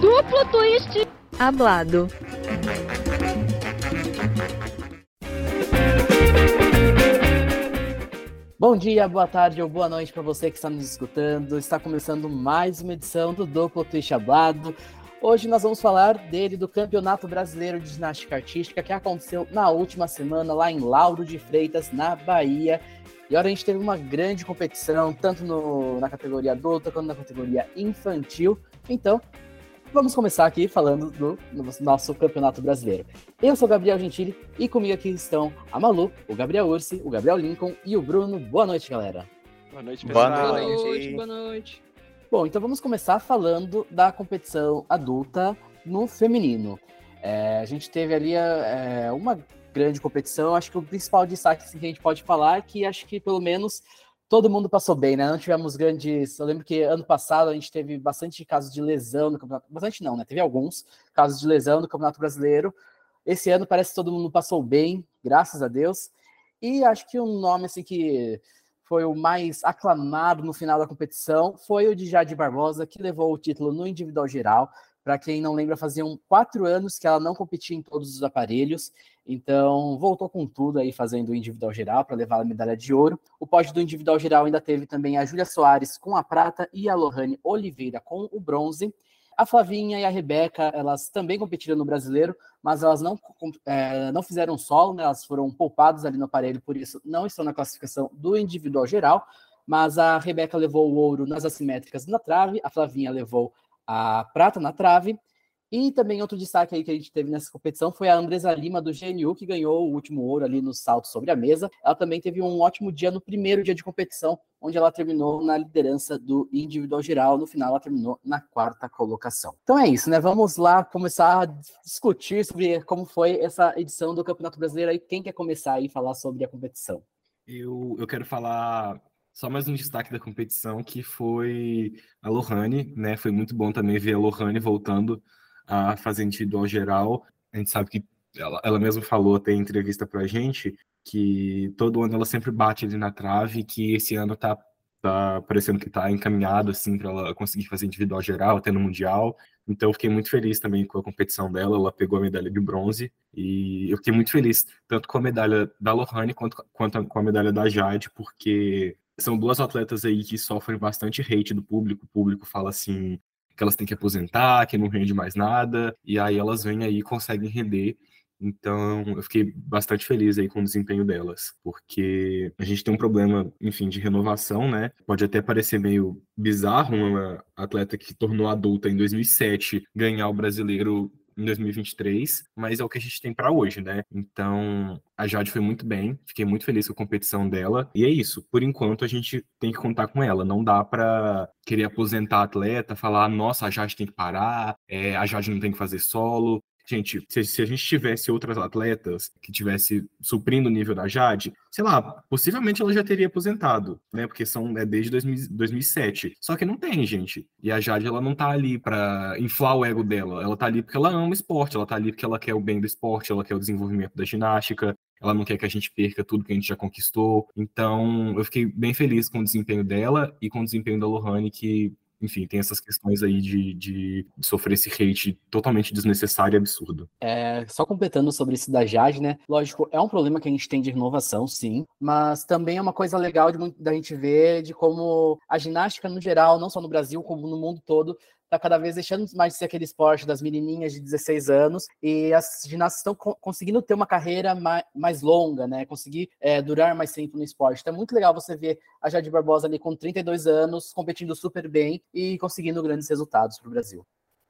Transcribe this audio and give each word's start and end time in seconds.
Duplo 0.00 0.44
twist 0.50 1.08
Hablado. 1.38 2.08
Bom 8.60 8.76
dia, 8.76 9.06
boa 9.06 9.26
tarde 9.26 9.62
ou 9.62 9.68
boa 9.68 9.88
noite 9.88 10.12
para 10.12 10.20
você 10.20 10.50
que 10.50 10.56
está 10.56 10.68
nos 10.68 10.84
escutando. 10.84 11.56
Está 11.56 11.78
começando 11.78 12.28
mais 12.28 12.80
uma 12.80 12.94
edição 12.94 13.32
do 13.32 13.46
Duplo 13.46 13.84
Twist 13.84 14.12
Hablado. 14.12 14.74
Hoje 15.22 15.48
nós 15.48 15.62
vamos 15.62 15.80
falar 15.80 16.18
dele, 16.28 16.56
do 16.56 16.68
Campeonato 16.68 17.26
Brasileiro 17.26 17.80
de 17.80 17.88
Ginástica 17.88 18.36
Artística, 18.36 18.82
que 18.82 18.92
aconteceu 18.92 19.46
na 19.50 19.70
última 19.70 20.06
semana 20.06 20.52
lá 20.52 20.70
em 20.70 20.80
Lauro 20.80 21.24
de 21.24 21.38
Freitas, 21.38 21.92
na 21.92 22.14
Bahia. 22.14 22.80
E 23.30 23.36
olha, 23.36 23.46
a 23.46 23.48
gente 23.50 23.64
teve 23.64 23.78
uma 23.78 23.96
grande 23.96 24.44
competição, 24.44 25.12
tanto 25.12 25.44
no, 25.44 26.00
na 26.00 26.08
categoria 26.08 26.52
adulta 26.52 26.90
quanto 26.90 27.06
na 27.06 27.14
categoria 27.14 27.68
infantil. 27.76 28.58
Então, 28.88 29.20
vamos 29.92 30.14
começar 30.14 30.46
aqui 30.46 30.66
falando 30.66 31.10
do, 31.10 31.38
do 31.52 31.62
nosso 31.82 32.14
Campeonato 32.14 32.62
Brasileiro. 32.62 33.04
Eu 33.42 33.54
sou 33.54 33.66
o 33.66 33.68
Gabriel 33.68 33.98
Gentili 33.98 34.34
e 34.58 34.66
comigo 34.66 34.94
aqui 34.94 35.10
estão 35.10 35.52
a 35.70 35.78
Malu, 35.78 36.10
o 36.26 36.34
Gabriel 36.34 36.66
Ursi, 36.66 37.02
o 37.04 37.10
Gabriel 37.10 37.36
Lincoln 37.36 37.74
e 37.84 37.98
o 37.98 38.02
Bruno. 38.02 38.38
Boa 38.38 38.64
noite, 38.64 38.90
galera. 38.90 39.26
Boa 39.70 39.82
noite, 39.82 40.06
Boa 40.06 40.30
pessoal. 40.30 40.52
noite. 40.52 40.72
Boa 40.72 40.86
noite, 40.86 41.10
boa 41.12 41.26
noite. 41.26 41.82
Bom, 42.30 42.46
então 42.46 42.62
vamos 42.62 42.80
começar 42.80 43.18
falando 43.20 43.86
da 43.90 44.10
competição 44.10 44.86
adulta 44.88 45.54
no 45.84 46.06
feminino. 46.06 46.80
É, 47.22 47.58
a 47.58 47.64
gente 47.66 47.90
teve 47.90 48.14
ali 48.14 48.32
é, 48.34 49.10
uma 49.12 49.38
grande 49.72 50.00
competição. 50.00 50.54
Acho 50.54 50.70
que 50.70 50.78
o 50.78 50.82
principal 50.82 51.26
destaque 51.26 51.70
que 51.70 51.76
a 51.76 51.88
gente 51.88 52.00
pode 52.00 52.22
falar 52.22 52.58
é 52.58 52.62
que 52.62 52.84
acho 52.84 53.06
que 53.06 53.20
pelo 53.20 53.40
menos 53.40 53.82
todo 54.28 54.50
mundo 54.50 54.68
passou 54.68 54.94
bem, 54.94 55.16
né? 55.16 55.28
Não 55.28 55.38
tivemos 55.38 55.76
grandes. 55.76 56.38
Eu 56.38 56.46
lembro 56.46 56.64
que 56.64 56.82
ano 56.82 57.04
passado 57.04 57.48
a 57.48 57.54
gente 57.54 57.72
teve 57.72 57.98
bastante 57.98 58.44
casos 58.44 58.72
de 58.72 58.80
lesão 58.80 59.30
no 59.30 59.38
campeonato. 59.38 59.66
Bastante 59.70 60.02
não, 60.02 60.16
né? 60.16 60.24
Teve 60.24 60.40
alguns 60.40 60.84
casos 61.14 61.40
de 61.40 61.46
lesão 61.46 61.80
no 61.80 61.88
Campeonato 61.88 62.20
Brasileiro. 62.20 62.74
Esse 63.24 63.50
ano 63.50 63.66
parece 63.66 63.90
que 63.90 63.96
todo 63.96 64.12
mundo 64.12 64.30
passou 64.30 64.62
bem, 64.62 65.06
graças 65.24 65.62
a 65.62 65.68
Deus. 65.68 66.10
E 66.60 66.84
acho 66.84 67.08
que 67.08 67.20
um 67.20 67.40
nome 67.40 67.66
assim 67.66 67.82
que 67.82 68.40
foi 68.84 69.04
o 69.04 69.14
mais 69.14 69.62
aclamado 69.64 70.42
no 70.42 70.52
final 70.52 70.78
da 70.78 70.86
competição 70.86 71.56
foi 71.56 71.88
o 71.88 71.94
de 71.94 72.06
Jade 72.06 72.34
Barbosa, 72.34 72.86
que 72.86 73.02
levou 73.02 73.32
o 73.32 73.38
título 73.38 73.72
no 73.72 73.86
individual 73.86 74.26
geral. 74.26 74.70
Para 75.08 75.16
quem 75.16 75.40
não 75.40 75.54
lembra, 75.54 75.74
faziam 75.74 76.20
quatro 76.28 76.66
anos 76.66 76.98
que 76.98 77.06
ela 77.06 77.18
não 77.18 77.34
competia 77.34 77.74
em 77.74 77.80
todos 77.80 78.14
os 78.14 78.22
aparelhos, 78.22 78.92
então 79.26 79.96
voltou 79.96 80.28
com 80.28 80.46
tudo 80.46 80.78
aí 80.78 80.92
fazendo 80.92 81.30
o 81.30 81.34
individual 81.34 81.72
geral 81.72 82.04
para 82.04 82.14
levar 82.14 82.42
a 82.42 82.44
medalha 82.44 82.76
de 82.76 82.92
ouro. 82.92 83.18
O 83.40 83.46
pódio 83.46 83.72
do 83.72 83.80
individual 83.80 84.18
geral 84.18 84.44
ainda 84.44 84.60
teve 84.60 84.84
também 84.84 85.16
a 85.16 85.24
Júlia 85.24 85.46
Soares 85.46 85.96
com 85.96 86.14
a 86.14 86.22
prata 86.22 86.68
e 86.74 86.90
a 86.90 86.94
Lohane 86.94 87.40
Oliveira 87.42 88.00
com 88.00 88.28
o 88.30 88.38
bronze. 88.38 88.94
A 89.34 89.46
Flavinha 89.46 89.98
e 89.98 90.04
a 90.04 90.10
Rebeca, 90.10 90.64
elas 90.74 91.08
também 91.08 91.38
competiram 91.38 91.78
no 91.78 91.86
brasileiro, 91.86 92.36
mas 92.62 92.82
elas 92.82 93.00
não, 93.00 93.18
é, 93.64 94.12
não 94.12 94.22
fizeram 94.22 94.58
solo, 94.58 94.92
né? 94.92 95.04
elas 95.04 95.24
foram 95.24 95.50
poupadas 95.50 96.04
ali 96.04 96.18
no 96.18 96.26
aparelho, 96.26 96.60
por 96.60 96.76
isso 96.76 97.00
não 97.02 97.24
estão 97.24 97.46
na 97.46 97.54
classificação 97.54 98.10
do 98.12 98.36
individual 98.36 98.86
geral. 98.86 99.26
Mas 99.66 99.96
a 99.96 100.18
Rebeca 100.18 100.58
levou 100.58 100.90
o 100.90 100.96
ouro 100.96 101.26
nas 101.26 101.46
assimétricas 101.46 102.06
na 102.06 102.18
trave, 102.18 102.60
a 102.62 102.68
Flavinha 102.70 103.10
levou 103.10 103.54
a 103.88 104.22
prata 104.34 104.60
na 104.60 104.72
trave. 104.72 105.18
E 105.70 105.92
também 105.92 106.22
outro 106.22 106.38
destaque 106.38 106.74
aí 106.74 106.82
que 106.82 106.90
a 106.90 106.94
gente 106.94 107.12
teve 107.12 107.30
nessa 107.30 107.50
competição 107.50 107.92
foi 107.92 108.08
a 108.08 108.16
Andresa 108.16 108.54
Lima 108.54 108.80
do 108.80 108.90
GNU, 108.90 109.34
que 109.34 109.44
ganhou 109.44 109.86
o 109.86 109.92
último 109.92 110.22
ouro 110.22 110.44
ali 110.44 110.62
no 110.62 110.72
salto 110.72 111.08
sobre 111.08 111.30
a 111.30 111.36
mesa. 111.36 111.70
Ela 111.84 111.94
também 111.94 112.22
teve 112.22 112.40
um 112.40 112.60
ótimo 112.60 112.90
dia 112.90 113.10
no 113.10 113.20
primeiro 113.20 113.62
dia 113.62 113.74
de 113.74 113.84
competição, 113.84 114.38
onde 114.62 114.78
ela 114.78 114.90
terminou 114.90 115.44
na 115.44 115.58
liderança 115.58 116.18
do 116.18 116.48
individual 116.50 117.02
geral. 117.02 117.36
No 117.36 117.46
final, 117.46 117.68
ela 117.68 117.80
terminou 117.80 118.18
na 118.24 118.40
quarta 118.40 118.88
colocação. 118.88 119.54
Então 119.62 119.78
é 119.78 119.86
isso, 119.86 120.08
né? 120.08 120.18
Vamos 120.18 120.56
lá 120.56 120.82
começar 120.82 121.42
a 121.42 121.44
discutir 121.84 122.46
sobre 122.46 122.82
como 122.84 123.04
foi 123.04 123.38
essa 123.38 123.74
edição 123.78 124.14
do 124.14 124.24
Campeonato 124.24 124.58
Brasileiro. 124.58 124.90
Aí 124.90 124.98
quem 124.98 125.22
quer 125.22 125.32
começar 125.32 125.74
aí 125.74 125.90
falar 125.90 126.14
sobre 126.14 126.44
a 126.44 126.48
competição? 126.48 127.02
Eu, 127.46 127.94
eu 127.98 128.06
quero 128.06 128.24
falar 128.24 128.98
só 129.38 129.48
mais 129.48 129.68
um 129.68 129.74
destaque 129.74 130.10
da 130.10 130.18
competição, 130.18 130.82
que 130.82 131.00
foi 131.00 131.92
a 132.20 132.28
Lohane, 132.28 132.92
né? 132.96 133.16
Foi 133.16 133.30
muito 133.30 133.54
bom 133.54 133.70
também 133.70 133.96
ver 133.96 134.14
a 134.14 134.18
Lohane 134.18 134.58
voltando 134.58 135.22
a 135.64 135.96
fazer 135.96 136.24
individual 136.24 136.66
geral. 136.66 137.24
A 137.52 137.58
gente 137.58 137.70
sabe 137.70 137.88
que 137.88 138.04
ela, 138.36 138.60
ela 138.64 138.80
mesma 138.80 139.00
falou 139.00 139.36
até 139.36 139.52
em 139.52 139.60
entrevista 139.60 140.04
pra 140.04 140.26
gente 140.26 140.76
que 141.04 141.72
todo 141.78 142.02
ano 142.02 142.16
ela 142.16 142.24
sempre 142.24 142.50
bate 142.50 142.84
ali 142.84 142.96
na 142.96 143.12
trave, 143.12 143.62
que 143.62 143.94
esse 143.94 144.16
ano 144.16 144.34
tá, 144.34 144.58
tá 145.00 145.40
parecendo 145.42 145.78
que 145.78 145.88
tá 145.88 146.10
encaminhado 146.10 146.72
assim 146.72 146.98
para 146.98 147.08
ela 147.08 147.32
conseguir 147.32 147.68
fazer 147.68 147.86
individual 147.86 148.20
geral 148.20 148.56
até 148.56 148.72
no 148.72 148.80
mundial. 148.80 149.36
Então 149.68 149.88
eu 149.88 149.92
fiquei 149.92 150.10
muito 150.10 150.30
feliz 150.30 150.58
também 150.58 150.84
com 150.84 150.98
a 150.98 151.02
competição 151.02 151.50
dela, 151.52 151.76
ela 151.76 151.92
pegou 151.92 152.18
a 152.18 152.22
medalha 152.22 152.50
de 152.50 152.58
bronze 152.58 153.12
e 153.32 153.88
eu 153.88 153.98
fiquei 153.98 154.12
muito 154.12 154.32
feliz 154.32 154.66
tanto 154.88 155.06
com 155.06 155.16
a 155.18 155.20
medalha 155.20 155.70
da 155.80 155.92
Lohane 155.92 156.34
quanto, 156.34 156.66
quanto 156.72 157.04
com 157.06 157.18
a 157.20 157.22
medalha 157.22 157.52
da 157.52 157.68
Jade, 157.68 158.10
porque 158.10 158.96
são 159.18 159.36
duas 159.36 159.60
atletas 159.60 160.04
aí 160.04 160.22
que 160.22 160.38
sofrem 160.38 160.78
bastante 160.78 161.22
hate 161.22 161.54
do 161.54 161.62
público. 161.62 162.04
O 162.04 162.08
público 162.08 162.46
fala 162.46 162.70
assim 162.70 163.18
que 163.56 163.62
elas 163.64 163.74
têm 163.74 163.86
que 163.86 163.94
aposentar, 163.94 164.66
que 164.66 164.78
não 164.78 164.86
rende 164.88 165.12
mais 165.12 165.34
nada, 165.34 165.96
e 166.04 166.18
aí 166.18 166.38
elas 166.38 166.62
vêm 166.62 166.84
aí 166.84 166.98
e 166.98 167.02
conseguem 167.02 167.50
render. 167.50 167.96
Então, 168.40 169.02
eu 169.16 169.22
fiquei 169.22 169.52
bastante 169.56 170.06
feliz 170.06 170.38
aí 170.38 170.48
com 170.48 170.60
o 170.60 170.64
desempenho 170.64 171.04
delas, 171.04 171.54
porque 171.62 172.52
a 172.56 172.64
gente 172.64 172.84
tem 172.84 172.94
um 172.94 172.96
problema, 172.96 173.52
enfim, 173.60 173.88
de 173.88 173.98
renovação, 173.98 174.70
né? 174.70 174.92
Pode 175.04 175.24
até 175.24 175.42
parecer 175.42 175.80
meio 175.80 176.22
bizarro 176.36 176.94
uma 176.94 177.44
atleta 177.56 177.98
que 177.98 178.14
tornou 178.14 178.46
adulta 178.46 178.88
em 178.88 178.96
2007 178.96 179.82
ganhar 179.94 180.28
o 180.28 180.34
brasileiro 180.34 181.10
em 181.38 181.44
2023, 181.44 182.44
mas 182.56 182.80
é 182.80 182.84
o 182.84 182.88
que 182.88 182.98
a 182.98 183.00
gente 183.00 183.20
tem 183.20 183.32
para 183.32 183.52
hoje, 183.52 183.80
né? 183.80 184.02
Então, 184.12 185.00
a 185.16 185.26
Jade 185.26 185.50
foi 185.50 185.60
muito 185.60 185.86
bem, 185.86 186.18
fiquei 186.26 186.44
muito 186.44 186.64
feliz 186.64 186.86
com 186.88 186.92
a 186.92 186.96
competição 186.96 187.48
dela, 187.48 187.88
e 187.94 188.04
é 188.04 188.08
isso. 188.08 188.42
Por 188.50 188.62
enquanto, 188.62 189.04
a 189.04 189.08
gente 189.08 189.44
tem 189.60 189.70
que 189.70 189.78
contar 189.78 190.08
com 190.08 190.22
ela. 190.22 190.44
Não 190.44 190.64
dá 190.64 190.84
para 190.84 191.48
querer 191.64 191.84
aposentar 191.84 192.38
a 192.38 192.42
atleta, 192.42 192.96
falar, 192.96 193.28
nossa, 193.28 193.66
a 193.66 193.70
Jade 193.70 193.94
tem 193.96 194.06
que 194.06 194.12
parar, 194.12 194.76
é, 194.88 195.16
a 195.16 195.24
Jade 195.26 195.50
não 195.50 195.60
tem 195.60 195.70
que 195.70 195.78
fazer 195.78 196.00
solo. 196.00 196.62
Gente, 196.88 197.22
se, 197.28 197.44
se, 197.44 197.60
a 197.60 197.66
gente 197.66 197.84
tivesse 197.84 198.30
outras 198.30 198.56
atletas 198.56 199.30
que 199.42 199.52
tivesse 199.52 200.08
suprindo 200.22 200.70
o 200.70 200.72
nível 200.72 200.94
da 200.94 201.06
Jade, 201.06 201.52
sei 201.70 201.84
lá, 201.84 202.00
possivelmente 202.30 202.80
ela 202.80 202.94
já 202.94 203.04
teria 203.04 203.26
aposentado, 203.26 204.00
né? 204.10 204.26
Porque 204.26 204.46
são 204.46 204.76
é 204.78 204.86
desde 204.86 205.10
2000, 205.10 205.48
2007. 205.50 206.34
Só 206.40 206.56
que 206.56 206.64
não 206.64 206.78
tem, 206.78 207.04
gente. 207.04 207.46
E 207.62 207.70
a 207.70 207.78
Jade, 207.78 208.06
ela 208.06 208.22
não 208.22 208.34
tá 208.34 208.48
ali 208.48 208.78
para 208.78 209.36
inflar 209.38 209.76
o 209.76 209.84
ego 209.84 210.02
dela. 210.02 210.42
Ela 210.42 210.56
tá 210.56 210.64
ali 210.64 210.82
porque 210.82 210.96
ela 210.96 211.10
ama 211.10 211.34
esporte, 211.34 211.76
ela 211.76 211.84
tá 211.84 211.94
ali 211.94 212.10
porque 212.10 212.24
ela 212.24 212.38
quer 212.38 212.54
o 212.54 212.60
bem 212.60 212.80
do 212.80 212.86
esporte, 212.86 213.30
ela 213.30 213.44
quer 213.44 213.54
o 213.54 213.58
desenvolvimento 213.58 214.16
da 214.16 214.24
ginástica, 214.24 214.96
ela 215.20 215.34
não 215.34 215.44
quer 215.44 215.58
que 215.58 215.66
a 215.66 215.68
gente 215.68 215.90
perca 215.90 216.24
tudo 216.24 216.42
que 216.42 216.52
a 216.52 216.54
gente 216.54 216.68
já 216.68 216.76
conquistou. 216.76 217.46
Então, 217.54 218.34
eu 218.38 218.44
fiquei 218.44 218.64
bem 218.64 218.94
feliz 218.94 219.28
com 219.28 219.40
o 219.40 219.44
desempenho 219.44 219.84
dela 219.84 220.34
e 220.40 220.48
com 220.48 220.62
o 220.62 220.64
desempenho 220.64 220.98
da 220.98 221.06
Lohane, 221.06 221.50
que 221.50 221.92
enfim, 222.20 222.46
tem 222.46 222.60
essas 222.60 222.80
questões 222.80 223.22
aí 223.22 223.40
de, 223.40 223.74
de, 223.74 224.26
sofrer 224.40 224.74
esse 224.74 224.90
hate 224.90 225.38
totalmente 225.50 225.92
desnecessário 225.92 226.56
e 226.56 226.58
absurdo. 226.58 227.08
É, 227.20 227.64
só 227.68 227.84
completando 227.84 228.32
sobre 228.32 228.54
isso 228.54 228.70
da 228.70 228.84
Jade, 228.84 229.20
né? 229.20 229.38
Lógico, 229.48 229.88
é 229.92 230.00
um 230.00 230.08
problema 230.08 230.40
que 230.40 230.48
a 230.48 230.50
gente 230.50 230.68
tem 230.68 230.80
de 230.80 230.90
renovação, 230.90 231.46
sim, 231.46 231.84
mas 232.00 232.44
também 232.44 232.78
é 232.78 232.82
uma 232.82 232.92
coisa 232.92 233.16
legal 233.16 233.52
de, 233.52 233.58
da 233.78 233.92
gente 233.92 234.14
ver 234.14 234.62
de 234.62 234.74
como 234.74 235.38
a 235.48 235.58
ginástica 235.58 236.08
no 236.08 236.20
geral, 236.20 236.58
não 236.58 236.70
só 236.70 236.80
no 236.80 236.88
Brasil, 236.88 237.22
como 237.22 237.46
no 237.46 237.58
mundo 237.58 237.80
todo, 237.86 238.16
está 238.48 238.58
cada 238.58 238.78
vez 238.78 238.94
deixando 238.94 239.26
mais 239.34 239.52
de 239.52 239.58
ser 239.58 239.66
aquele 239.66 239.84
esporte 239.84 240.26
das 240.26 240.40
menininhas 240.40 240.92
de 240.92 241.00
16 241.00 241.50
anos 241.50 241.86
e 242.02 242.32
as 242.32 242.62
ginastas 242.66 243.00
estão 243.00 243.14
co 243.14 243.34
conseguindo 243.36 243.82
ter 243.82 243.94
uma 243.94 244.06
carreira 244.06 244.54
mais, 244.54 244.84
mais 244.94 245.22
longa, 245.22 245.66
né? 245.66 245.84
Conseguir 245.84 246.30
é, 246.40 246.60
durar 246.62 246.94
mais 246.94 247.12
tempo 247.12 247.36
no 247.36 247.44
esporte. 247.44 247.80
Então 247.80 247.92
é 247.92 247.96
muito 247.96 248.14
legal 248.14 248.34
você 248.34 248.56
ver 248.56 248.78
a 249.02 249.10
Jade 249.10 249.30
Barbosa 249.30 249.66
ali 249.66 249.78
com 249.78 249.94
32 249.94 250.46
anos, 250.46 250.92
competindo 250.92 251.34
super 251.36 251.68
bem 251.68 252.02
e 252.12 252.38
conseguindo 252.38 252.82
grandes 252.82 253.08
resultados 253.08 253.58
para 253.58 253.68
o 253.68 253.70
Brasil. 253.70 254.06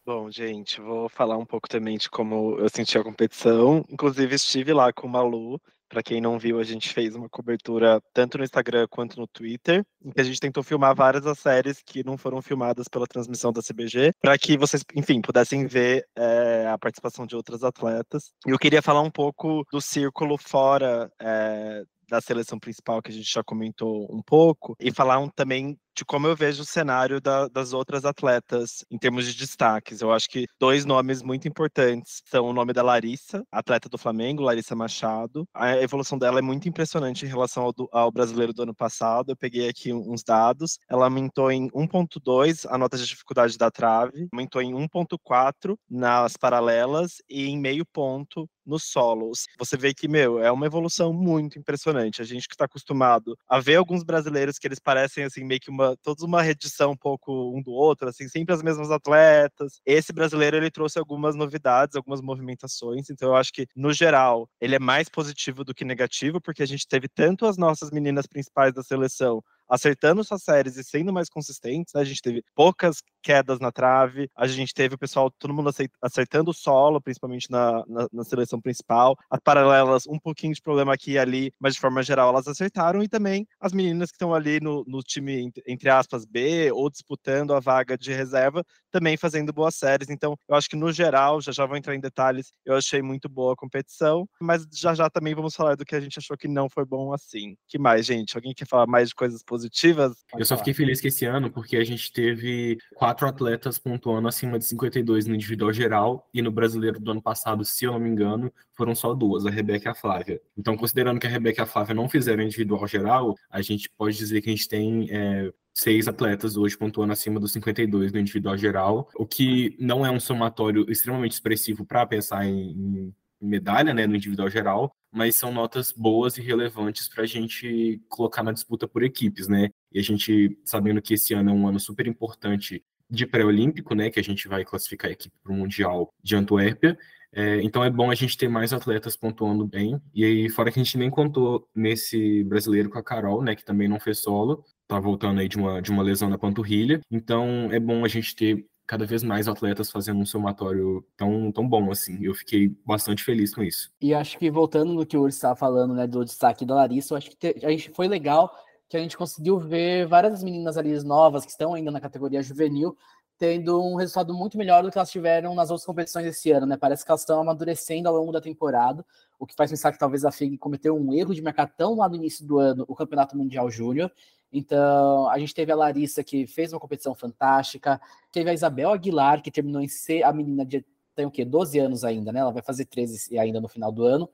Bom, 0.07 0.31
gente, 0.31 0.81
vou 0.81 1.09
falar 1.09 1.37
um 1.37 1.45
pouco 1.45 1.69
também 1.69 1.99
de 1.99 2.09
como 2.09 2.59
eu 2.59 2.69
senti 2.71 2.97
a 2.97 3.05
competição. 3.05 3.85
Inclusive, 3.91 4.37
estive 4.37 4.73
lá 4.73 4.91
com 4.91 5.07
o 5.07 5.11
Malu. 5.11 5.61
Para 5.89 6.03
quem 6.03 6.21
não 6.21 6.39
viu, 6.39 6.61
a 6.61 6.65
gente 6.65 6.93
fez 6.93 7.15
uma 7.15 7.29
cobertura 7.29 8.01
tanto 8.13 8.39
no 8.39 8.45
Instagram 8.45 8.87
quanto 8.91 9.19
no 9.19 9.27
Twitter, 9.27 9.85
em 10.05 10.11
que 10.11 10.21
a 10.21 10.25
gente 10.25 10.41
tentou 10.41 10.63
filmar 10.63 10.95
várias 10.95 11.25
das 11.25 11.39
séries 11.39 11.83
que 11.83 12.05
não 12.05 12.19
foram 12.19 12.43
filmadas 12.43 12.89
pela 12.89 13.07
transmissão 13.07 13.53
da 13.53 13.63
CBG, 13.63 14.13
para 14.21 14.37
que 14.39 14.57
vocês, 14.57 14.85
enfim, 14.95 15.21
pudessem 15.21 15.67
ver 15.67 16.07
é, 16.17 16.69
a 16.69 16.79
participação 16.79 17.27
de 17.27 17.35
outras 17.35 17.65
atletas. 17.65 18.33
E 18.47 18.51
eu 18.51 18.59
queria 18.59 18.83
falar 18.83 19.01
um 19.01 19.11
pouco 19.11 19.65
do 19.73 19.81
círculo 19.81 20.37
fora 20.37 21.11
é, 21.21 21.83
da 22.09 22.21
seleção 22.21 22.59
principal, 22.59 23.03
que 23.03 23.11
a 23.11 23.15
gente 23.15 23.31
já 23.31 23.43
comentou 23.45 24.09
um 24.11 24.23
pouco, 24.23 24.75
e 24.81 24.93
falar 24.93 25.19
um, 25.19 25.29
também 25.29 25.79
de 25.99 26.05
como 26.05 26.29
eu 26.29 26.37
vejo 26.37 26.63
o 26.63 26.65
cenário 26.65 27.21
da, 27.21 27.49
das 27.49 27.73
outras 27.73 28.05
atletas 28.05 28.85
em 28.89 28.97
termos 28.97 29.27
de 29.27 29.35
destaques. 29.35 30.01
Eu 30.01 30.13
acho 30.13 30.29
que 30.29 30.47
dois 30.59 30.85
nomes 30.85 31.23
muito 31.23 31.49
importantes 31.49 32.23
são 32.25 32.47
o 32.47 32.53
nome 32.53 32.73
da 32.73 32.83
Larissa, 32.85 33.43
atleta 33.51 33.89
do 33.89 33.99
Flamengo, 33.99 34.43
Larissa 34.45 34.77
Machado. 34.77 35.45
A 35.53 35.77
evolução 35.79 36.17
dela 36.17 36.39
é 36.39 36.43
muito 36.43 36.69
impressionante 36.69 37.25
em 37.25 37.29
relação 37.29 37.65
ao, 37.65 37.73
do, 37.73 37.89
ao 37.91 38.13
brasileiro 38.13 38.53
do 38.53 38.63
ano 38.63 38.75
passado. 38.75 39.31
Eu 39.31 39.37
peguei 39.37 39.69
aqui 39.69 39.93
uns 39.93 40.23
dados. 40.23 40.79
Ela 40.89 41.07
aumentou 41.07 41.51
em 41.51 41.69
1.2 41.71 42.65
a 42.71 42.79
nota 42.79 42.97
de 42.97 43.05
dificuldade 43.05 43.59
da 43.59 43.69
trave, 43.69 44.29
aumentou 44.33 44.63
em 44.63 44.73
1.4 44.73 45.77
nas 45.91 46.37
paralelas 46.37 47.17
e 47.29 47.47
em 47.49 47.59
meio 47.59 47.85
ponto 47.85 48.49
nos 48.69 48.85
solos. 48.85 49.47
Você 49.59 49.77
vê 49.77 49.95
que, 49.95 50.07
meu, 50.07 50.39
é 50.39 50.53
uma 50.53 50.67
evolução 50.67 51.13
muito 51.13 51.59
impressionante. 51.59 52.21
A 52.21 52.25
gente 52.25 52.47
que 52.47 52.55
está 52.55 52.67
acostumado 52.67 53.37
a 53.49 53.59
ver 53.59 53.77
alguns 53.77 54.05
brasileiros 54.05 54.59
que 54.59 54.67
eles 54.67 54.79
parecem, 54.79 55.25
assim, 55.25 55.43
meio 55.43 55.59
que 55.59 55.71
uma, 55.71 55.88
todos 56.03 56.23
uma 56.23 56.43
redição 56.43 56.93
um 56.93 56.97
pouco 56.97 57.53
um 57.57 57.63
do 57.63 57.73
outro, 57.73 58.09
assim, 58.09 58.29
sempre 58.29 58.55
as 58.55 58.63
mesmas 58.63 58.91
atletas. 58.91 59.81
Esse 59.85 60.13
brasileiro, 60.13 60.57
ele 60.57 60.71
trouxe 60.71 60.99
algumas 60.99 61.35
novidades, 61.35 61.97
algumas 61.97 62.21
movimentações, 62.21 63.11
então 63.11 63.29
eu 63.31 63.37
acho 63.37 63.53
que, 63.53 63.67
no 63.77 63.93
geral, 63.93 64.49
ele 64.61 64.75
é 64.75 64.79
mais 64.79 65.09
positivo 65.09 65.65
do 65.65 65.75
que 65.75 65.85
negativo, 65.85 66.41
porque 66.41 66.63
a 66.63 66.67
gente 66.67 66.87
teve 66.87 67.09
tanto 67.09 67.47
as 67.47 67.57
nossas 67.57 67.91
meninas 67.91 68.27
principais 68.27 68.73
da 68.73 68.83
seleção 68.83 69.43
acertando 69.69 70.25
suas 70.25 70.43
séries 70.43 70.77
e 70.77 70.85
sendo 70.85 71.13
mais 71.13 71.29
consistentes. 71.29 71.93
Né? 71.95 72.01
A 72.01 72.05
gente 72.05 72.23
teve 72.23 72.43
poucas 72.55 73.03
quedas 73.23 73.59
na 73.59 73.71
trave, 73.71 74.31
a 74.35 74.47
gente 74.47 74.73
teve 74.73 74.95
o 74.95 74.99
pessoal, 74.99 75.31
todo 75.31 75.53
mundo 75.53 75.71
acertando 76.01 76.51
o 76.51 76.55
solo, 76.55 77.01
principalmente 77.01 77.51
na, 77.51 77.85
na, 77.87 78.09
na, 78.13 78.25
seleção 78.25 78.61
principal. 78.61 79.17
As 79.31 79.41
paralelas, 79.41 80.07
um 80.07 80.19
pouquinho 80.19 80.55
de 80.55 80.63
problema 80.63 80.95
aqui 80.95 81.13
e 81.13 81.19
ali, 81.19 81.53
mas 81.61 81.75
de 81.75 81.81
forma 81.81 82.03
geral 82.03 82.31
elas 82.31 82.49
acertaram. 82.49 83.03
E 83.03 83.09
também 83.09 83.47
as 83.61 83.73
meninas 83.73 84.11
que 84.11 84.15
estão 84.15 84.33
ali 84.33 84.61
no, 84.61 84.85
no 84.87 85.03
time, 85.03 85.53
entre 85.67 85.91
aspas, 85.91 86.25
B, 86.25 86.71
ou 86.73 86.89
disputando 86.89 87.53
a 87.53 87.61
vaga 87.61 87.99
de 87.99 88.13
reserva, 88.13 88.65
também 88.91 89.17
fazendo 89.17 89.53
boas 89.53 89.75
séries. 89.75 90.09
Então, 90.09 90.37
eu 90.49 90.55
acho 90.55 90.69
que 90.69 90.77
no 90.77 90.91
geral, 90.93 91.41
já 91.41 91.53
já 91.53 91.67
vou 91.67 91.77
entrar 91.77 91.95
em 91.95 92.01
detalhes, 92.01 92.53
eu 92.65 92.77
achei 92.77 93.03
muito 93.03 93.29
boa 93.29 93.53
a 93.53 93.57
competição, 93.57 94.27
mas 94.41 94.67
já 94.73 94.95
já 94.95 95.11
também 95.11 95.35
vamos 95.35 95.55
falar 95.55 95.77
do 95.77 95.85
que 95.85 95.95
a 95.95 96.01
gente 96.01 96.19
achou 96.19 96.37
que 96.37 96.49
não 96.49 96.71
foi 96.71 96.85
bom 96.85 97.13
assim. 97.13 97.57
que 97.67 97.79
mais, 97.79 98.07
gente? 98.07 98.37
Alguém 98.37 98.55
quer 98.55 98.67
falar 98.67 98.87
mais 98.87 99.09
de 99.09 99.15
coisas 99.15 99.43
positivas? 99.43 99.58
Positivas. 99.59 100.17
Eu 100.37 100.45
só 100.45 100.57
fiquei 100.57 100.73
feliz 100.73 101.01
que 101.01 101.09
esse 101.09 101.25
ano, 101.25 101.51
porque 101.51 101.77
a 101.77 101.85
gente 101.85 102.13
teve 102.13 102.79
quatro 102.95 103.27
atletas 103.27 103.79
pontuando 103.79 104.29
acima 104.29 104.59
de 104.59 104.65
52 104.65 105.27
no 105.27 105.35
individual 105.35 105.73
geral, 105.73 106.29
e 106.33 106.41
no 106.41 106.51
brasileiro 106.51 107.01
do 107.01 107.11
ano 107.11 107.23
passado, 107.23 107.65
se 107.65 107.85
eu 107.85 107.93
não 107.93 108.01
me 108.01 108.09
engano, 108.09 108.53
foram 108.75 108.95
só 108.95 109.13
duas, 109.13 109.45
a 109.45 109.51
Rebeca 109.51 109.89
e 109.89 109.93
a 109.93 109.95
Flávia. 109.95 110.41
Então, 110.57 110.77
considerando 110.77 111.21
que 111.21 111.27
a 111.27 111.31
Rebeca 111.31 111.63
e 111.63 111.65
a 111.65 111.67
Flávia 111.67 111.95
não 111.95 112.09
fizeram 112.09 112.43
individual 112.43 112.87
geral, 112.87 113.35
a 113.51 113.61
gente 113.61 113.91
pode 113.91 114.17
dizer 114.17 114.41
que 114.41 114.49
a 114.49 114.53
gente 114.53 114.69
tem 114.69 115.09
é, 115.11 115.53
seis 115.75 116.09
atletas 116.09 116.57
hoje 116.57 116.77
pontuando 116.77 117.13
acima 117.13 117.39
dos 117.39 117.53
52 117.53 118.13
no 118.13 118.19
individual 118.19 118.57
geral, 118.57 119.09
o 119.17 119.27
que 119.27 119.77
não 119.79 120.05
é 120.05 120.11
um 120.11 120.21
somatório 120.21 120.91
extremamente 120.91 121.33
expressivo 121.33 121.85
para 121.85 122.07
pensar 122.07 122.47
em, 122.47 123.13
em 123.41 123.49
medalha, 123.49 123.95
né, 123.95 124.07
no 124.07 124.17
individual 124.17 124.51
geral, 124.51 124.93
mas 125.13 125.37
são 125.37 125.53
notas 125.53 125.93
boas 125.93 126.37
e 126.37 126.43
relevantes 126.43 127.09
para 127.09 127.25
a 127.25 127.27
gente 127.27 128.01
colocar 128.09 128.43
na 128.43 128.53
disputa 128.53 128.87
por 128.87 129.03
equipes, 129.03 129.49
né? 129.49 129.71
E 129.93 129.99
a 129.99 130.03
gente, 130.03 130.59
sabendo 130.65 131.03
que 131.03 131.15
esse 131.15 131.35
ano 131.35 131.51
é 131.51 131.53
um 131.53 131.67
ano 131.67 131.81
super 131.81 132.07
importante 132.07 132.85
de 133.11 133.27
pré-olímpico, 133.27 133.95
né, 133.95 134.11
que 134.11 134.21
a 134.21 134.23
gente 134.23 134.47
vai 134.49 134.65
classificar 134.65 135.09
a 135.09 135.13
equipe 135.13 135.35
para 135.43 135.53
o 135.53 135.57
Mundial 135.57 136.13
de 136.23 136.37
Antuérpia, 136.37 136.99
é, 137.33 137.61
então 137.63 137.85
é 137.85 137.91
bom 137.91 138.11
a 138.11 138.15
gente 138.15 138.37
ter 138.37 138.49
mais 138.49 138.73
atletas 138.73 139.17
pontuando 139.17 139.67
bem. 139.67 140.01
E 140.15 140.25
aí, 140.25 140.49
fora 140.49 140.73
que 140.73 140.81
a 140.81 140.83
gente 140.83 140.97
nem 140.97 141.11
contou 141.11 141.69
nesse 141.75 142.43
brasileiro 142.45 142.89
com 142.91 142.99
a 142.99 143.03
Carol, 143.03 143.43
né, 143.43 143.55
que 143.55 143.65
também 143.65 143.89
não 143.89 144.01
fez 144.01 144.19
solo, 144.19 144.65
tá 144.87 144.99
voltando 144.99 145.41
aí 145.41 145.49
de 145.49 145.57
uma, 145.57 145.83
de 145.83 145.91
uma 145.91 146.03
lesão 146.03 146.29
na 146.29 146.39
panturrilha. 146.39 147.01
Então 147.11 147.71
é 147.71 147.79
bom 147.79 148.05
a 148.05 148.09
gente 148.09 148.35
ter 148.35 148.67
cada 148.89 149.05
vez 149.05 149.23
mais 149.23 149.47
atletas 149.47 149.91
fazendo 149.91 150.19
um 150.19 150.25
somatório 150.25 151.05
tão, 151.15 151.53
tão 151.53 151.69
bom, 151.69 151.93
assim. 151.93 152.25
Eu 152.25 152.35
fiquei 152.35 152.75
bastante 152.87 153.23
feliz 153.23 153.55
com 153.55 153.63
isso. 153.63 153.93
E 154.01 154.15
acho 154.15 154.39
que 154.39 154.51
voltando 154.51 154.95
no 154.95 155.05
que 155.05 155.15
o 155.15 155.21
Urs 155.21 155.35
estava 155.35 155.55
falando, 155.55 155.95
né, 155.95 156.07
do 156.07 156.25
destaque 156.25 156.65
da 156.65 156.75
Larissa, 156.75 157.13
eu 157.13 157.19
acho 157.19 157.29
que 157.29 157.37
te, 157.37 157.67
a 157.67 157.69
gente 157.69 157.91
foi 157.91 158.09
legal 158.09 158.51
que 158.89 158.97
a 158.97 159.01
gente 159.01 159.19
conseguiu 159.19 159.59
ver 159.59 160.07
várias 160.07 160.43
meninas 160.43 160.79
ali 160.79 160.91
novas 161.05 161.45
que 161.45 161.51
estão 161.51 161.75
ainda 161.75 161.91
na 161.91 162.01
categoria 162.01 162.43
juvenil 162.43 162.97
tendo 163.39 163.81
um 163.81 163.95
resultado 163.95 164.35
muito 164.35 164.59
melhor 164.59 164.83
do 164.83 164.91
que 164.91 164.99
elas 164.99 165.11
tiveram 165.11 165.55
nas 165.55 165.71
outras 165.71 165.87
competições 165.87 166.27
esse 166.27 166.51
ano, 166.51 166.67
né? 166.67 166.77
Parece 166.77 167.05
que 167.05 167.11
elas 167.11 167.21
estão 167.21 167.41
amadurecendo 167.41 168.09
ao 168.09 168.17
longo 168.17 168.33
da 168.33 168.41
temporada, 168.41 169.05
o 169.39 169.47
que 169.47 169.55
faz 169.55 169.71
pensar 169.71 169.93
que 169.93 169.99
talvez 169.99 170.25
a 170.25 170.33
FIG 170.33 170.59
cometeu 170.59 170.97
um 170.97 171.15
erro 171.15 171.33
de 171.33 171.41
marcar 171.41 171.69
tão 171.69 171.97
lá 171.97 172.09
no 172.09 172.17
início 172.17 172.45
do 172.45 172.59
ano 172.59 172.85
o 172.89 172.97
Campeonato 172.97 173.37
Mundial 173.37 173.71
Júnior. 173.71 174.11
Então, 174.53 175.29
a 175.31 175.39
gente 175.39 175.55
teve 175.55 175.71
a 175.71 175.77
Larissa, 175.77 176.25
que 176.25 176.47
fez 176.47 176.73
uma 176.73 176.81
competição 176.81 177.15
fantástica, 177.15 178.01
teve 178.33 178.51
a 178.51 178.55
Isabel 178.55 178.91
Aguilar, 178.91 179.43
que 179.43 179.51
terminou 179.51 179.81
em 179.81 179.89
ser 179.89 180.25
a 180.25 180.33
menina 180.33 180.65
de 180.65 180.85
tem 181.15 181.27
o 181.27 181.31
quê? 181.33 181.45
12 181.45 181.79
anos 181.81 182.05
ainda, 182.05 182.33
né? 182.33 182.39
Ela 182.39 182.53
vai 182.53 182.63
fazer 182.63 182.85
13 182.85 183.37
ainda 183.39 183.61
no 183.61 183.67
final 183.67 183.91
do 183.91 184.05
ano. 184.05 184.31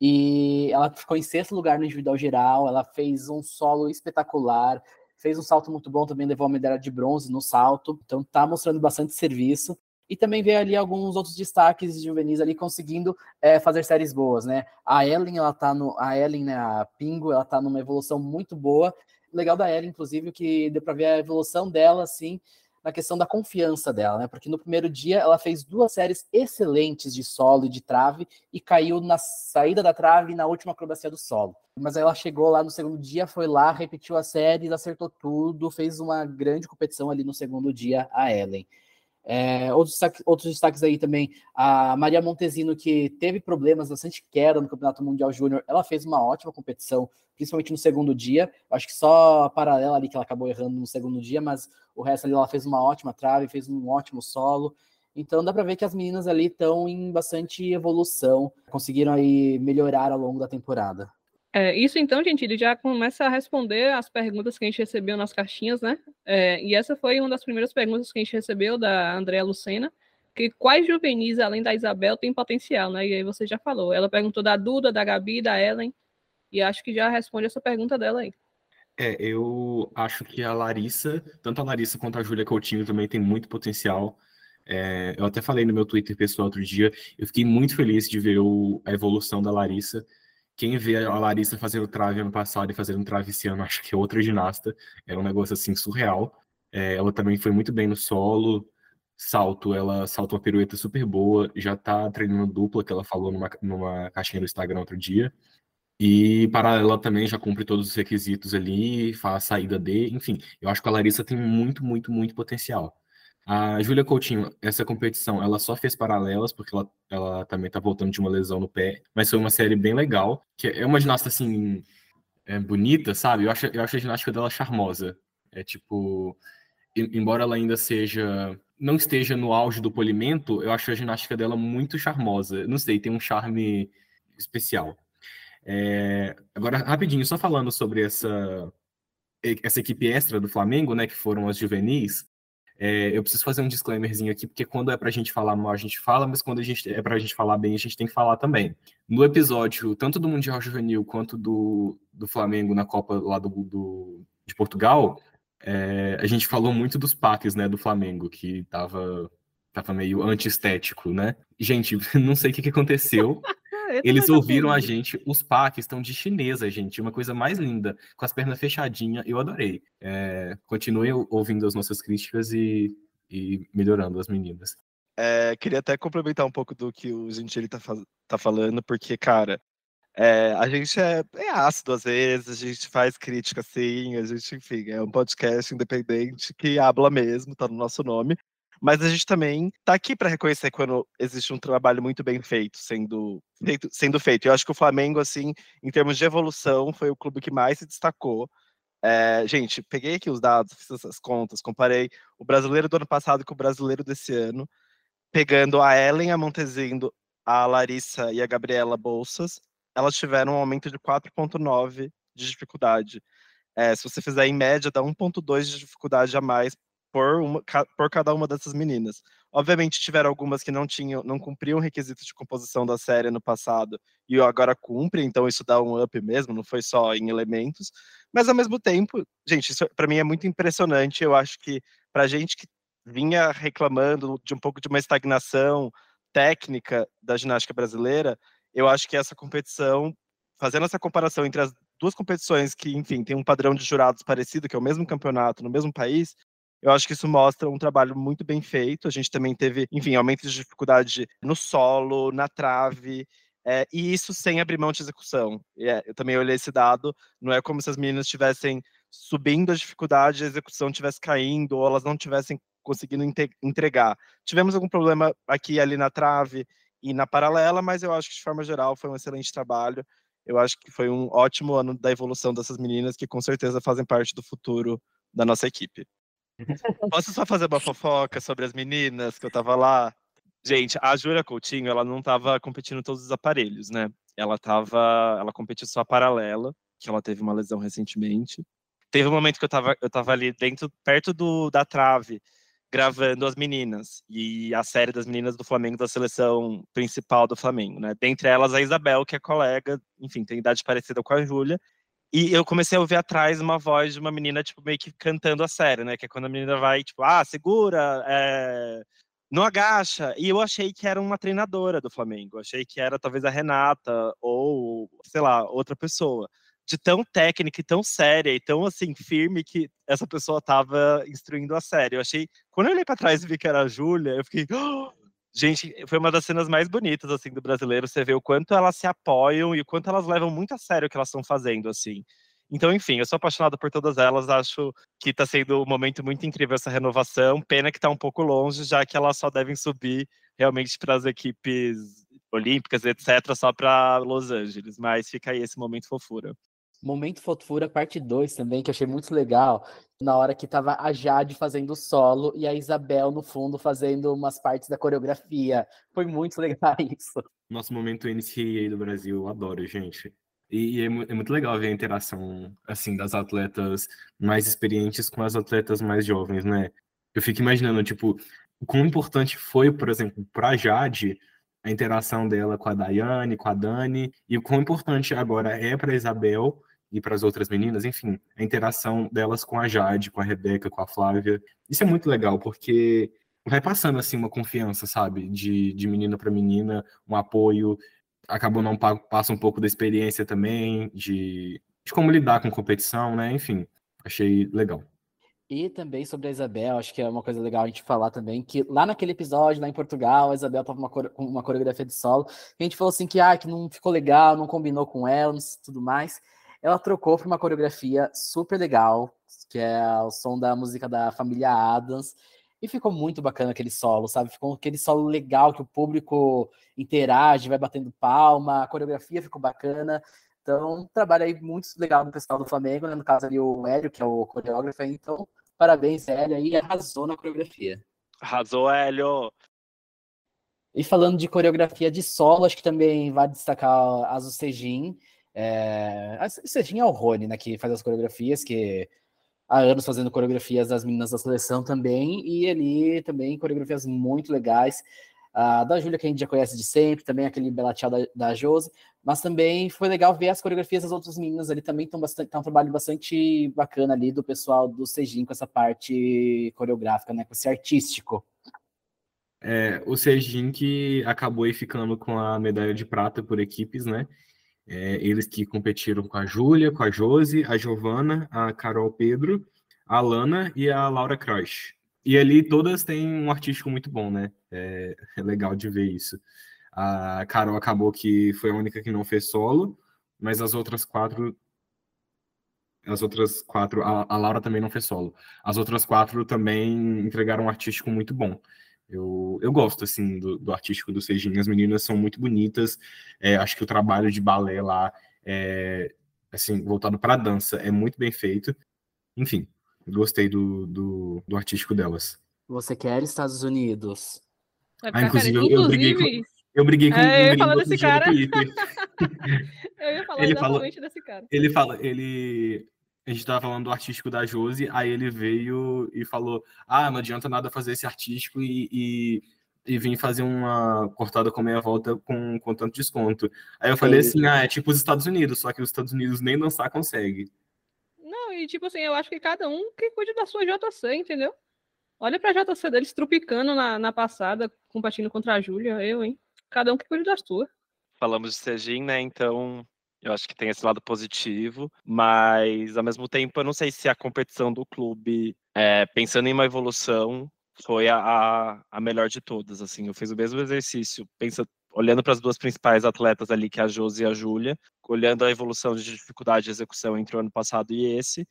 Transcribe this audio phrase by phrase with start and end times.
[0.00, 4.80] E ela ficou em sexto lugar no individual geral, ela fez um solo espetacular,
[5.18, 8.46] fez um salto muito bom também, levou a medalha de bronze no salto, então tá
[8.46, 9.76] mostrando bastante serviço.
[10.08, 14.46] E também veio ali alguns outros destaques de juvenis ali conseguindo é, fazer séries boas,
[14.46, 14.64] né?
[14.86, 15.94] A Ellen, ela tá no.
[15.98, 16.56] A Ellen, né?
[16.56, 18.94] A Pingo, ela tá numa evolução muito boa.
[19.30, 22.40] Legal da Ellen, inclusive, que deu para ver a evolução dela, assim,
[22.88, 24.26] na questão da confiança dela, né?
[24.26, 28.58] Porque no primeiro dia ela fez duas séries excelentes de solo e de trave e
[28.58, 31.54] caiu na saída da trave e na última acrobacia do solo.
[31.78, 36.00] Mas ela chegou lá no segundo dia, foi lá, repetiu a série, acertou tudo, fez
[36.00, 38.66] uma grande competição ali no segundo dia, a Ellen.
[39.30, 44.58] É, outros, destaques, outros destaques aí também, a Maria Montesino, que teve problemas, bastante queda
[44.58, 48.50] no Campeonato Mundial Júnior, ela fez uma ótima competição, principalmente no segundo dia.
[48.70, 52.02] Acho que só a paralela ali que ela acabou errando no segundo dia, mas o
[52.02, 54.74] resto ali ela fez uma ótima trave, fez um ótimo solo.
[55.14, 60.10] Então dá para ver que as meninas ali estão em bastante evolução, conseguiram aí melhorar
[60.10, 61.06] ao longo da temporada.
[61.52, 65.16] É, isso então, gente, ele já começa a responder as perguntas que a gente recebeu
[65.16, 65.98] nas caixinhas, né?
[66.30, 69.90] É, e essa foi uma das primeiras perguntas que a gente recebeu da Andréa Lucena,
[70.36, 73.08] que quais juvenis, além da Isabel, tem potencial, né?
[73.08, 73.94] E aí você já falou.
[73.94, 75.92] Ela perguntou da Duda, da Gabi, da Ellen,
[76.52, 78.32] e acho que já responde essa pergunta dela aí.
[78.98, 83.18] É, eu acho que a Larissa, tanto a Larissa quanto a Júlia Coutinho também tem
[83.18, 84.18] muito potencial.
[84.66, 88.20] É, eu até falei no meu Twitter pessoal outro dia, eu fiquei muito feliz de
[88.20, 90.04] ver o, a evolução da Larissa
[90.58, 93.94] quem vê a Larissa fazendo trave ano passado e fazendo trave esse ano, acho que
[93.94, 94.76] é outra ginasta.
[95.06, 96.34] É um negócio assim surreal.
[96.72, 98.68] É, ela também foi muito bem no solo,
[99.16, 103.48] salto, ela salta uma pirueta super boa, já tá treinando dupla, que ela falou numa,
[103.62, 105.32] numa caixinha do Instagram outro dia.
[106.00, 110.68] E paralela também já cumpre todos os requisitos ali, faz a saída D, enfim, eu
[110.68, 112.96] acho que a Larissa tem muito, muito, muito potencial.
[113.50, 118.12] A Júlia Coutinho, essa competição, ela só fez paralelas, porque ela, ela também tá voltando
[118.12, 121.30] de uma lesão no pé, mas foi uma série bem legal, que é uma ginasta,
[121.30, 121.82] assim,
[122.44, 123.44] é, bonita, sabe?
[123.44, 125.18] Eu acho, eu acho a ginástica dela charmosa.
[125.50, 126.36] É tipo,
[126.94, 131.56] embora ela ainda seja, não esteja no auge do polimento, eu acho a ginástica dela
[131.56, 132.66] muito charmosa.
[132.66, 133.90] Não sei, tem um charme
[134.36, 134.94] especial.
[135.64, 138.70] É, agora, rapidinho, só falando sobre essa
[139.62, 142.28] essa equipe extra do Flamengo, né, que foram as juvenis,
[142.78, 145.76] é, eu preciso fazer um disclaimerzinho aqui, porque quando é pra gente falar mal, a
[145.76, 148.12] gente fala, mas quando a gente, é pra gente falar bem, a gente tem que
[148.12, 148.76] falar também.
[149.08, 154.22] No episódio, tanto do Mundial Juvenil quanto do, do Flamengo na Copa lá do, do
[154.46, 155.20] de Portugal,
[155.60, 159.28] é, a gente falou muito dos paques, né, do Flamengo, que tava,
[159.72, 161.34] tava meio anti-estético, né?
[161.58, 163.42] Gente, não sei o que, que aconteceu.
[164.04, 168.24] Eles ouviram a gente, os packs estão de chinesa, gente, uma coisa mais linda, com
[168.24, 169.82] as pernas fechadinhas, eu adorei.
[170.00, 172.96] É, continuem ouvindo as nossas críticas e,
[173.30, 174.76] e melhorando as meninas.
[175.16, 177.80] É, queria até complementar um pouco do que o Gentili tá,
[178.28, 179.60] tá falando, porque, cara,
[180.20, 184.56] é, a gente é, é, ácido às vezes, a gente faz crítica assim, a gente,
[184.56, 188.36] enfim, é um podcast independente que habla mesmo, tá no nosso nome.
[188.80, 192.78] Mas a gente também está aqui para reconhecer quando existe um trabalho muito bem feito
[192.78, 194.46] sendo, feito sendo feito.
[194.46, 197.78] Eu acho que o Flamengo, assim, em termos de evolução, foi o clube que mais
[197.78, 198.48] se destacou.
[199.02, 202.08] É, gente, peguei aqui os dados, fiz essas contas, comparei
[202.38, 204.68] o brasileiro do ano passado com o brasileiro desse ano,
[205.32, 206.38] pegando a Ellen, a
[207.46, 209.60] a Larissa e a Gabriela Bolsas,
[209.96, 213.22] elas tiveram um aumento de 4,9 de dificuldade.
[213.76, 216.76] É, se você fizer em média, dá 1,2 de dificuldade a mais
[217.12, 217.62] por, uma,
[217.96, 219.22] por cada uma dessas meninas.
[219.52, 223.98] Obviamente tiveram algumas que não tinham, não cumpriam requisitos de composição da série no passado
[224.28, 227.90] e agora cumprem, então isso dá um up mesmo, não foi só em elementos.
[228.32, 231.24] Mas ao mesmo tempo, gente, isso para mim é muito impressionante.
[231.24, 231.80] Eu acho que
[232.12, 232.66] para gente que
[233.06, 235.90] vinha reclamando de um pouco de uma estagnação
[236.32, 238.38] técnica da ginástica brasileira,
[238.74, 240.14] eu acho que essa competição,
[240.58, 244.68] fazendo essa comparação entre as duas competições que, enfim, tem um padrão de jurados parecido,
[244.68, 246.36] que é o mesmo campeonato no mesmo país,
[246.82, 249.08] eu acho que isso mostra um trabalho muito bem feito.
[249.08, 253.26] A gente também teve, enfim, aumento de dificuldade no solo, na trave,
[253.66, 255.60] é, e isso sem abrir mão de execução.
[255.78, 259.74] É, eu também olhei esse dado, não é como se as meninas estivessem subindo a
[259.74, 263.24] dificuldade, a execução estivesse caindo, ou elas não estivessem conseguindo
[263.62, 264.16] entregar.
[264.44, 266.66] Tivemos algum problema aqui e ali na trave
[267.02, 270.04] e na paralela, mas eu acho que de forma geral foi um excelente trabalho.
[270.46, 274.04] Eu acho que foi um ótimo ano da evolução dessas meninas que com certeza fazem
[274.04, 275.00] parte do futuro
[275.32, 276.06] da nossa equipe.
[277.10, 280.14] Posso só fazer uma fofoca sobre as meninas que eu tava lá?
[280.64, 284.08] Gente, a Júlia Coutinho, ela não tava competindo todos os aparelhos, né?
[284.36, 288.62] Ela tava, ela competiu só a paralela, que ela teve uma lesão recentemente.
[289.10, 292.40] Teve um momento que eu tava, eu tava ali dentro, perto do, da trave,
[292.92, 298.00] gravando as meninas e a série das meninas do Flamengo da seleção principal do Flamengo,
[298.00, 298.14] né?
[298.20, 301.78] Dentre elas a Isabel, que é colega, enfim, tem idade parecida com a Júlia,
[302.32, 305.62] e eu comecei a ouvir atrás uma voz de uma menina, tipo, meio que cantando
[305.62, 306.16] a série, né?
[306.16, 309.02] Que é quando a menina vai, tipo, ah, segura, é...
[309.50, 310.34] não agacha.
[310.36, 312.58] E eu achei que era uma treinadora do Flamengo.
[312.58, 316.48] Achei que era talvez a Renata ou, sei lá, outra pessoa.
[316.86, 321.74] De tão técnica e tão séria e tão, assim, firme que essa pessoa tava instruindo
[321.74, 322.16] a série.
[322.16, 322.48] Eu achei...
[322.70, 324.66] Quando eu olhei pra trás e vi que era a Júlia, eu fiquei...
[324.74, 325.12] Oh!
[325.54, 328.06] Gente, foi uma das cenas mais bonitas, assim, do brasileiro.
[328.06, 331.06] Você vê o quanto elas se apoiam e o quanto elas levam muito a sério
[331.06, 332.22] o que elas estão fazendo, assim.
[332.70, 334.48] Então, enfim, eu sou apaixonado por todas elas.
[334.48, 337.60] Acho que está sendo um momento muito incrível essa renovação.
[337.62, 340.28] Pena que está um pouco longe, já que elas só devem subir
[340.58, 341.96] realmente para as equipes
[342.52, 344.98] olímpicas, etc., só para Los Angeles.
[344.98, 346.52] Mas fica aí esse momento fofura.
[347.02, 349.86] Momento Fofura, parte 2 também, que achei muito legal.
[350.20, 354.60] Na hora que tava a Jade fazendo solo e a Isabel no fundo fazendo umas
[354.60, 355.86] partes da coreografia.
[356.12, 357.42] Foi muito legal isso.
[357.70, 360.34] Nosso momento NCAA do Brasil, eu adoro, gente.
[360.70, 364.06] E, é, é, muito legal ver a interação, assim, das atletas
[364.38, 366.90] mais experientes com as atletas mais jovens, né?
[367.34, 368.36] Eu fico imaginando, tipo,
[368.80, 371.38] o quão importante foi, por exemplo, para Jade
[371.82, 375.96] a interação dela com a Daiane, com a Dani, e o quão importante agora é
[375.96, 380.40] para Isabel e para as outras meninas, enfim, a interação delas com a Jade, com
[380.40, 381.62] a Rebeca, com a Flávia.
[381.88, 383.32] Isso é muito legal, porque
[383.66, 385.48] vai passando assim uma confiança, sabe?
[385.48, 387.98] De, de menina para menina, um apoio.
[388.46, 393.52] Acabou não passa um pouco da experiência também, de, de como lidar com competição, né?
[393.52, 393.86] Enfim,
[394.24, 395.02] achei legal.
[395.70, 398.62] E também sobre a Isabel, acho que é uma coisa legal a gente falar também,
[398.62, 402.46] que lá naquele episódio, lá em Portugal, a Isabel tava com uma, coreografia de solo,
[402.48, 405.52] a gente falou assim que, ah, que não ficou legal, não combinou com ela,
[405.84, 406.40] tudo mais
[406.82, 409.34] ela trocou para uma coreografia super legal,
[409.68, 412.34] que é o som da música da família Adams.
[412.80, 414.50] E ficou muito bacana aquele solo, sabe?
[414.50, 420.22] Ficou aquele solo legal que o público interage, vai batendo palma, a coreografia ficou bacana.
[420.62, 423.14] Então, um trabalho aí muito legal do pessoal do Flamengo, né?
[423.14, 425.02] No caso ali o Hélio, que é o coreógrafo.
[425.02, 428.00] Então, parabéns, Hélio, aí arrasou na coreografia.
[428.40, 429.50] Arrasou, Hélio!
[430.94, 435.18] E falando de coreografia de solo, acho que também vai destacar a Azu Sejin,
[435.60, 439.08] é, Serginho é o Rony, né, que faz as coreografias, que
[439.68, 445.02] há anos fazendo coreografias das meninas da seleção também, e ali também coreografias muito legais.
[445.52, 448.18] A da Júlia, que a gente já conhece de sempre, também aquele Bela Tchau da,
[448.36, 448.88] da Josi,
[449.24, 452.60] mas também foi legal ver as coreografias das outras meninas ali também, estão bastante, tá
[452.60, 457.52] um trabalho bastante bacana ali do pessoal do Sejin com essa parte coreográfica, né, com
[457.52, 458.46] esse artístico.
[459.60, 464.28] É, o Sejin que acabou aí ficando com a medalha de prata por equipes, né?
[464.88, 469.66] É, eles que competiram com a Júlia, com a Josi, a Giovana, a Carol Pedro,
[470.06, 471.94] a Lana e a Laura Crush.
[472.24, 474.50] E ali todas têm um artístico muito bom, né?
[474.70, 476.40] É, é, legal de ver isso.
[476.92, 479.98] A Carol acabou que foi a única que não fez solo,
[480.40, 481.56] mas as outras quatro.
[483.06, 484.02] As outras quatro.
[484.02, 485.34] A, a Laura também não fez solo.
[485.62, 488.60] As outras quatro também entregaram um artístico muito bom.
[489.08, 491.58] Eu, eu gosto, assim, do, do artístico do Sejinho.
[491.58, 492.98] As meninas são muito bonitas.
[493.40, 495.12] É, acho que o trabalho de balé lá,
[495.44, 496.14] é,
[496.52, 498.76] assim, voltado para a dança, é muito bem feito.
[499.36, 499.66] Enfim,
[500.06, 502.38] gostei do, do, do artístico delas.
[502.68, 504.42] Você quer Estados Unidos?
[505.02, 507.74] É, Ah, inclusive, eu, inclusive, eu briguei com, eu briguei com É, eu ia falar
[507.76, 508.26] desse cara.
[509.98, 511.46] Eu ia falar Ele falou- exatamente desse cara.
[511.50, 512.86] Ele fala, ele.
[513.28, 517.18] A gente tava falando do artístico da Josi, aí ele veio e falou: Ah, não
[517.18, 519.42] adianta nada fazer esse artístico e, e,
[519.84, 523.50] e vir fazer uma cortada com meia volta com, com tanto desconto.
[523.78, 524.28] Aí eu falei Sim.
[524.30, 527.52] assim: Ah, é tipo os Estados Unidos, só que os Estados Unidos nem dançar consegue.
[528.18, 531.52] Não, e tipo assim, eu acho que cada um que cuide da sua JC, entendeu?
[532.18, 536.38] Olha pra JC deles trupicando na, na passada, competindo contra a Júlia, eu, hein?
[536.70, 537.68] Cada um que cuide da sua.
[538.16, 539.20] Falamos de Sejin, né?
[539.20, 539.86] Então,
[540.22, 544.08] eu acho que tem esse lado positivo, mas ao mesmo tempo, eu não sei se
[544.08, 547.50] a competição do clube, é, pensando em uma evolução,
[547.84, 549.80] foi a, a, melhor de todas.
[549.80, 553.80] Assim, eu fiz o mesmo exercício, pensa, olhando para as duas principais atletas ali, que
[553.80, 554.76] é a Josi e a Júlia,
[555.08, 558.46] olhando a evolução de dificuldade de execução entre o ano passado e esse,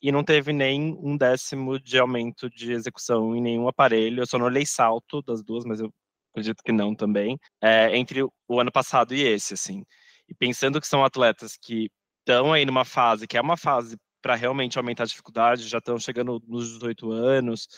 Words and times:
e 0.00 0.12
não 0.12 0.22
teve 0.22 0.52
nem 0.52 0.96
um 1.02 1.16
décimo 1.16 1.80
de 1.80 1.98
aumento 1.98 2.48
de 2.50 2.72
execução 2.72 3.34
em 3.34 3.40
nenhum 3.40 3.68
aparelho. 3.68 4.22
Eu 4.22 4.26
só 4.26 4.38
não 4.38 4.46
olhei 4.46 4.64
salto 4.64 5.22
das 5.22 5.42
duas, 5.42 5.64
mas 5.64 5.80
eu 5.80 5.92
acredito 6.32 6.62
que 6.62 6.72
não 6.72 6.94
também, 6.94 7.38
é, 7.60 7.96
entre 7.96 8.22
o 8.22 8.60
ano 8.60 8.70
passado 8.70 9.14
e 9.14 9.22
esse, 9.22 9.54
assim. 9.54 9.84
E 10.28 10.34
pensando 10.34 10.80
que 10.80 10.86
são 10.86 11.04
atletas 11.04 11.56
que 11.56 11.90
estão 12.20 12.52
aí 12.52 12.64
numa 12.66 12.84
fase, 12.84 13.26
que 13.26 13.36
é 13.36 13.40
uma 13.40 13.56
fase 13.56 13.96
para 14.20 14.34
realmente 14.34 14.76
aumentar 14.76 15.04
a 15.04 15.06
dificuldade, 15.06 15.68
já 15.68 15.78
estão 15.78 15.98
chegando 15.98 16.42
nos 16.46 16.74
18 16.74 17.10
anos, 17.12 17.68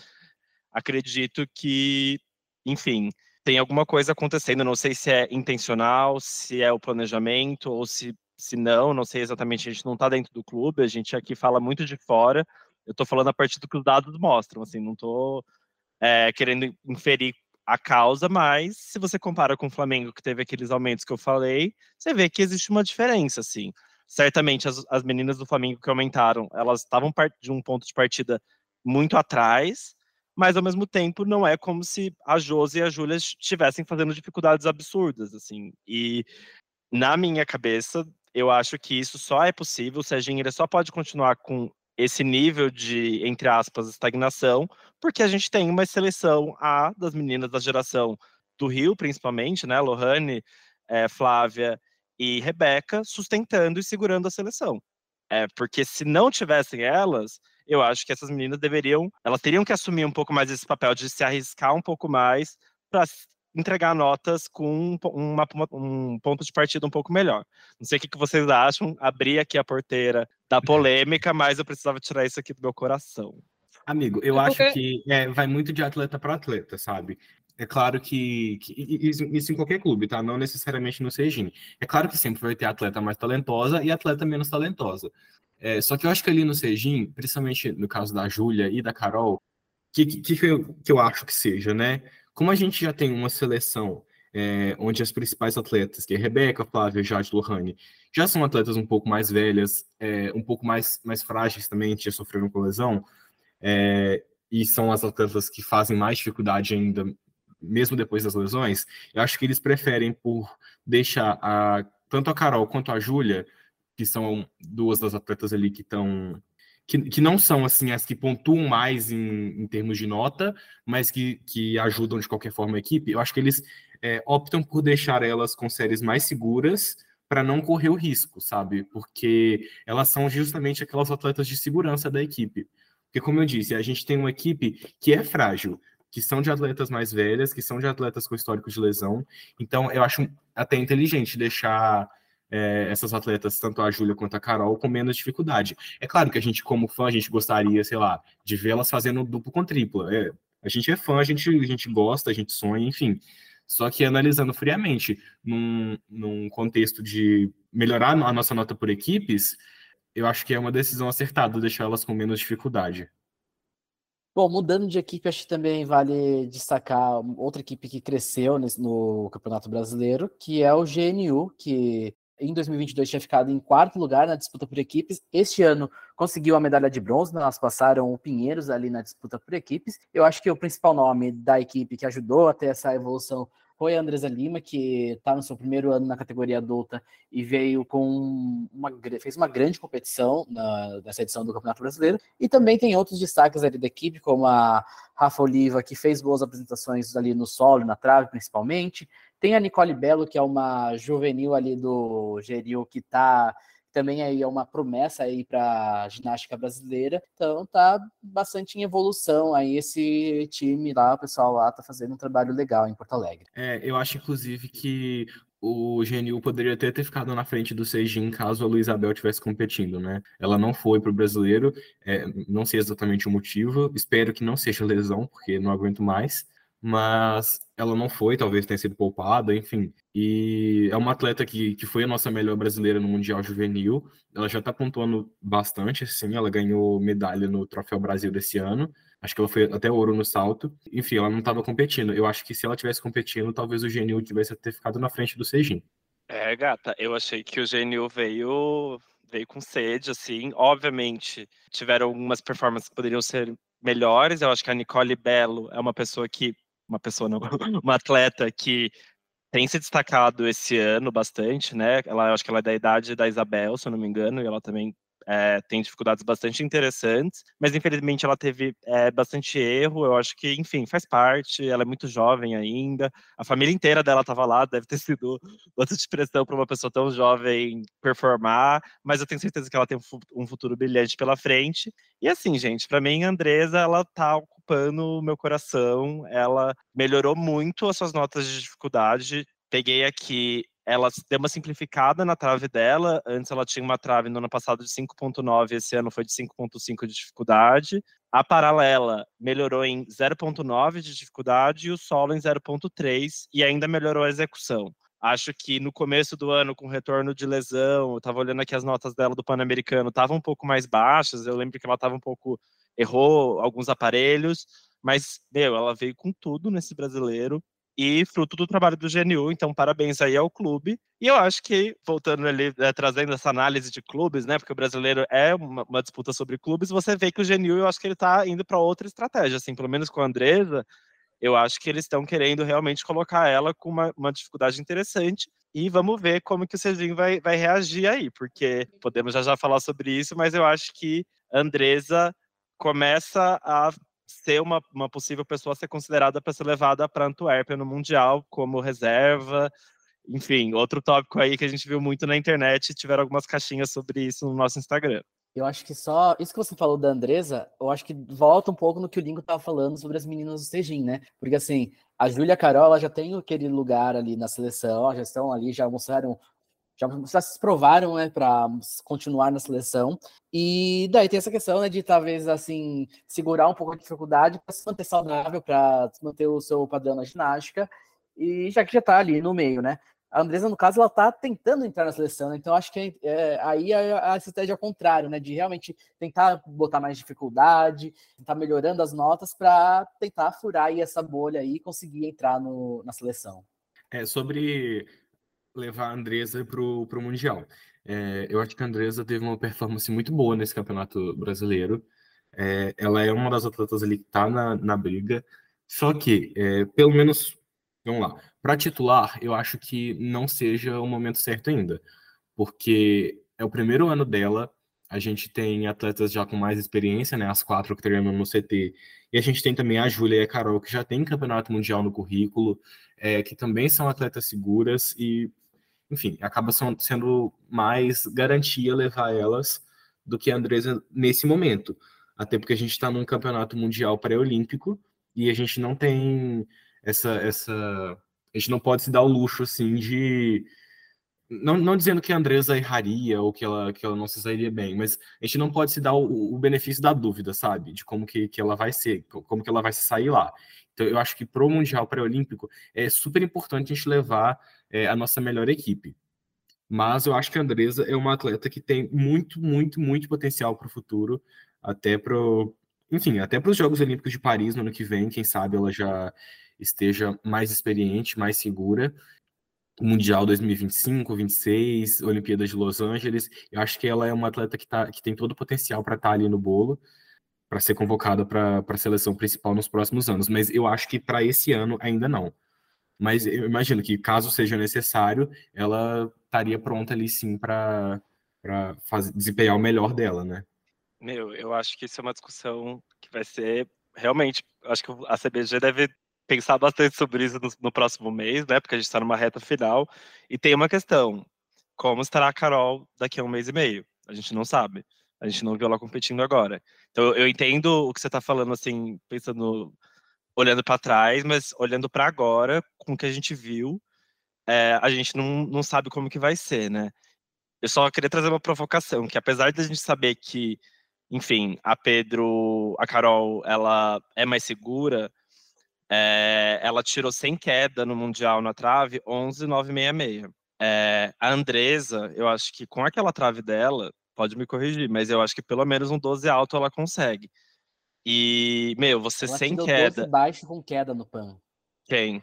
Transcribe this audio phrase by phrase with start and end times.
[0.73, 2.19] acredito que,
[2.65, 3.11] enfim,
[3.45, 8.15] tem alguma coisa acontecendo, não sei se é intencional, se é o planejamento, ou se,
[8.37, 11.35] se não, não sei exatamente, a gente não está dentro do clube, a gente aqui
[11.35, 12.47] fala muito de fora,
[12.87, 15.45] eu estou falando a partir do que os dados mostram, assim, não estou
[16.35, 17.35] querendo inferir
[17.71, 21.17] a causa, mas se você compara com o Flamengo, que teve aqueles aumentos que eu
[21.17, 23.73] falei, você vê que existe uma diferença, assim.
[24.09, 28.43] Certamente as, as meninas do Flamengo que aumentaram, elas estavam de um ponto de partida
[28.85, 29.95] muito atrás,
[30.35, 34.13] mas ao mesmo tempo não é como se a Josi e a Júlia estivessem fazendo
[34.13, 35.73] dificuldades absurdas, assim.
[35.87, 36.25] E
[36.91, 38.05] na minha cabeça,
[38.35, 41.71] eu acho que isso só é possível, o Serginho ele só pode continuar com
[42.03, 44.69] esse nível de, entre aspas, estagnação,
[45.01, 48.17] porque a gente tem uma seleção A das meninas da geração
[48.59, 49.81] do Rio, principalmente, né?
[49.81, 50.43] Lohane,
[50.89, 51.81] eh, Flávia
[52.19, 54.81] e Rebeca, sustentando e segurando a seleção.
[55.31, 59.73] É, porque se não tivessem elas, eu acho que essas meninas deveriam, elas teriam que
[59.73, 62.57] assumir um pouco mais esse papel de se arriscar um pouco mais
[62.91, 63.05] para
[63.55, 67.45] entregar notas com um, uma- um ponto de partida um pouco melhor.
[67.79, 70.61] Não sei o que, vocês acham, abri aqui a porteira da
[71.29, 73.39] polêmica, mas eu precisava tirar isso aqui do meu coração.
[73.87, 77.19] Amigo, eu É acho que é, vai muito de atleta para atleta, sabe?
[77.59, 80.23] É claro que, que isso, isso em qualquer clube, tá?
[80.23, 81.53] Não necessariamente no Sejin.
[81.79, 85.11] É claro que sempre vai ter atleta mais talentosa e atleta menos talentosa.
[85.59, 88.81] É, só que eu acho que ali no Sejin, principalmente no caso da Júlia e
[88.81, 89.41] da Carol, o
[89.93, 92.03] que, que, que, eu, que eu acho que seja, né?
[92.41, 96.65] Como a gente já tem uma seleção é, onde as principais atletas, que é Rebeca,
[96.65, 97.77] Flávia, Jade, Lohane,
[98.17, 102.05] já são atletas um pouco mais velhas, é, um pouco mais, mais frágeis também, que
[102.05, 103.05] já sofreram com lesão,
[103.61, 107.05] é, e são as atletas que fazem mais dificuldade ainda,
[107.61, 110.51] mesmo depois das lesões, eu acho que eles preferem por
[110.87, 113.47] deixar a, tanto a Carol quanto a Júlia,
[113.95, 116.43] que são duas das atletas ali que estão.
[116.91, 120.53] Que, que não são assim as que pontuam mais em, em termos de nota,
[120.85, 123.63] mas que, que ajudam de qualquer forma a equipe, eu acho que eles
[124.03, 126.97] é, optam por deixar elas com séries mais seguras
[127.29, 128.83] para não correr o risco, sabe?
[128.83, 132.67] Porque elas são justamente aquelas atletas de segurança da equipe.
[133.05, 136.51] Porque, como eu disse, a gente tem uma equipe que é frágil, que são de
[136.51, 139.25] atletas mais velhas, que são de atletas com histórico de lesão.
[139.61, 142.09] Então, eu acho até inteligente deixar
[142.51, 145.77] é, essas atletas, tanto a Júlia quanto a Carol, com menos dificuldade.
[146.01, 149.25] É claro que a gente, como fã, a gente gostaria, sei lá, de vê-las fazendo
[149.25, 150.15] duplo com tripla.
[150.15, 150.31] É,
[150.63, 153.21] a gente é fã, a gente, a gente gosta, a gente sonha, enfim.
[153.67, 159.57] Só que analisando friamente, num, num contexto de melhorar a nossa nota por equipes,
[160.15, 163.09] eu acho que é uma decisão acertada deixar elas com menos dificuldade.
[164.35, 169.69] Bom, mudando de equipe, acho que também vale destacar outra equipe que cresceu no Campeonato
[169.69, 174.67] Brasileiro, que é o GNU, que em 2022 tinha ficado em quarto lugar na disputa
[174.67, 175.23] por equipes.
[175.33, 179.53] Este ano conseguiu a medalha de bronze, nós passaram o Pinheiros ali na disputa por
[179.55, 179.99] equipes.
[180.13, 183.49] Eu acho que o principal nome da equipe que ajudou a ter essa evolução
[183.81, 187.83] foi a Andresa Lima, que está no seu primeiro ano na categoria adulta e veio
[187.83, 192.19] com uma, fez uma grande competição na, nessa edição do Campeonato Brasileiro.
[192.39, 196.43] E também tem outros destaques ali da equipe, como a Rafa Oliva, que fez boas
[196.43, 199.09] apresentações ali no solo, na trave principalmente.
[199.41, 203.55] Tem a Nicole Belo, que é uma juvenil ali do Geril, que está
[203.93, 207.23] também aí é uma promessa aí para ginástica brasileira.
[207.35, 212.19] Então tá bastante em evolução aí esse time lá, o pessoal lá tá fazendo um
[212.19, 213.47] trabalho legal em Porto Alegre.
[213.55, 215.27] É, eu acho inclusive que
[215.61, 219.41] o GNU poderia até ter ficado na frente do Sejin caso a Luísa Abel tivesse
[219.41, 220.23] competindo, né?
[220.39, 221.73] Ela não foi para o brasileiro,
[222.05, 226.47] é, não sei exatamente o motivo, espero que não seja lesão, porque não aguento mais
[226.83, 229.93] mas ela não foi, talvez tenha sido poupada, enfim.
[230.15, 234.11] E é uma atleta que, que foi a nossa melhor brasileira no Mundial Juvenil.
[234.35, 238.91] Ela já está pontuando bastante, assim, ela ganhou medalha no Troféu Brasil desse ano.
[239.21, 240.73] Acho que ela foi até ouro no salto.
[240.91, 242.15] Enfim, ela não estava competindo.
[242.15, 245.37] Eu acho que se ela tivesse competindo, talvez o Genil tivesse ter ficado na frente
[245.37, 245.83] do Sejin.
[246.27, 248.99] É, gata, eu achei que o Genil veio
[249.31, 250.51] veio com sede, assim.
[250.55, 254.41] Obviamente, tiveram algumas performances que poderiam ser melhores.
[254.41, 256.55] Eu acho que a Nicole Belo é uma pessoa que
[256.91, 257.39] uma pessoa não,
[257.85, 258.91] uma atleta que
[259.53, 262.01] tem se destacado esse ano bastante, né?
[262.07, 264.47] Ela, acho que ela é da idade da Isabel, se eu não me engano, e
[264.47, 264.95] ela também
[265.31, 270.05] é, tem dificuldades bastante interessantes, mas infelizmente ela teve é, bastante erro.
[270.05, 271.69] Eu acho que, enfim, faz parte.
[271.69, 273.13] Ela é muito jovem ainda.
[273.39, 275.41] A família inteira dela estava lá, deve ter sido
[275.77, 279.97] bastante pressão para uma pessoa tão jovem performar, mas eu tenho certeza que ela tem
[280.35, 281.93] um futuro brilhante pela frente.
[282.21, 286.27] E assim, gente, para mim, a Andresa, ela tá ocupando o meu coração.
[286.27, 289.47] Ela melhorou muito as suas notas de dificuldade.
[289.71, 293.23] Peguei aqui ela deu uma simplificada na trave dela.
[293.25, 297.07] Antes ela tinha uma trave no ano passado de 5.9, esse ano foi de 5.5
[297.07, 298.03] de dificuldade.
[298.33, 304.25] A paralela melhorou em 0.9 de dificuldade e o solo em 0.3 e ainda melhorou
[304.25, 304.93] a execução.
[305.23, 308.83] Acho que no começo do ano, com retorno de lesão, eu estava olhando aqui as
[308.83, 311.47] notas dela do Pan-Americano, estavam um pouco mais baixas.
[311.47, 312.59] Eu lembro que ela estava um pouco.
[312.99, 314.67] errou alguns aparelhos,
[315.03, 317.63] mas, meu, ela veio com tudo nesse brasileiro
[318.03, 320.99] e fruto do trabalho do GNU, então parabéns aí ao clube.
[321.21, 324.77] E eu acho que, voltando ali, é, trazendo essa análise de clubes, né, porque o
[324.77, 328.07] brasileiro é uma, uma disputa sobre clubes, você vê que o GNU, eu acho que
[328.07, 330.83] ele está indo para outra estratégia, assim, pelo menos com a Andresa,
[331.43, 335.51] eu acho que eles estão querendo realmente colocar ela com uma, uma, dificuldade interessante.
[335.75, 339.57] E vamos ver como que o Serginho vai, vai reagir aí, porque podemos já já
[339.57, 342.35] falar sobre isso, mas eu acho que a Andresa
[342.79, 343.91] começa a
[344.31, 348.81] ser uma, uma possível pessoa ser considerada para ser levada para Antuérpia no Mundial como
[348.81, 349.71] reserva.
[350.29, 354.23] Enfim, outro tópico aí que a gente viu muito na internet, tiveram algumas caixinhas sobre
[354.23, 355.23] isso no nosso Instagram.
[355.55, 356.37] Eu acho que só.
[356.39, 359.23] Isso que você falou da Andresa, eu acho que volta um pouco no que o
[359.23, 361.21] Lingo estava falando sobre as meninas do Sejin, né?
[361.41, 365.73] Porque assim, a Júlia Carol já tem aquele lugar ali na seleção, já estão ali,
[365.73, 366.39] já mostraram
[367.01, 368.69] já, já se provaram né, para
[369.05, 370.19] continuar na seleção.
[370.53, 374.75] E daí tem essa questão né, de talvez assim segurar um pouco a dificuldade para
[374.75, 377.89] se manter saudável, para manter o seu padrão na ginástica,
[378.37, 379.99] e já que já está ali no meio, né?
[380.31, 382.57] A Andresa, no caso, ela está tentando entrar na seleção, né?
[382.57, 385.41] então acho que é, aí a, a estratégia é ao contrário, né?
[385.41, 391.21] De realmente tentar botar mais dificuldade, tentar melhorando as notas para tentar furar aí essa
[391.21, 393.65] bolha aí e conseguir entrar no, na seleção.
[394.13, 395.07] É, sobre
[395.81, 397.67] levar a Andresa para o Mundial.
[398.05, 402.05] É, eu acho que a Andresa teve uma performance muito boa nesse campeonato brasileiro.
[402.53, 405.45] É, ela é uma das atletas ali que está na, na briga.
[405.89, 407.57] Só que, é, pelo menos,
[408.05, 412.01] vamos lá, para titular, eu acho que não seja o momento certo ainda.
[412.57, 414.73] Porque é o primeiro ano dela,
[415.09, 417.47] a gente tem atletas já com mais experiência, né?
[417.47, 418.95] As quatro que treinam no CT.
[419.33, 422.03] E a gente tem também a Júlia e a Carol, que já tem campeonato mundial
[422.03, 422.81] no currículo,
[423.17, 425.15] é, que também são atletas seguras.
[425.19, 425.51] E
[426.11, 429.83] enfim, acaba sendo mais garantia levar elas
[430.27, 431.97] do que a Andresa nesse momento.
[432.37, 434.99] Até porque a gente está num campeonato mundial pré-olímpico
[435.37, 436.67] e a gente não tem
[437.03, 437.73] essa, essa.
[438.55, 440.65] A gente não pode se dar o luxo assim de.
[441.51, 444.71] Não, não dizendo que a Andresa erraria ou que ela, que ela não se sairia
[444.71, 447.93] bem, mas a gente não pode se dar o, o benefício da dúvida, sabe?
[447.93, 450.53] De como que, que ela vai ser, como que ela vai se sair lá.
[450.95, 454.59] Então, eu acho que para o Mundial Pré-Olímpico é super importante a gente levar
[454.89, 456.17] é, a nossa melhor equipe.
[456.89, 460.77] Mas eu acho que a Andresa é uma atleta que tem muito, muito, muito potencial
[460.77, 461.43] para o futuro,
[461.83, 462.35] até para
[463.11, 465.91] enfim, até para os Jogos Olímpicos de Paris no ano que vem, quem sabe ela
[465.91, 466.33] já
[466.79, 469.13] esteja mais experiente, mais segura.
[470.01, 473.51] Mundial 2025, 26, Olimpíadas de Los Angeles.
[473.71, 476.17] Eu acho que ela é uma atleta que, tá, que tem todo o potencial para
[476.17, 477.01] estar tá ali no bolo,
[477.69, 480.49] para ser convocada para a seleção principal nos próximos anos.
[480.49, 482.53] Mas eu acho que para esse ano ainda não.
[483.19, 488.21] Mas eu imagino que, caso seja necessário, ela estaria pronta ali sim para
[489.35, 490.65] desempenhar o melhor dela, né?
[491.21, 493.87] Meu, eu acho que isso é uma discussão que vai ser
[494.17, 494.65] realmente.
[494.85, 496.09] Acho que a CBG deve
[496.51, 498.81] pensar bastante sobre isso no, no próximo mês, né?
[498.81, 500.09] Porque a gente está numa reta final.
[500.49, 501.47] E tem uma questão:
[501.97, 504.05] como estará a Carol daqui a um mês e meio?
[504.29, 505.05] A gente não sabe.
[505.41, 506.83] A gente não viu ela competindo agora.
[507.11, 509.95] Então eu entendo o que você está falando, assim, pensando,
[510.57, 514.03] olhando para trás, mas olhando para agora, com o que a gente viu,
[514.69, 517.11] é, a gente não, não sabe como que vai ser, né?
[517.83, 520.79] Eu só queria trazer uma provocação, que apesar de a gente saber que
[521.31, 525.31] enfim, a Pedro, a Carol, ela é mais segura.
[526.11, 530.51] É, ela tirou sem queda no Mundial na trave 11,966.
[530.83, 535.41] É, a Andresa, eu acho que com aquela trave dela, pode me corrigir, mas eu
[535.41, 537.51] acho que pelo menos um 12 alto ela consegue.
[538.27, 540.23] E, meu, você ela sem queda.
[540.23, 541.57] 12 baixo com queda no PAN.
[542.05, 542.43] Quem?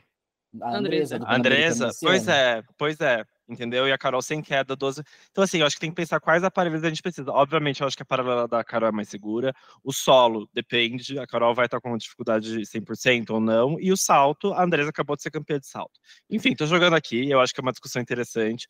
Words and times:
A 0.61 0.77
Andresa. 0.77 1.19
Andresa, 1.27 1.89
pois 2.01 2.27
é, 2.27 2.63
pois 2.77 3.01
é 3.01 3.25
entendeu? 3.47 3.87
E 3.87 3.91
a 3.91 3.97
Carol 3.97 4.21
sem 4.21 4.41
queda, 4.41 4.75
12. 4.75 5.01
Então, 5.31 5.43
assim, 5.43 5.59
eu 5.59 5.65
acho 5.65 5.75
que 5.75 5.79
tem 5.81 5.89
que 5.89 5.95
pensar 5.95 6.19
quais 6.19 6.43
aparelhos 6.43 6.83
a 6.83 6.89
gente 6.89 7.01
precisa. 7.01 7.31
Obviamente, 7.31 7.81
eu 7.81 7.87
acho 7.87 7.95
que 7.95 8.03
a 8.03 8.05
paralela 8.05 8.47
da 8.47 8.63
Carol 8.63 8.89
é 8.89 8.91
mais 8.91 9.09
segura. 9.09 9.53
O 9.83 9.93
solo 9.93 10.49
depende, 10.53 11.17
a 11.19 11.27
Carol 11.27 11.55
vai 11.55 11.65
estar 11.65 11.79
com 11.79 11.95
dificuldade 11.97 12.57
de 12.57 12.65
100% 12.65 13.29
ou 13.31 13.39
não. 13.39 13.79
E 13.79 13.91
o 13.91 13.97
salto, 13.97 14.53
a 14.53 14.63
Andresa 14.63 14.89
acabou 14.89 15.15
de 15.15 15.21
ser 15.23 15.31
campeã 15.31 15.59
de 15.59 15.67
salto. 15.67 15.99
Enfim, 16.29 16.55
tô 16.55 16.65
jogando 16.65 16.95
aqui, 16.95 17.29
eu 17.29 17.39
acho 17.39 17.53
que 17.53 17.59
é 17.59 17.63
uma 17.63 17.71
discussão 17.71 18.01
interessante. 18.01 18.67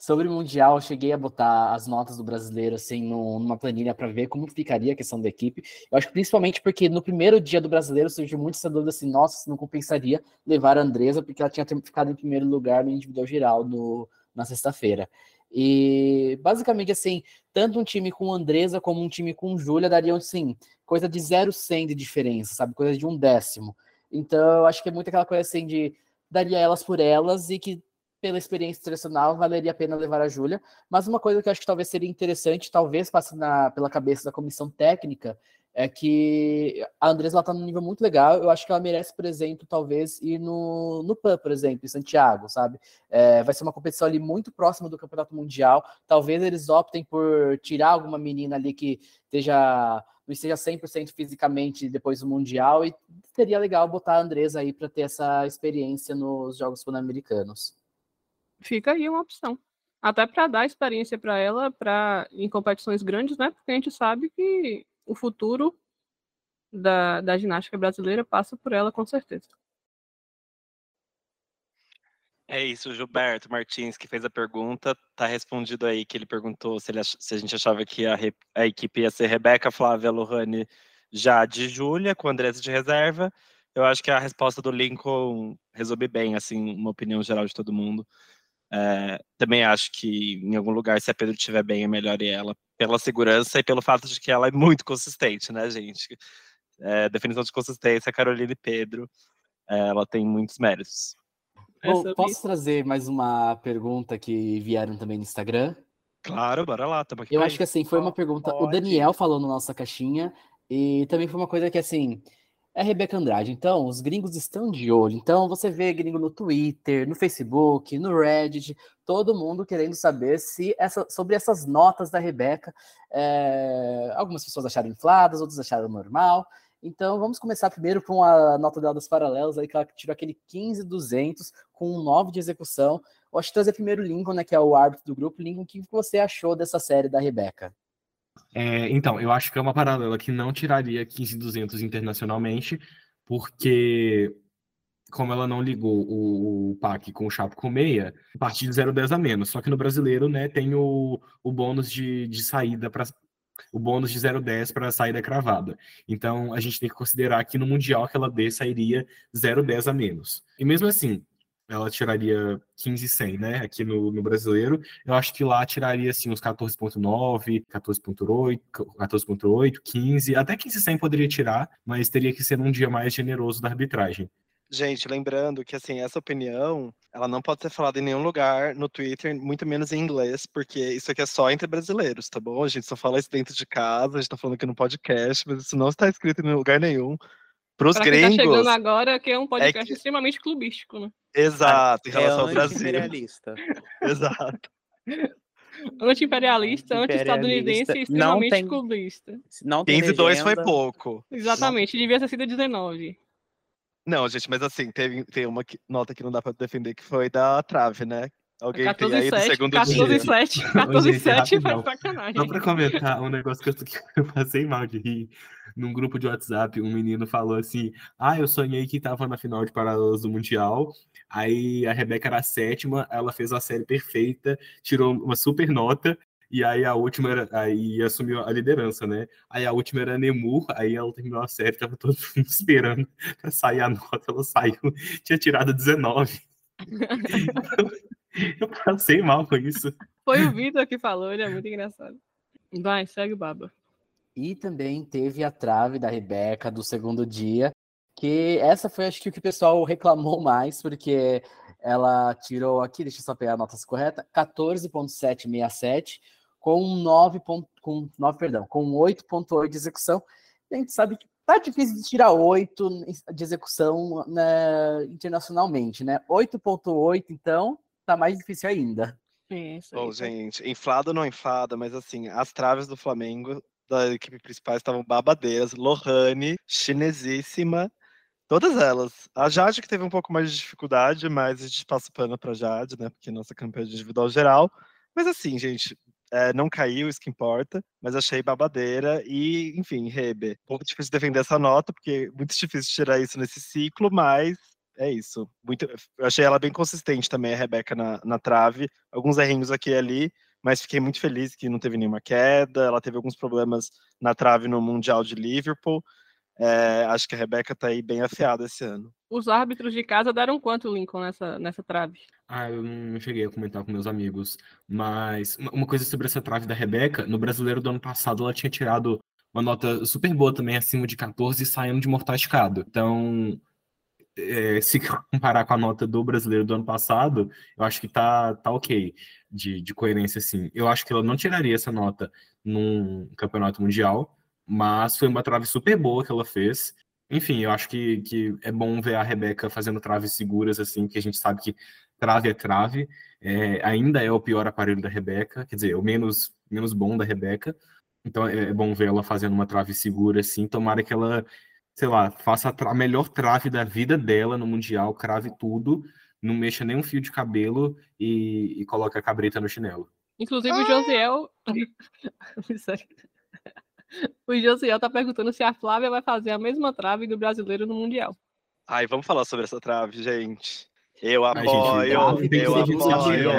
Sobre 0.00 0.26
o 0.26 0.32
Mundial, 0.32 0.76
eu 0.76 0.80
cheguei 0.80 1.12
a 1.12 1.18
botar 1.18 1.74
as 1.74 1.86
notas 1.86 2.16
do 2.16 2.24
brasileiro 2.24 2.74
assim 2.74 3.02
numa 3.02 3.58
planilha 3.58 3.94
para 3.94 4.08
ver 4.10 4.28
como 4.28 4.50
ficaria 4.50 4.94
a 4.94 4.96
questão 4.96 5.20
da 5.20 5.28
equipe. 5.28 5.62
Eu 5.92 5.98
acho 5.98 6.06
que 6.06 6.12
principalmente 6.14 6.62
porque 6.62 6.88
no 6.88 7.02
primeiro 7.02 7.38
dia 7.38 7.60
do 7.60 7.68
brasileiro 7.68 8.08
surgiu 8.08 8.38
muito 8.38 8.54
essa 8.54 8.70
dúvida 8.70 8.88
assim: 8.88 9.10
nossa, 9.10 9.42
se 9.42 9.50
não 9.50 9.58
compensaria 9.58 10.24
levar 10.46 10.78
a 10.78 10.80
Andresa, 10.80 11.22
porque 11.22 11.42
ela 11.42 11.50
tinha 11.50 11.66
ficado 11.66 12.10
em 12.10 12.14
primeiro 12.14 12.46
lugar 12.46 12.82
no 12.82 12.90
individual 12.90 13.26
geral 13.26 13.62
no, 13.62 14.08
na 14.34 14.46
sexta-feira. 14.46 15.06
E 15.52 16.38
basicamente 16.40 16.90
assim, 16.90 17.22
tanto 17.52 17.78
um 17.78 17.84
time 17.84 18.10
com 18.10 18.32
Andresa 18.32 18.80
como 18.80 19.02
um 19.02 19.08
time 19.08 19.34
com 19.34 19.58
Júlia 19.58 19.90
dariam 19.90 20.16
assim, 20.16 20.56
coisa 20.86 21.06
de 21.10 21.20
0,100 21.20 21.88
de 21.88 21.94
diferença, 21.94 22.54
sabe? 22.54 22.72
Coisa 22.72 22.96
de 22.96 23.04
um 23.04 23.14
décimo. 23.14 23.76
Então, 24.10 24.60
eu 24.60 24.66
acho 24.66 24.82
que 24.82 24.88
é 24.88 24.92
muito 24.92 25.08
aquela 25.08 25.26
coisa 25.26 25.42
assim 25.42 25.66
de 25.66 25.94
daria 26.30 26.58
elas 26.58 26.82
por 26.82 27.00
elas 27.00 27.50
e 27.50 27.58
que 27.58 27.82
pela 28.20 28.38
experiência 28.38 28.80
internacional, 28.80 29.36
valeria 29.36 29.70
a 29.70 29.74
pena 29.74 29.96
levar 29.96 30.20
a 30.20 30.28
Júlia. 30.28 30.60
Mas 30.88 31.08
uma 31.08 31.18
coisa 31.18 31.42
que 31.42 31.48
eu 31.48 31.50
acho 31.50 31.60
que 31.60 31.66
talvez 31.66 31.88
seria 31.88 32.08
interessante, 32.08 32.70
talvez 32.70 33.10
passe 33.10 33.36
na, 33.36 33.70
pela 33.70 33.88
cabeça 33.88 34.24
da 34.24 34.32
comissão 34.32 34.70
técnica, 34.70 35.38
é 35.72 35.88
que 35.88 36.84
a 37.00 37.08
Andresa 37.08 37.38
está 37.38 37.54
num 37.54 37.64
nível 37.64 37.80
muito 37.80 38.00
legal. 38.00 38.42
Eu 38.42 38.50
acho 38.50 38.66
que 38.66 38.72
ela 38.72 38.80
merece, 38.80 39.14
por 39.14 39.24
exemplo, 39.24 39.66
talvez 39.68 40.20
ir 40.20 40.38
no, 40.38 41.02
no 41.04 41.14
PAN, 41.14 41.38
por 41.38 41.52
exemplo, 41.52 41.80
em 41.84 41.88
Santiago, 41.88 42.48
sabe? 42.48 42.78
É, 43.08 43.42
vai 43.44 43.54
ser 43.54 43.62
uma 43.62 43.72
competição 43.72 44.06
ali 44.08 44.18
muito 44.18 44.50
próxima 44.50 44.88
do 44.88 44.98
Campeonato 44.98 45.34
Mundial. 45.34 45.84
Talvez 46.06 46.42
eles 46.42 46.68
optem 46.68 47.04
por 47.04 47.58
tirar 47.58 47.90
alguma 47.90 48.18
menina 48.18 48.56
ali 48.56 48.72
que 48.72 49.00
esteja 49.24 50.04
não 50.26 50.32
esteja 50.32 50.54
100% 50.54 51.12
fisicamente 51.12 51.88
depois 51.88 52.20
do 52.20 52.26
Mundial 52.26 52.84
e 52.84 52.94
seria 53.34 53.58
legal 53.58 53.88
botar 53.88 54.14
a 54.14 54.20
Andresa 54.20 54.60
aí 54.60 54.72
para 54.72 54.88
ter 54.88 55.02
essa 55.02 55.44
experiência 55.44 56.14
nos 56.14 56.56
Jogos 56.56 56.84
Pan-Americanos 56.84 57.74
fica 58.60 58.92
aí 58.92 59.08
uma 59.08 59.20
opção. 59.20 59.58
Até 60.02 60.26
para 60.26 60.46
dar 60.46 60.66
experiência 60.66 61.18
para 61.18 61.38
ela 61.38 61.70
para 61.70 62.26
em 62.32 62.48
competições 62.48 63.02
grandes, 63.02 63.36
né? 63.36 63.50
Porque 63.50 63.70
a 63.70 63.74
gente 63.74 63.90
sabe 63.90 64.30
que 64.30 64.86
o 65.04 65.14
futuro 65.14 65.78
da, 66.72 67.20
da 67.20 67.36
ginástica 67.36 67.76
brasileira 67.76 68.24
passa 68.24 68.56
por 68.56 68.72
ela 68.72 68.90
com 68.90 69.04
certeza. 69.04 69.48
É 72.52 72.64
isso, 72.64 72.92
Gilberto 72.92 73.48
Martins, 73.48 73.96
que 73.96 74.08
fez 74.08 74.24
a 74.24 74.30
pergunta, 74.30 74.96
tá 75.14 75.24
respondido 75.24 75.86
aí, 75.86 76.04
que 76.04 76.16
ele 76.16 76.26
perguntou 76.26 76.80
se, 76.80 76.90
ele, 76.90 77.00
se 77.04 77.32
a 77.32 77.38
gente 77.38 77.54
achava 77.54 77.84
que 77.84 78.04
a, 78.06 78.18
a, 78.56 78.66
equipe 78.66 79.02
ia 79.02 79.10
ser 79.10 79.28
Rebeca, 79.28 79.70
Flávia, 79.70 80.10
Lohane, 80.10 80.66
já 81.12 81.46
de 81.46 81.68
Júlia, 81.68 82.12
com 82.12 82.28
Andressa 82.28 82.60
de 82.60 82.68
reserva. 82.68 83.32
Eu 83.72 83.84
acho 83.84 84.02
que 84.02 84.10
a 84.10 84.18
resposta 84.18 84.60
do 84.60 84.72
Lincoln 84.72 85.56
resume 85.72 86.08
bem, 86.08 86.34
assim, 86.34 86.74
uma 86.74 86.90
opinião 86.90 87.22
geral 87.22 87.46
de 87.46 87.54
todo 87.54 87.72
mundo. 87.72 88.04
É, 88.72 89.18
também 89.36 89.64
acho 89.64 89.90
que 89.92 90.34
em 90.44 90.54
algum 90.54 90.70
lugar, 90.70 91.00
se 91.00 91.10
a 91.10 91.14
Pedro 91.14 91.34
estiver 91.34 91.62
bem, 91.62 91.82
é 91.82 91.88
melhor 91.88 92.22
ela 92.22 92.54
pela 92.78 92.98
segurança 92.98 93.58
e 93.58 93.64
pelo 93.64 93.82
fato 93.82 94.06
de 94.06 94.20
que 94.20 94.30
ela 94.30 94.48
é 94.48 94.52
muito 94.52 94.84
consistente, 94.84 95.52
né, 95.52 95.68
gente? 95.68 96.16
É, 96.80 97.08
definição 97.08 97.42
de 97.42 97.52
consistência, 97.52 98.12
Carolina 98.12 98.52
e 98.52 98.56
Pedro, 98.56 99.08
é, 99.68 99.88
ela 99.88 100.06
tem 100.06 100.24
muitos 100.24 100.58
méritos. 100.58 101.16
Bom, 101.82 102.14
posso 102.14 102.42
trazer 102.42 102.84
mais 102.84 103.08
uma 103.08 103.56
pergunta 103.56 104.18
que 104.18 104.60
vieram 104.60 104.96
também 104.96 105.16
no 105.16 105.22
Instagram? 105.22 105.74
Claro, 106.22 106.66
bora 106.66 106.86
lá, 106.86 107.00
aqui. 107.00 107.34
Eu 107.34 107.42
acho 107.42 107.56
que 107.56 107.62
assim, 107.62 107.84
foi 107.84 107.98
uma 107.98 108.12
pergunta. 108.12 108.50
Pode. 108.50 108.64
O 108.64 108.70
Daniel 108.70 109.12
falou 109.12 109.40
na 109.40 109.48
nossa 109.48 109.72
caixinha, 109.74 110.32
e 110.68 111.06
também 111.06 111.26
foi 111.26 111.40
uma 111.40 111.48
coisa 111.48 111.70
que 111.70 111.78
assim 111.78 112.22
é 112.74 112.82
Rebeca 112.82 113.16
Andrade. 113.16 113.50
Então, 113.52 113.86
os 113.86 114.00
gringos 114.00 114.36
estão 114.36 114.70
de 114.70 114.90
olho. 114.92 115.14
Então, 115.16 115.48
você 115.48 115.70
vê 115.70 115.92
gringo 115.92 116.18
no 116.18 116.30
Twitter, 116.30 117.08
no 117.08 117.14
Facebook, 117.14 117.98
no 117.98 118.18
Reddit, 118.18 118.76
todo 119.04 119.34
mundo 119.34 119.66
querendo 119.66 119.94
saber 119.94 120.38
se 120.38 120.74
essa, 120.78 121.06
sobre 121.08 121.34
essas 121.34 121.66
notas 121.66 122.10
da 122.10 122.18
Rebeca. 122.18 122.72
É, 123.12 124.12
algumas 124.16 124.44
pessoas 124.44 124.66
acharam 124.66 124.88
infladas, 124.88 125.40
outras 125.40 125.58
acharam 125.58 125.88
normal. 125.88 126.46
Então, 126.82 127.18
vamos 127.18 127.38
começar 127.38 127.70
primeiro 127.70 128.00
com 128.00 128.22
a 128.24 128.56
nota 128.56 128.80
dela 128.80 128.94
das 128.94 129.06
paralelas, 129.06 129.58
aí 129.58 129.68
que 129.68 129.76
ela 129.76 129.84
tirou 129.84 130.12
aquele 130.12 130.38
15,200 130.46 131.52
com 131.72 131.90
um 131.94 132.02
9 132.02 132.32
de 132.32 132.38
execução. 132.38 133.02
Eu 133.32 133.38
acho 133.38 133.48
que 133.48 133.54
trazer 133.54 133.74
primeiro 133.74 134.02
Lincoln, 134.02 134.32
né, 134.32 134.44
que 134.44 134.54
é 134.54 134.60
o 134.60 134.74
árbitro 134.74 135.04
do 135.06 135.14
grupo. 135.14 135.42
Lincoln, 135.42 135.62
o 135.62 135.66
que 135.66 135.82
você 135.90 136.18
achou 136.18 136.56
dessa 136.56 136.78
série 136.78 137.08
da 137.08 137.20
Rebeca? 137.20 137.74
É, 138.54 138.88
então, 138.88 139.20
eu 139.20 139.30
acho 139.30 139.52
que 139.52 139.58
é 139.58 139.62
uma 139.62 139.74
paralela 139.74 140.18
que 140.18 140.32
não 140.32 140.52
tiraria 140.52 141.04
15,200 141.04 141.82
internacionalmente, 141.82 142.80
porque 143.26 144.34
como 145.10 145.32
ela 145.32 145.46
não 145.46 145.60
ligou 145.60 146.06
o, 146.08 146.70
o 146.70 146.76
PAC 146.76 147.12
com 147.12 147.26
o 147.26 147.30
Chapo 147.30 147.56
com 147.56 147.68
meia, 147.68 148.14
partir 148.38 148.66
de 148.66 148.72
0,10 148.72 149.12
a 149.12 149.18
menos. 149.18 149.50
Só 149.50 149.60
que 149.60 149.68
no 149.68 149.76
brasileiro, 149.76 150.28
né, 150.28 150.48
tem 150.48 150.74
o, 150.74 151.20
o 151.42 151.52
bônus 151.52 151.90
de, 151.90 152.28
de 152.28 152.42
saída 152.42 152.88
para 152.88 153.04
o 153.72 153.78
bônus 153.78 154.10
de 154.10 154.18
0,10 154.18 154.72
para 154.72 154.88
a 154.88 154.92
saída 154.92 155.20
cravada. 155.20 155.76
Então, 156.08 156.54
a 156.54 156.60
gente 156.60 156.80
tem 156.80 156.88
que 156.88 156.94
considerar 156.94 157.44
que 157.44 157.58
no 157.58 157.66
Mundial 157.66 158.08
que 158.08 158.16
ela 158.16 158.30
dê 158.30 158.50
sairia 158.50 159.06
0,10 159.36 159.90
a 159.90 159.92
menos. 159.92 160.42
E 160.58 160.64
mesmo 160.64 160.86
assim, 160.86 161.22
ela 161.70 161.88
tiraria 161.88 162.60
15,100, 162.76 163.38
né? 163.38 163.56
Aqui 163.58 163.84
no, 163.84 164.10
no 164.10 164.22
brasileiro. 164.22 164.80
Eu 165.06 165.14
acho 165.14 165.32
que 165.32 165.44
lá 165.44 165.64
tiraria 165.64 166.10
assim 166.10 166.30
uns 166.30 166.40
14,9, 166.40 167.64
14,8, 167.72 168.60
14,8, 168.72 169.80
15, 169.84 170.34
até 170.36 170.56
15,100 170.56 170.98
poderia 170.98 171.28
tirar, 171.28 171.70
mas 171.86 172.08
teria 172.08 172.34
que 172.34 172.42
ser 172.42 172.58
num 172.58 172.72
dia 172.72 172.90
mais 172.90 173.14
generoso 173.14 173.62
da 173.62 173.68
arbitragem. 173.68 174.28
Gente, 174.72 175.08
lembrando 175.08 175.64
que 175.64 175.74
assim, 175.74 176.00
essa 176.00 176.20
opinião, 176.20 176.94
ela 177.12 177.26
não 177.26 177.42
pode 177.42 177.62
ser 177.62 177.70
falada 177.70 177.98
em 177.98 178.02
nenhum 178.02 178.22
lugar 178.22 178.72
no 178.74 178.88
Twitter, 178.88 179.34
muito 179.34 179.66
menos 179.66 179.90
em 179.90 179.98
inglês, 179.98 180.46
porque 180.46 180.78
isso 180.78 181.10
aqui 181.10 181.20
é 181.22 181.26
só 181.26 181.50
entre 181.50 181.66
brasileiros, 181.66 182.28
tá 182.28 182.38
bom? 182.38 182.62
A 182.62 182.68
gente 182.68 182.86
só 182.86 182.94
fala 182.94 183.18
isso 183.18 183.28
dentro 183.28 183.52
de 183.52 183.66
casa, 183.66 184.16
a 184.16 184.20
gente 184.20 184.30
tá 184.30 184.36
falando 184.36 184.54
aqui 184.54 184.66
no 184.66 184.74
podcast, 184.74 185.44
mas 185.48 185.62
isso 185.62 185.76
não 185.76 185.88
está 185.88 186.08
escrito 186.08 186.40
em 186.40 186.54
lugar 186.54 186.78
nenhum. 186.78 187.16
Para 187.80 187.88
os 187.88 187.96
gringos. 187.96 188.36
Tá 188.36 188.42
chegando 188.42 188.68
agora, 188.68 189.18
que 189.18 189.30
é 189.30 189.38
um 189.38 189.46
podcast 189.46 189.80
é 189.80 189.86
que... 189.86 189.92
extremamente 189.94 190.38
clubístico, 190.38 190.98
né? 190.98 191.10
Exato, 191.34 192.10
em 192.10 192.12
relação 192.12 192.40
é 192.40 192.42
ao 192.42 192.48
Brasil. 192.48 192.92
Exato. 194.02 194.70
Anti-imperialista, 195.98 196.98
anti-estadunidense 196.98 197.92
e 197.96 198.02
extremamente 198.02 198.50
tem, 198.50 198.68
clubista. 198.68 199.40
Não 199.64 199.82
tem 199.82 199.98
15 199.98 200.12
2 200.12 200.40
foi 200.42 200.56
pouco. 200.56 201.24
Exatamente, 201.30 201.94
não. 201.94 202.02
devia 202.02 202.20
ter 202.20 202.28
sido 202.28 202.46
19. 202.46 203.18
Não, 204.06 204.28
gente, 204.28 204.50
mas 204.50 204.62
assim, 204.62 204.90
teve, 204.90 205.24
tem 205.24 205.46
uma 205.46 205.64
nota 205.88 206.14
que 206.14 206.22
não 206.22 206.30
dá 206.30 206.42
pra 206.42 206.52
defender 206.52 206.94
que 206.94 207.02
foi 207.02 207.30
da 207.30 207.62
trave, 207.62 208.04
né? 208.04 208.28
Alguém 208.60 208.84
14 208.84 209.14
tem 209.14 209.22
aí 209.22 209.30
7, 209.30 209.42
do 209.42 209.50
segundo 209.52 209.72
14 209.72 210.06
dia. 210.06 210.20
7, 210.20 210.72
14 210.72 211.12
gente, 211.12 211.22
7 211.22 211.60
foi 211.60 211.82
sacanagem. 211.82 212.34
Só 212.36 212.46
pra 212.46 212.60
comentar 212.60 213.22
um 213.22 213.28
negócio 213.28 213.62
que 213.62 213.70
eu, 213.70 213.74
que 213.74 213.98
eu 214.16 214.24
passei 214.26 214.66
mal 214.66 214.86
de 214.86 214.98
rir. 214.98 215.30
Num 215.76 215.92
grupo 215.92 216.18
de 216.18 216.26
WhatsApp, 216.26 216.80
um 216.80 216.92
menino 216.92 217.26
falou 217.26 217.56
assim: 217.56 217.92
Ah, 218.18 218.38
eu 218.38 218.46
sonhei 218.46 218.86
que 218.86 219.00
tava 219.00 219.26
na 219.26 219.38
final 219.38 219.64
de 219.64 219.72
Paralelas 219.72 220.22
do 220.22 220.28
Mundial. 220.28 220.92
Aí 221.28 221.86
a 221.86 221.92
Rebeca 221.92 222.28
era 222.28 222.38
a 222.38 222.42
sétima, 222.42 223.06
ela 223.10 223.32
fez 223.32 223.52
a 223.52 223.60
série 223.60 223.84
perfeita, 223.84 224.58
tirou 224.82 225.14
uma 225.14 225.36
super 225.36 225.68
nota. 225.68 226.18
E 226.50 226.64
aí 226.64 226.84
a 226.84 226.94
última 226.94 227.30
era, 227.30 227.48
aí 227.52 228.02
assumiu 228.02 228.40
a 228.44 228.50
liderança, 228.50 229.06
né? 229.06 229.28
Aí 229.48 229.64
a 229.64 229.72
última 229.72 230.00
era 230.00 230.16
a 230.16 230.18
Nemur, 230.18 230.66
aí 230.70 230.96
ela 230.96 231.12
terminou 231.14 231.40
a 231.40 231.46
série, 231.46 231.78
tava 231.78 231.96
todo 231.96 232.16
mundo 232.36 232.46
esperando 232.46 233.08
pra 233.40 233.52
sair 233.52 233.80
a 233.80 233.88
nota, 233.88 234.20
ela 234.28 234.42
saiu, 234.42 234.92
tinha 235.22 235.38
tirado 235.38 235.72
19. 235.72 236.40
Eu 238.60 238.68
passei 238.68 239.22
mal 239.22 239.46
com 239.46 239.56
isso. 239.56 239.92
Foi 240.24 240.44
o 240.44 240.52
Vitor 240.52 240.86
que 240.86 240.98
falou, 240.98 241.32
ele 241.32 241.42
é 241.42 241.48
muito 241.48 241.66
engraçado. 241.66 242.16
Vai, 242.80 243.06
segue 243.06 243.34
o 243.34 243.36
baba. 243.36 243.72
E 244.36 244.54
também 244.54 245.04
teve 245.04 245.42
a 245.42 245.50
trave 245.50 245.98
da 245.98 246.08
Rebeca 246.08 246.70
do 246.70 246.82
segundo 246.82 247.26
dia, 247.26 247.72
que 248.16 248.58
essa 248.58 248.88
foi 248.88 249.06
acho 249.06 249.20
que 249.20 249.28
o 249.28 249.32
que 249.32 249.40
o 249.40 249.42
pessoal 249.42 249.82
reclamou 249.82 250.40
mais, 250.40 250.80
porque 250.80 251.42
ela 251.80 252.34
tirou 252.34 252.80
aqui, 252.80 253.02
deixa 253.02 253.20
eu 253.20 253.24
só 253.24 253.34
pegar 253.34 253.54
a 253.54 253.56
nota 253.56 253.76
correta, 253.86 254.26
14.767 254.34 256.20
com 256.60 256.96
9, 256.96 257.40
com 257.80 258.08
9, 258.18 258.38
perdão, 258.38 258.66
com 258.68 258.92
8.8 258.92 259.68
de 259.68 259.76
execução. 259.76 260.22
A 260.70 260.76
gente 260.76 260.92
sabe 260.92 261.16
que 261.16 261.26
tá 261.46 261.58
difícil 261.58 261.96
de 261.96 262.02
tirar 262.02 262.32
8 262.32 263.06
de 263.34 263.42
execução 263.42 264.24
né, 264.28 265.04
internacionalmente, 265.04 266.04
né? 266.04 266.20
8.8, 266.28 267.24
então, 267.30 267.78
tá 268.10 268.16
mais 268.16 268.38
difícil 268.38 268.68
ainda. 268.68 269.18
Isso, 269.50 269.94
Bom, 269.94 270.12
gente, 270.12 270.68
inflado 270.68 271.10
ou 271.10 271.14
não 271.14 271.26
inflada, 271.26 271.76
mas 271.76 271.94
assim, 271.94 272.28
as 272.28 272.52
traves 272.52 272.86
do 272.86 272.96
Flamengo, 272.96 273.62
da 273.88 274.12
equipe 274.12 274.38
principal, 274.38 274.76
estavam 274.76 275.04
babadeiras. 275.04 275.72
Lohane, 275.72 276.56
chinesíssima, 276.66 277.90
todas 278.48 278.76
elas. 278.76 279.28
A 279.34 279.48
Jade 279.48 279.82
que 279.82 279.88
teve 279.88 280.04
um 280.04 280.08
pouco 280.08 280.32
mais 280.32 280.50
de 280.52 280.58
dificuldade, 280.58 281.28
mas 281.28 281.62
a 281.62 281.66
gente 281.66 281.84
passa 281.84 282.10
pano 282.12 282.38
pra 282.38 282.54
Jade, 282.54 282.96
né, 282.98 283.10
porque 283.10 283.30
é 283.30 283.32
nossa 283.32 283.54
campeã 283.54 283.84
de 283.84 283.92
individual 283.94 284.28
geral. 284.28 284.70
Mas 285.14 285.26
assim, 285.26 285.58
gente, 285.58 285.98
é, 286.32 286.52
não 286.52 286.68
caiu, 286.68 287.08
isso 287.08 287.18
que 287.20 287.30
importa, 287.30 287.82
mas 288.00 288.14
achei 288.14 288.42
babadeira 288.42 289.20
e, 289.26 289.72
enfim, 289.76 290.08
Rebe. 290.08 290.52
Um 290.64 290.66
pouco 290.68 290.84
difícil 290.84 291.10
defender 291.10 291.40
essa 291.40 291.58
nota, 291.58 291.92
porque 291.92 292.28
é 292.32 292.36
muito 292.36 292.54
difícil 292.56 292.92
tirar 292.94 293.18
isso 293.20 293.38
nesse 293.38 293.60
ciclo, 293.60 294.08
mas 294.12 294.56
é 295.00 295.10
isso. 295.10 295.48
Muito, 295.64 295.86
eu 296.18 296.26
achei 296.26 296.44
ela 296.44 296.58
bem 296.58 296.70
consistente 296.70 297.28
também, 297.28 297.54
a 297.54 297.56
Rebeca 297.56 297.94
na, 297.94 298.20
na 298.22 298.38
trave. 298.38 298.86
Alguns 299.10 299.38
errinhos 299.38 299.70
aqui 299.70 299.90
e 299.90 299.96
ali, 299.96 300.32
mas 300.62 300.82
fiquei 300.82 301.00
muito 301.00 301.18
feliz 301.18 301.56
que 301.56 301.70
não 301.70 301.78
teve 301.78 301.96
nenhuma 301.96 302.20
queda. 302.20 302.82
Ela 302.84 303.00
teve 303.00 303.16
alguns 303.16 303.34
problemas 303.34 303.90
na 304.20 304.34
trave 304.34 304.68
no 304.68 304.80
Mundial 304.80 305.24
de 305.24 305.34
Liverpool. 305.34 306.04
É, 306.58 307.06
acho 307.06 307.26
que 307.26 307.34
a 307.34 307.38
Rebeca 307.38 307.74
tá 307.74 307.86
aí 307.86 308.02
bem 308.02 308.20
afiada 308.20 308.66
esse 308.66 308.84
ano. 308.84 309.10
Os 309.30 309.48
árbitros 309.48 309.94
de 309.94 310.04
casa 310.04 310.34
deram 310.34 310.60
quanto, 310.60 310.92
Lincoln, 310.92 311.20
nessa, 311.20 311.58
nessa 311.58 311.82
trave? 311.82 312.18
Ah, 312.46 312.68
eu 312.68 312.82
não 312.82 313.18
cheguei 313.18 313.46
a 313.46 313.50
comentar 313.50 313.82
com 313.82 313.90
meus 313.90 314.06
amigos. 314.06 314.58
Mas 314.86 315.56
uma 315.72 315.86
coisa 315.86 316.04
sobre 316.04 316.26
essa 316.26 316.42
trave 316.42 316.66
da 316.66 316.74
Rebeca, 316.74 317.24
no 317.26 317.38
brasileiro 317.38 317.80
do 317.80 317.88
ano 317.88 318.00
passado 318.00 318.42
ela 318.42 318.52
tinha 318.52 318.68
tirado 318.68 319.18
uma 319.54 319.62
nota 319.62 320.04
super 320.04 320.32
boa 320.34 320.52
também, 320.54 320.76
acima 320.76 321.06
de 321.06 321.16
14, 321.16 321.64
saindo 321.64 322.00
de 322.00 322.08
mortal 322.08 322.36
esticado. 322.36 322.84
Então, 322.86 323.58
é, 324.36 324.80
se 324.80 325.00
comparar 325.32 325.64
com 325.64 325.74
a 325.74 325.78
nota 325.78 326.06
do 326.06 326.24
brasileiro 326.24 326.64
do 326.64 326.74
ano 326.74 326.84
passado, 326.84 327.50
eu 327.76 327.84
acho 327.84 328.00
que 328.00 328.08
tá, 328.08 328.54
tá 328.54 328.70
ok 328.70 329.14
de, 329.50 329.80
de 329.80 329.94
coerência, 329.94 330.38
assim. 330.38 330.70
Eu 330.74 330.88
acho 330.88 331.04
que 331.04 331.12
ela 331.12 331.22
não 331.22 331.36
tiraria 331.36 331.74
essa 331.74 331.92
nota 331.92 332.30
num 332.64 333.28
campeonato 333.36 333.82
mundial, 333.82 334.38
mas 334.66 335.16
foi 335.16 335.28
uma 335.28 335.42
trave 335.42 335.66
super 335.66 335.96
boa 335.96 336.24
que 336.24 336.32
ela 336.32 336.44
fez. 336.44 336.94
Enfim, 337.30 337.60
eu 337.60 337.70
acho 337.70 337.88
que, 337.88 338.22
que 338.22 338.56
é 338.62 338.72
bom 338.72 339.00
ver 339.00 339.14
a 339.14 339.22
Rebeca 339.22 339.70
fazendo 339.70 340.00
traves 340.00 340.32
seguras, 340.34 340.80
assim, 340.80 341.06
que 341.08 341.18
a 341.18 341.22
gente 341.22 341.38
sabe 341.38 341.62
que 341.62 341.76
trave 342.18 342.50
é 342.50 342.54
trave. 342.54 343.08
É, 343.40 343.84
ainda 343.84 344.22
é 344.22 344.30
o 344.30 344.40
pior 344.40 344.66
aparelho 344.66 345.00
da 345.00 345.08
Rebeca, 345.08 345.64
quer 345.66 345.76
dizer, 345.76 345.94
o 345.94 346.02
menos, 346.02 346.54
menos 346.70 346.92
bom 346.92 347.16
da 347.16 347.24
Rebeca. 347.24 347.74
Então 348.24 348.46
é, 348.46 348.70
é 348.70 348.74
bom 348.74 348.94
ver 348.94 349.08
ela 349.08 349.22
fazendo 349.22 349.52
uma 349.52 349.66
trave 349.66 349.94
segura, 349.94 350.40
assim. 350.40 350.68
Tomara 350.68 351.02
que 351.02 351.12
ela 351.12 351.44
sei 352.00 352.08
lá, 352.08 352.30
faça 352.30 352.70
a, 352.70 352.90
a 352.90 352.94
melhor 352.94 353.28
trave 353.28 353.68
da 353.68 353.84
vida 353.84 354.16
dela 354.16 354.56
no 354.56 354.66
Mundial, 354.66 355.12
crave 355.12 355.54
tudo, 355.58 356.02
não 356.40 356.54
mexa 356.54 356.82
nem 356.82 356.96
um 356.96 357.02
fio 357.02 357.20
de 357.20 357.30
cabelo 357.30 357.94
e, 358.18 358.80
e 358.80 358.86
coloque 358.86 359.18
a 359.18 359.22
cabrita 359.22 359.60
no 359.60 359.68
chinelo. 359.68 360.08
Inclusive 360.38 360.74
o 360.74 360.86
Josiel. 360.86 361.50
o 364.48 364.58
Josiel 364.58 364.98
tá 364.98 365.10
perguntando 365.10 365.52
se 365.52 365.62
a 365.62 365.74
Flávia 365.74 366.08
vai 366.08 366.22
fazer 366.22 366.52
a 366.52 366.58
mesma 366.58 366.90
trave 366.90 367.26
do 367.26 367.36
brasileiro 367.36 367.86
no 367.86 367.94
Mundial. 367.94 368.34
Ai, 368.88 369.06
vamos 369.06 369.26
falar 369.26 369.44
sobre 369.44 369.66
essa 369.66 369.78
trave, 369.78 370.22
gente. 370.22 370.88
Eu 371.20 371.44
apoio, 371.44 371.92
Ai, 371.92 372.08
gente, 372.08 372.56
eu, 372.56 372.62
eu 372.62 373.10
apoio. 373.10 373.50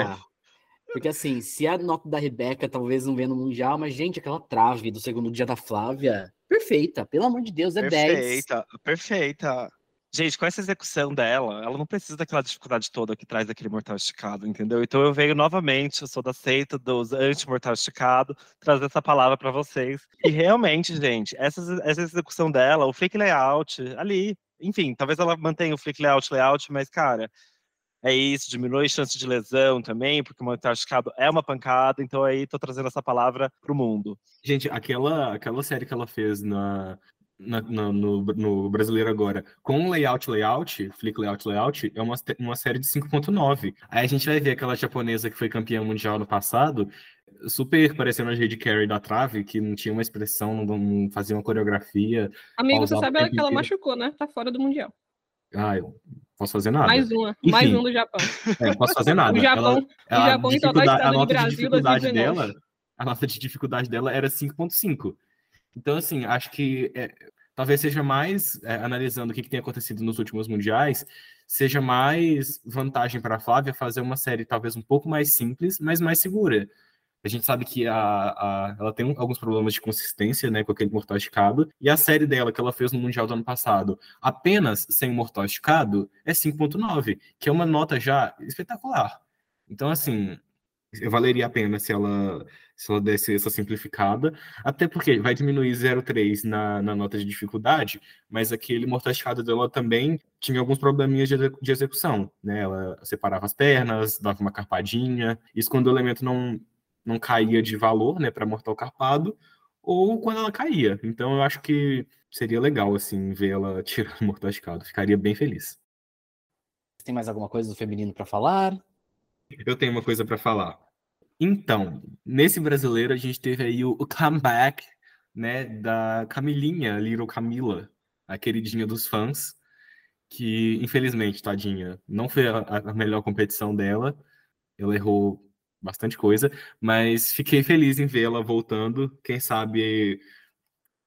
Porque 0.92 1.06
assim, 1.06 1.40
se 1.40 1.64
a 1.64 1.78
nota 1.78 2.08
da 2.08 2.18
Rebeca 2.18 2.68
talvez 2.68 3.06
não 3.06 3.14
venha 3.14 3.28
no 3.28 3.36
Mundial, 3.36 3.78
mas, 3.78 3.94
gente, 3.94 4.18
aquela 4.18 4.40
trave 4.40 4.90
do 4.90 4.98
segundo 4.98 5.30
dia 5.30 5.46
da 5.46 5.54
Flávia, 5.54 6.34
perfeita, 6.52 7.06
pelo 7.06 7.24
amor 7.26 7.42
de 7.42 7.52
Deus, 7.52 7.76
é 7.76 7.82
perfeita, 7.82 8.06
10. 8.06 8.20
Perfeita, 8.20 8.66
perfeita. 8.82 9.68
Gente, 10.14 10.38
com 10.38 10.44
essa 10.44 10.60
execução 10.60 11.14
dela, 11.14 11.64
ela 11.64 11.78
não 11.78 11.86
precisa 11.86 12.18
daquela 12.18 12.42
dificuldade 12.42 12.90
toda 12.90 13.16
que 13.16 13.24
traz 13.24 13.48
aquele 13.48 13.70
mortal 13.70 13.96
esticado, 13.96 14.46
entendeu? 14.46 14.82
Então 14.82 15.00
eu 15.00 15.14
venho 15.14 15.34
novamente, 15.34 16.02
eu 16.02 16.06
sou 16.06 16.22
da 16.22 16.34
seita 16.34 16.78
dos 16.78 17.14
anti-mortal 17.14 17.72
esticado, 17.72 18.36
trazer 18.60 18.84
essa 18.84 19.00
palavra 19.00 19.38
para 19.38 19.50
vocês. 19.50 20.02
E 20.22 20.28
realmente, 20.28 20.94
gente, 20.96 21.34
essa, 21.38 21.62
essa 21.82 22.02
execução 22.02 22.50
dela, 22.50 22.84
o 22.84 22.92
flick 22.92 23.16
layout, 23.16 23.80
ali, 23.96 24.36
enfim, 24.60 24.94
talvez 24.94 25.18
ela 25.18 25.34
mantenha 25.34 25.74
o 25.74 25.78
flick 25.78 26.02
layout, 26.02 26.30
layout, 26.30 26.70
mas, 26.70 26.90
cara, 26.90 27.30
é 28.02 28.12
isso, 28.12 28.50
diminui 28.50 28.86
a 28.86 28.88
chance 28.88 29.16
de 29.16 29.26
lesão 29.26 29.80
também, 29.80 30.24
porque 30.24 30.42
o 30.42 30.44
mortal 30.44 30.72
esticado 30.72 31.12
é 31.16 31.30
uma 31.30 31.42
pancada, 31.42 32.02
então 32.02 32.24
aí 32.24 32.46
tô 32.46 32.58
trazendo 32.58 32.88
essa 32.88 33.02
palavra 33.02 33.52
pro 33.60 33.74
mundo. 33.74 34.18
Gente, 34.44 34.68
aquela, 34.68 35.34
aquela 35.34 35.62
série 35.62 35.86
que 35.86 35.94
ela 35.94 36.06
fez 36.06 36.42
na, 36.42 36.98
na, 37.38 37.60
na, 37.62 37.92
no, 37.92 38.24
no, 38.24 38.68
brasileiro 38.68 39.08
agora, 39.08 39.44
com 39.62 39.88
layout, 39.88 40.28
layout, 40.28 40.90
flick 40.98 41.20
layout, 41.20 41.46
layout, 41.46 41.92
é 41.94 42.02
uma, 42.02 42.16
uma 42.40 42.56
série 42.56 42.80
de 42.80 42.86
5.9. 42.86 43.72
Aí 43.88 44.04
a 44.04 44.08
gente 44.08 44.26
vai 44.26 44.40
ver 44.40 44.52
aquela 44.52 44.74
japonesa 44.74 45.30
que 45.30 45.38
foi 45.38 45.48
campeã 45.48 45.82
mundial 45.84 46.18
no 46.18 46.26
passado, 46.26 46.88
super 47.48 47.94
parecendo 47.94 48.30
a 48.30 48.34
Jade 48.34 48.56
Carey 48.56 48.86
da 48.86 48.98
trave, 48.98 49.44
que 49.44 49.60
não 49.60 49.76
tinha 49.76 49.92
uma 49.92 50.02
expressão, 50.02 50.64
não, 50.64 50.76
não 50.76 51.10
fazia 51.10 51.36
uma 51.36 51.42
coreografia. 51.42 52.30
Amigo, 52.56 52.86
você 52.86 52.98
sabe 52.98 53.30
que 53.30 53.38
ela 53.38 53.50
machucou, 53.52 53.94
né? 53.94 54.12
Tá 54.18 54.26
fora 54.26 54.50
do 54.50 54.60
mundial. 54.60 54.92
Ah, 55.54 55.76
eu 55.76 55.94
posso 56.36 56.52
fazer 56.52 56.70
nada. 56.70 56.86
Mais 56.86 57.10
uma, 57.10 57.30
Enfim, 57.42 57.50
mais 57.50 57.74
um 57.74 57.82
do 57.82 57.92
Japão. 57.92 58.20
É, 58.60 58.66
não 58.66 58.74
posso 58.74 58.94
fazer 58.94 59.14
nada. 59.14 59.36
o 59.38 59.40
Japão, 59.40 59.86
ela, 60.08 60.24
o 60.24 60.30
Japão 60.30 60.52
então 60.52 60.72
vai 60.72 60.86
estar 60.86 61.12
no 61.12 61.26
Brasil 61.26 61.48
de 61.48 61.56
dificuldade 61.56 62.12
dela, 62.12 62.54
A 62.98 63.04
nota 63.04 63.26
de 63.26 63.38
dificuldade 63.38 63.90
dela 63.90 64.12
era 64.12 64.28
5.5. 64.28 65.14
Então, 65.76 65.96
assim, 65.96 66.24
acho 66.24 66.50
que 66.50 66.92
é, 66.94 67.14
talvez 67.54 67.80
seja 67.80 68.02
mais, 68.02 68.62
é, 68.64 68.74
analisando 68.74 69.32
o 69.32 69.34
que, 69.34 69.42
que 69.42 69.48
tem 69.48 69.60
acontecido 69.60 70.02
nos 70.02 70.18
últimos 70.18 70.48
mundiais, 70.48 71.06
seja 71.46 71.80
mais 71.80 72.60
vantagem 72.64 73.20
para 73.20 73.36
a 73.36 73.40
Flávia 73.40 73.74
fazer 73.74 74.00
uma 74.00 74.16
série 74.16 74.44
talvez 74.44 74.76
um 74.76 74.82
pouco 74.82 75.08
mais 75.08 75.32
simples, 75.32 75.78
mas 75.78 76.00
mais 76.00 76.18
segura. 76.18 76.68
A 77.24 77.28
gente 77.28 77.44
sabe 77.44 77.64
que 77.64 77.86
a, 77.86 77.94
a, 77.94 78.76
ela 78.78 78.92
tem 78.92 79.14
alguns 79.16 79.38
problemas 79.38 79.74
de 79.74 79.80
consistência, 79.80 80.50
né, 80.50 80.64
com 80.64 80.72
aquele 80.72 80.90
mortal 80.90 81.16
esticado. 81.16 81.70
E 81.80 81.88
a 81.88 81.96
série 81.96 82.26
dela, 82.26 82.52
que 82.52 82.60
ela 82.60 82.72
fez 82.72 82.90
no 82.92 82.98
Mundial 82.98 83.26
do 83.26 83.34
ano 83.34 83.44
passado, 83.44 83.98
apenas 84.20 84.86
sem 84.90 85.12
mortal 85.12 85.44
esticado, 85.44 86.10
é 86.24 86.32
5.9, 86.32 87.18
que 87.38 87.48
é 87.48 87.52
uma 87.52 87.66
nota 87.66 88.00
já 88.00 88.34
espetacular. 88.40 89.20
Então, 89.68 89.88
assim, 89.88 90.36
valeria 91.08 91.46
a 91.46 91.50
pena 91.50 91.78
se 91.78 91.92
ela, 91.92 92.44
se 92.76 92.90
ela 92.90 93.00
desse 93.00 93.34
essa 93.34 93.50
simplificada, 93.50 94.34
até 94.64 94.86
porque 94.88 95.18
vai 95.20 95.34
diminuir 95.34 95.72
0,3 95.72 96.44
na, 96.44 96.82
na 96.82 96.94
nota 96.94 97.18
de 97.18 97.24
dificuldade, 97.24 98.00
mas 98.28 98.52
aquele 98.52 98.86
mortal 98.86 99.12
esticado 99.12 99.42
dela 99.42 99.70
também 99.70 100.20
tinha 100.40 100.60
alguns 100.60 100.78
probleminhas 100.78 101.28
de, 101.28 101.36
de 101.36 101.72
execução, 101.72 102.30
né? 102.42 102.60
Ela 102.60 102.98
separava 103.04 103.46
as 103.46 103.54
pernas, 103.54 104.18
dava 104.18 104.40
uma 104.40 104.52
carpadinha, 104.52 105.38
isso 105.54 105.70
quando 105.70 105.86
o 105.86 105.90
elemento 105.90 106.24
não 106.24 106.60
não 107.04 107.18
caía 107.18 107.62
de 107.62 107.76
valor, 107.76 108.20
né, 108.20 108.30
para 108.30 108.46
Mortal 108.46 108.76
Carpado, 108.76 109.36
ou 109.82 110.20
quando 110.20 110.38
ela 110.38 110.52
caía. 110.52 110.98
Então 111.02 111.34
eu 111.34 111.42
acho 111.42 111.60
que 111.60 112.06
seria 112.30 112.60
legal, 112.60 112.94
assim, 112.94 113.32
ver 113.32 113.50
ela 113.50 113.82
tirando 113.84 114.20
o 114.20 114.24
Mortal 114.24 114.50
Escado. 114.50 114.84
Ficaria 114.84 115.16
bem 115.16 115.34
feliz. 115.34 115.80
Tem 117.04 117.14
mais 117.14 117.28
alguma 117.28 117.48
coisa 117.48 117.68
do 117.68 117.74
feminino 117.74 118.14
para 118.14 118.24
falar? 118.24 118.78
Eu 119.66 119.76
tenho 119.76 119.92
uma 119.92 120.02
coisa 120.02 120.24
para 120.24 120.38
falar. 120.38 120.78
Então, 121.38 122.00
nesse 122.24 122.60
brasileiro 122.60 123.12
a 123.12 123.16
gente 123.16 123.40
teve 123.40 123.64
aí 123.64 123.84
o, 123.84 123.90
o 123.90 124.06
comeback, 124.06 124.84
né, 125.34 125.64
da 125.64 126.26
Camilinha, 126.28 126.98
Little 126.98 127.26
Camila, 127.26 127.90
a 128.28 128.38
queridinha 128.38 128.86
dos 128.86 129.08
fãs, 129.08 129.56
que 130.28 130.78
infelizmente, 130.82 131.42
tadinha, 131.42 132.00
não 132.08 132.28
foi 132.28 132.46
a, 132.46 132.58
a 132.58 132.94
melhor 132.94 133.22
competição 133.22 133.74
dela. 133.74 134.16
Ela 134.78 134.94
errou 134.94 135.51
bastante 135.82 136.16
coisa, 136.16 136.50
mas 136.80 137.32
fiquei 137.32 137.62
feliz 137.62 137.98
em 137.98 138.06
vê-la 138.06 138.40
voltando. 138.40 139.10
Quem 139.24 139.40
sabe 139.40 140.20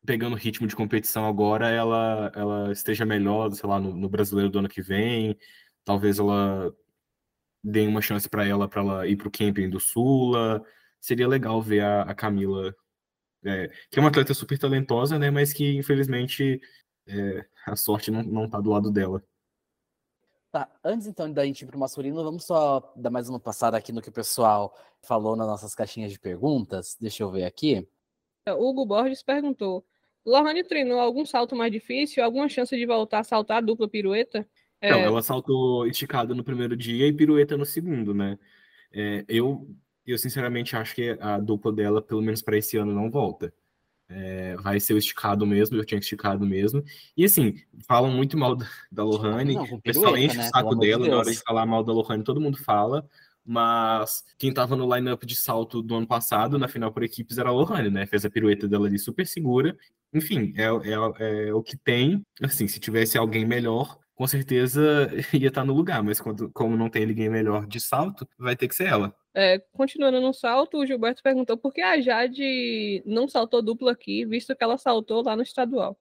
pegando 0.06 0.36
ritmo 0.36 0.68
de 0.68 0.76
competição 0.76 1.26
agora, 1.28 1.70
ela, 1.70 2.32
ela 2.36 2.72
esteja 2.72 3.06
melhor, 3.06 3.52
sei 3.54 3.68
lá, 3.68 3.80
no, 3.80 3.96
no 3.96 4.10
brasileiro 4.10 4.50
do 4.52 4.60
ano 4.60 4.70
que 4.70 4.82
vem. 4.82 5.38
Talvez 5.84 6.20
ela 6.20 6.74
dê 7.64 7.88
uma 7.88 8.02
chance 8.02 8.30
para 8.30 8.46
ela 8.46 8.68
para 8.70 8.82
ela 8.82 9.08
ir 9.08 9.18
para 9.18 9.28
o 9.28 9.32
camping 9.32 9.70
do 9.70 9.80
Sula. 9.80 10.64
Seria 11.02 11.28
legal 11.28 11.62
ver 11.62 11.82
a, 11.82 12.04
a 12.04 12.16
Camila, 12.16 12.76
é, 13.46 13.70
que 13.92 14.00
é 14.00 14.02
uma 14.02 14.10
atleta 14.10 14.34
super 14.34 14.58
talentosa, 14.58 15.20
né? 15.20 15.32
Mas 15.32 15.54
que 15.54 15.78
infelizmente 15.78 16.62
é, 17.08 17.46
a 17.66 17.76
sorte 17.76 18.12
não, 18.12 18.24
não 18.24 18.50
tá 18.50 18.60
do 18.62 18.70
lado 18.72 18.92
dela. 18.92 19.24
Tá, 20.56 20.70
antes 20.86 21.06
então 21.06 21.30
da 21.30 21.46
gente 21.46 21.64
ir 21.64 21.66
pro 21.66 21.78
masculino, 21.78 22.24
vamos 22.24 22.46
só 22.46 22.94
dar 22.96 23.10
mais 23.10 23.28
uma 23.28 23.38
passada 23.38 23.76
aqui 23.76 23.92
no 23.92 24.02
que 24.02 24.08
o 24.08 24.14
pessoal 24.14 24.74
falou 25.02 25.36
nas 25.36 25.46
nossas 25.46 25.76
caixinhas 25.76 26.14
de 26.14 26.18
perguntas. 26.18 26.96
Deixa 26.98 27.24
eu 27.24 27.30
ver 27.30 27.44
aqui. 27.44 27.86
Hugo 28.48 28.86
Borges 28.86 29.22
perguntou: 29.22 29.86
Lohane 30.26 30.64
treinou 30.64 30.98
algum 30.98 31.26
salto 31.26 31.58
mais 31.58 31.74
difícil? 31.74 32.24
Alguma 32.24 32.48
chance 32.48 32.74
de 32.74 32.86
voltar 32.86 33.20
a 33.20 33.24
saltar 33.26 33.58
a 33.58 33.60
dupla 33.60 33.90
pirueta? 33.90 34.48
É... 34.80 34.92
Não, 34.92 35.00
ela 35.00 35.22
saltou 35.22 35.86
esticada 35.88 36.34
no 36.34 36.42
primeiro 36.42 36.78
dia 36.78 37.06
e 37.06 37.12
pirueta 37.12 37.58
no 37.58 37.66
segundo, 37.66 38.14
né? 38.14 38.40
É, 38.94 39.26
eu, 39.28 39.68
eu 40.06 40.18
sinceramente 40.18 40.74
acho 40.74 40.96
que 40.96 41.18
a 41.20 41.38
dupla 41.38 41.74
dela, 41.74 42.02
pelo 42.02 42.22
menos 42.22 42.42
para 42.42 42.58
esse 42.58 42.78
ano, 42.78 42.94
não 42.94 43.12
volta. 43.12 43.54
É, 44.08 44.56
vai 44.58 44.80
ser 44.80 44.94
o 44.94 44.98
esticado 44.98 45.46
mesmo, 45.48 45.78
eu 45.78 45.86
tinha 45.86 46.00
esticado 46.00 46.46
mesmo. 46.46 46.84
E 47.18 47.26
assim, 47.26 47.56
falam 47.88 48.12
muito 48.12 48.38
mal 48.38 48.56
da 48.92 49.04
Lohane, 49.04 49.58
o 49.58 49.82
pessoal 49.82 50.18
enche 50.18 50.38
né? 50.38 50.48
o 50.48 50.50
saco 50.50 50.76
dela 50.76 51.04
de 51.04 51.10
na 51.10 51.18
hora 51.18 51.32
de 51.32 51.40
falar 51.40 51.66
mal 51.66 51.84
da 51.84 51.92
Lohane, 51.92 52.24
todo 52.24 52.40
mundo 52.40 52.58
fala, 52.58 53.08
mas 53.44 54.24
quem 54.38 54.54
tava 54.54 54.76
no 54.76 54.94
lineup 54.94 55.24
de 55.24 55.36
salto 55.36 55.82
do 55.82 55.96
ano 55.96 56.08
passado, 56.08 56.58
na 56.58 56.68
final 56.68 56.92
por 56.92 57.04
equipes, 57.04 57.38
era 57.38 57.50
a 57.50 57.52
Lohane, 57.52 57.90
né? 57.90 58.06
Fez 58.06 58.26
a 58.26 58.30
pirueta 58.30 58.68
dela 58.68 58.88
ali 58.88 58.98
super 58.98 59.26
segura. 59.26 59.76
Enfim, 60.14 60.54
é, 60.56 60.64
é, 60.64 61.48
é 61.50 61.54
o 61.54 61.62
que 61.62 61.78
tem. 61.78 62.26
Assim, 62.42 62.68
se 62.68 62.80
tivesse 62.80 63.18
alguém 63.18 63.46
melhor, 63.46 64.00
com 64.16 64.26
certeza 64.26 65.10
ia 65.34 65.50
estar 65.50 65.66
no 65.66 65.74
lugar, 65.74 66.02
mas 66.02 66.20
quando, 66.20 66.50
como 66.52 66.76
não 66.76 66.90
tem 66.90 67.06
ninguém 67.06 67.30
melhor 67.30 67.68
de 67.68 67.80
salto, 67.80 68.28
vai 68.38 68.56
ter 68.56 68.68
que 68.68 68.76
ser 68.76 68.88
ela. 68.88 69.16
É, 69.38 69.60
continuando 69.74 70.22
no 70.22 70.34
salto, 70.34 70.78
o 70.78 70.86
Gilberto 70.86 71.22
perguntou 71.22 71.58
por 71.58 71.74
que 71.74 71.82
a 71.82 72.00
Jade 72.00 73.04
não 73.06 73.28
saltou 73.28 73.62
dupla 73.62 73.92
aqui, 73.92 74.26
visto 74.26 74.56
que 74.56 74.64
ela 74.64 74.78
saltou 74.78 75.22
lá 75.22 75.36
no 75.36 75.44
estadual. 75.44 75.98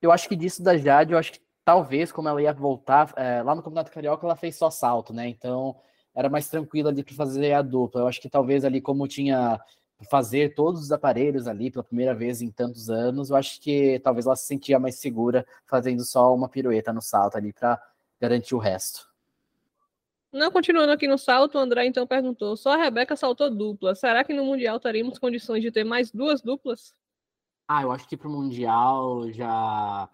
Eu 0.00 0.12
acho 0.12 0.28
que 0.28 0.36
disso 0.36 0.62
da 0.62 0.76
Jade, 0.76 1.12
eu 1.12 1.18
acho 1.18 1.32
que 1.32 1.40
talvez, 1.64 2.12
como 2.12 2.28
ela 2.28 2.40
ia 2.40 2.52
voltar, 2.52 3.12
é, 3.16 3.42
lá 3.42 3.52
no 3.52 3.64
Campeonato 3.64 3.90
Carioca 3.90 4.24
ela 4.24 4.36
fez 4.36 4.54
só 4.54 4.70
salto, 4.70 5.12
né? 5.12 5.28
Então 5.28 5.74
era 6.14 6.28
mais 6.28 6.48
tranquilo 6.48 6.88
ali 6.88 7.02
para 7.02 7.14
fazer 7.14 7.52
a 7.52 7.62
dupla. 7.62 8.02
Eu 8.02 8.06
acho 8.06 8.20
que 8.20 8.30
talvez 8.30 8.64
ali, 8.64 8.80
como 8.80 9.08
tinha 9.08 9.60
fazer 10.08 10.54
todos 10.54 10.80
os 10.80 10.92
aparelhos 10.92 11.48
ali 11.48 11.72
pela 11.72 11.82
primeira 11.82 12.14
vez 12.14 12.40
em 12.40 12.50
tantos 12.50 12.88
anos, 12.88 13.30
eu 13.30 13.36
acho 13.36 13.60
que 13.60 13.98
talvez 14.00 14.26
ela 14.26 14.36
se 14.36 14.46
sentia 14.46 14.78
mais 14.78 14.94
segura 15.00 15.44
fazendo 15.66 16.04
só 16.04 16.32
uma 16.32 16.48
pirueta 16.48 16.92
no 16.92 17.02
salto 17.02 17.36
ali 17.36 17.52
para 17.52 17.82
garantir 18.20 18.54
o 18.54 18.58
resto. 18.58 19.07
Não, 20.32 20.50
continuando 20.50 20.92
aqui 20.92 21.08
no 21.08 21.16
salto, 21.16 21.56
o 21.56 21.60
André 21.60 21.86
então 21.86 22.06
perguntou: 22.06 22.56
só 22.56 22.72
a 22.72 22.76
Rebeca 22.76 23.16
saltou 23.16 23.50
dupla. 23.50 23.94
Será 23.94 24.22
que 24.22 24.34
no 24.34 24.44
Mundial 24.44 24.78
teremos 24.78 25.18
condições 25.18 25.62
de 25.62 25.70
ter 25.70 25.84
mais 25.84 26.10
duas 26.10 26.42
duplas? 26.42 26.94
Ah, 27.66 27.82
eu 27.82 27.90
acho 27.90 28.08
que 28.08 28.16
para 28.16 28.28
o 28.28 28.32
Mundial 28.32 29.30
já 29.32 30.08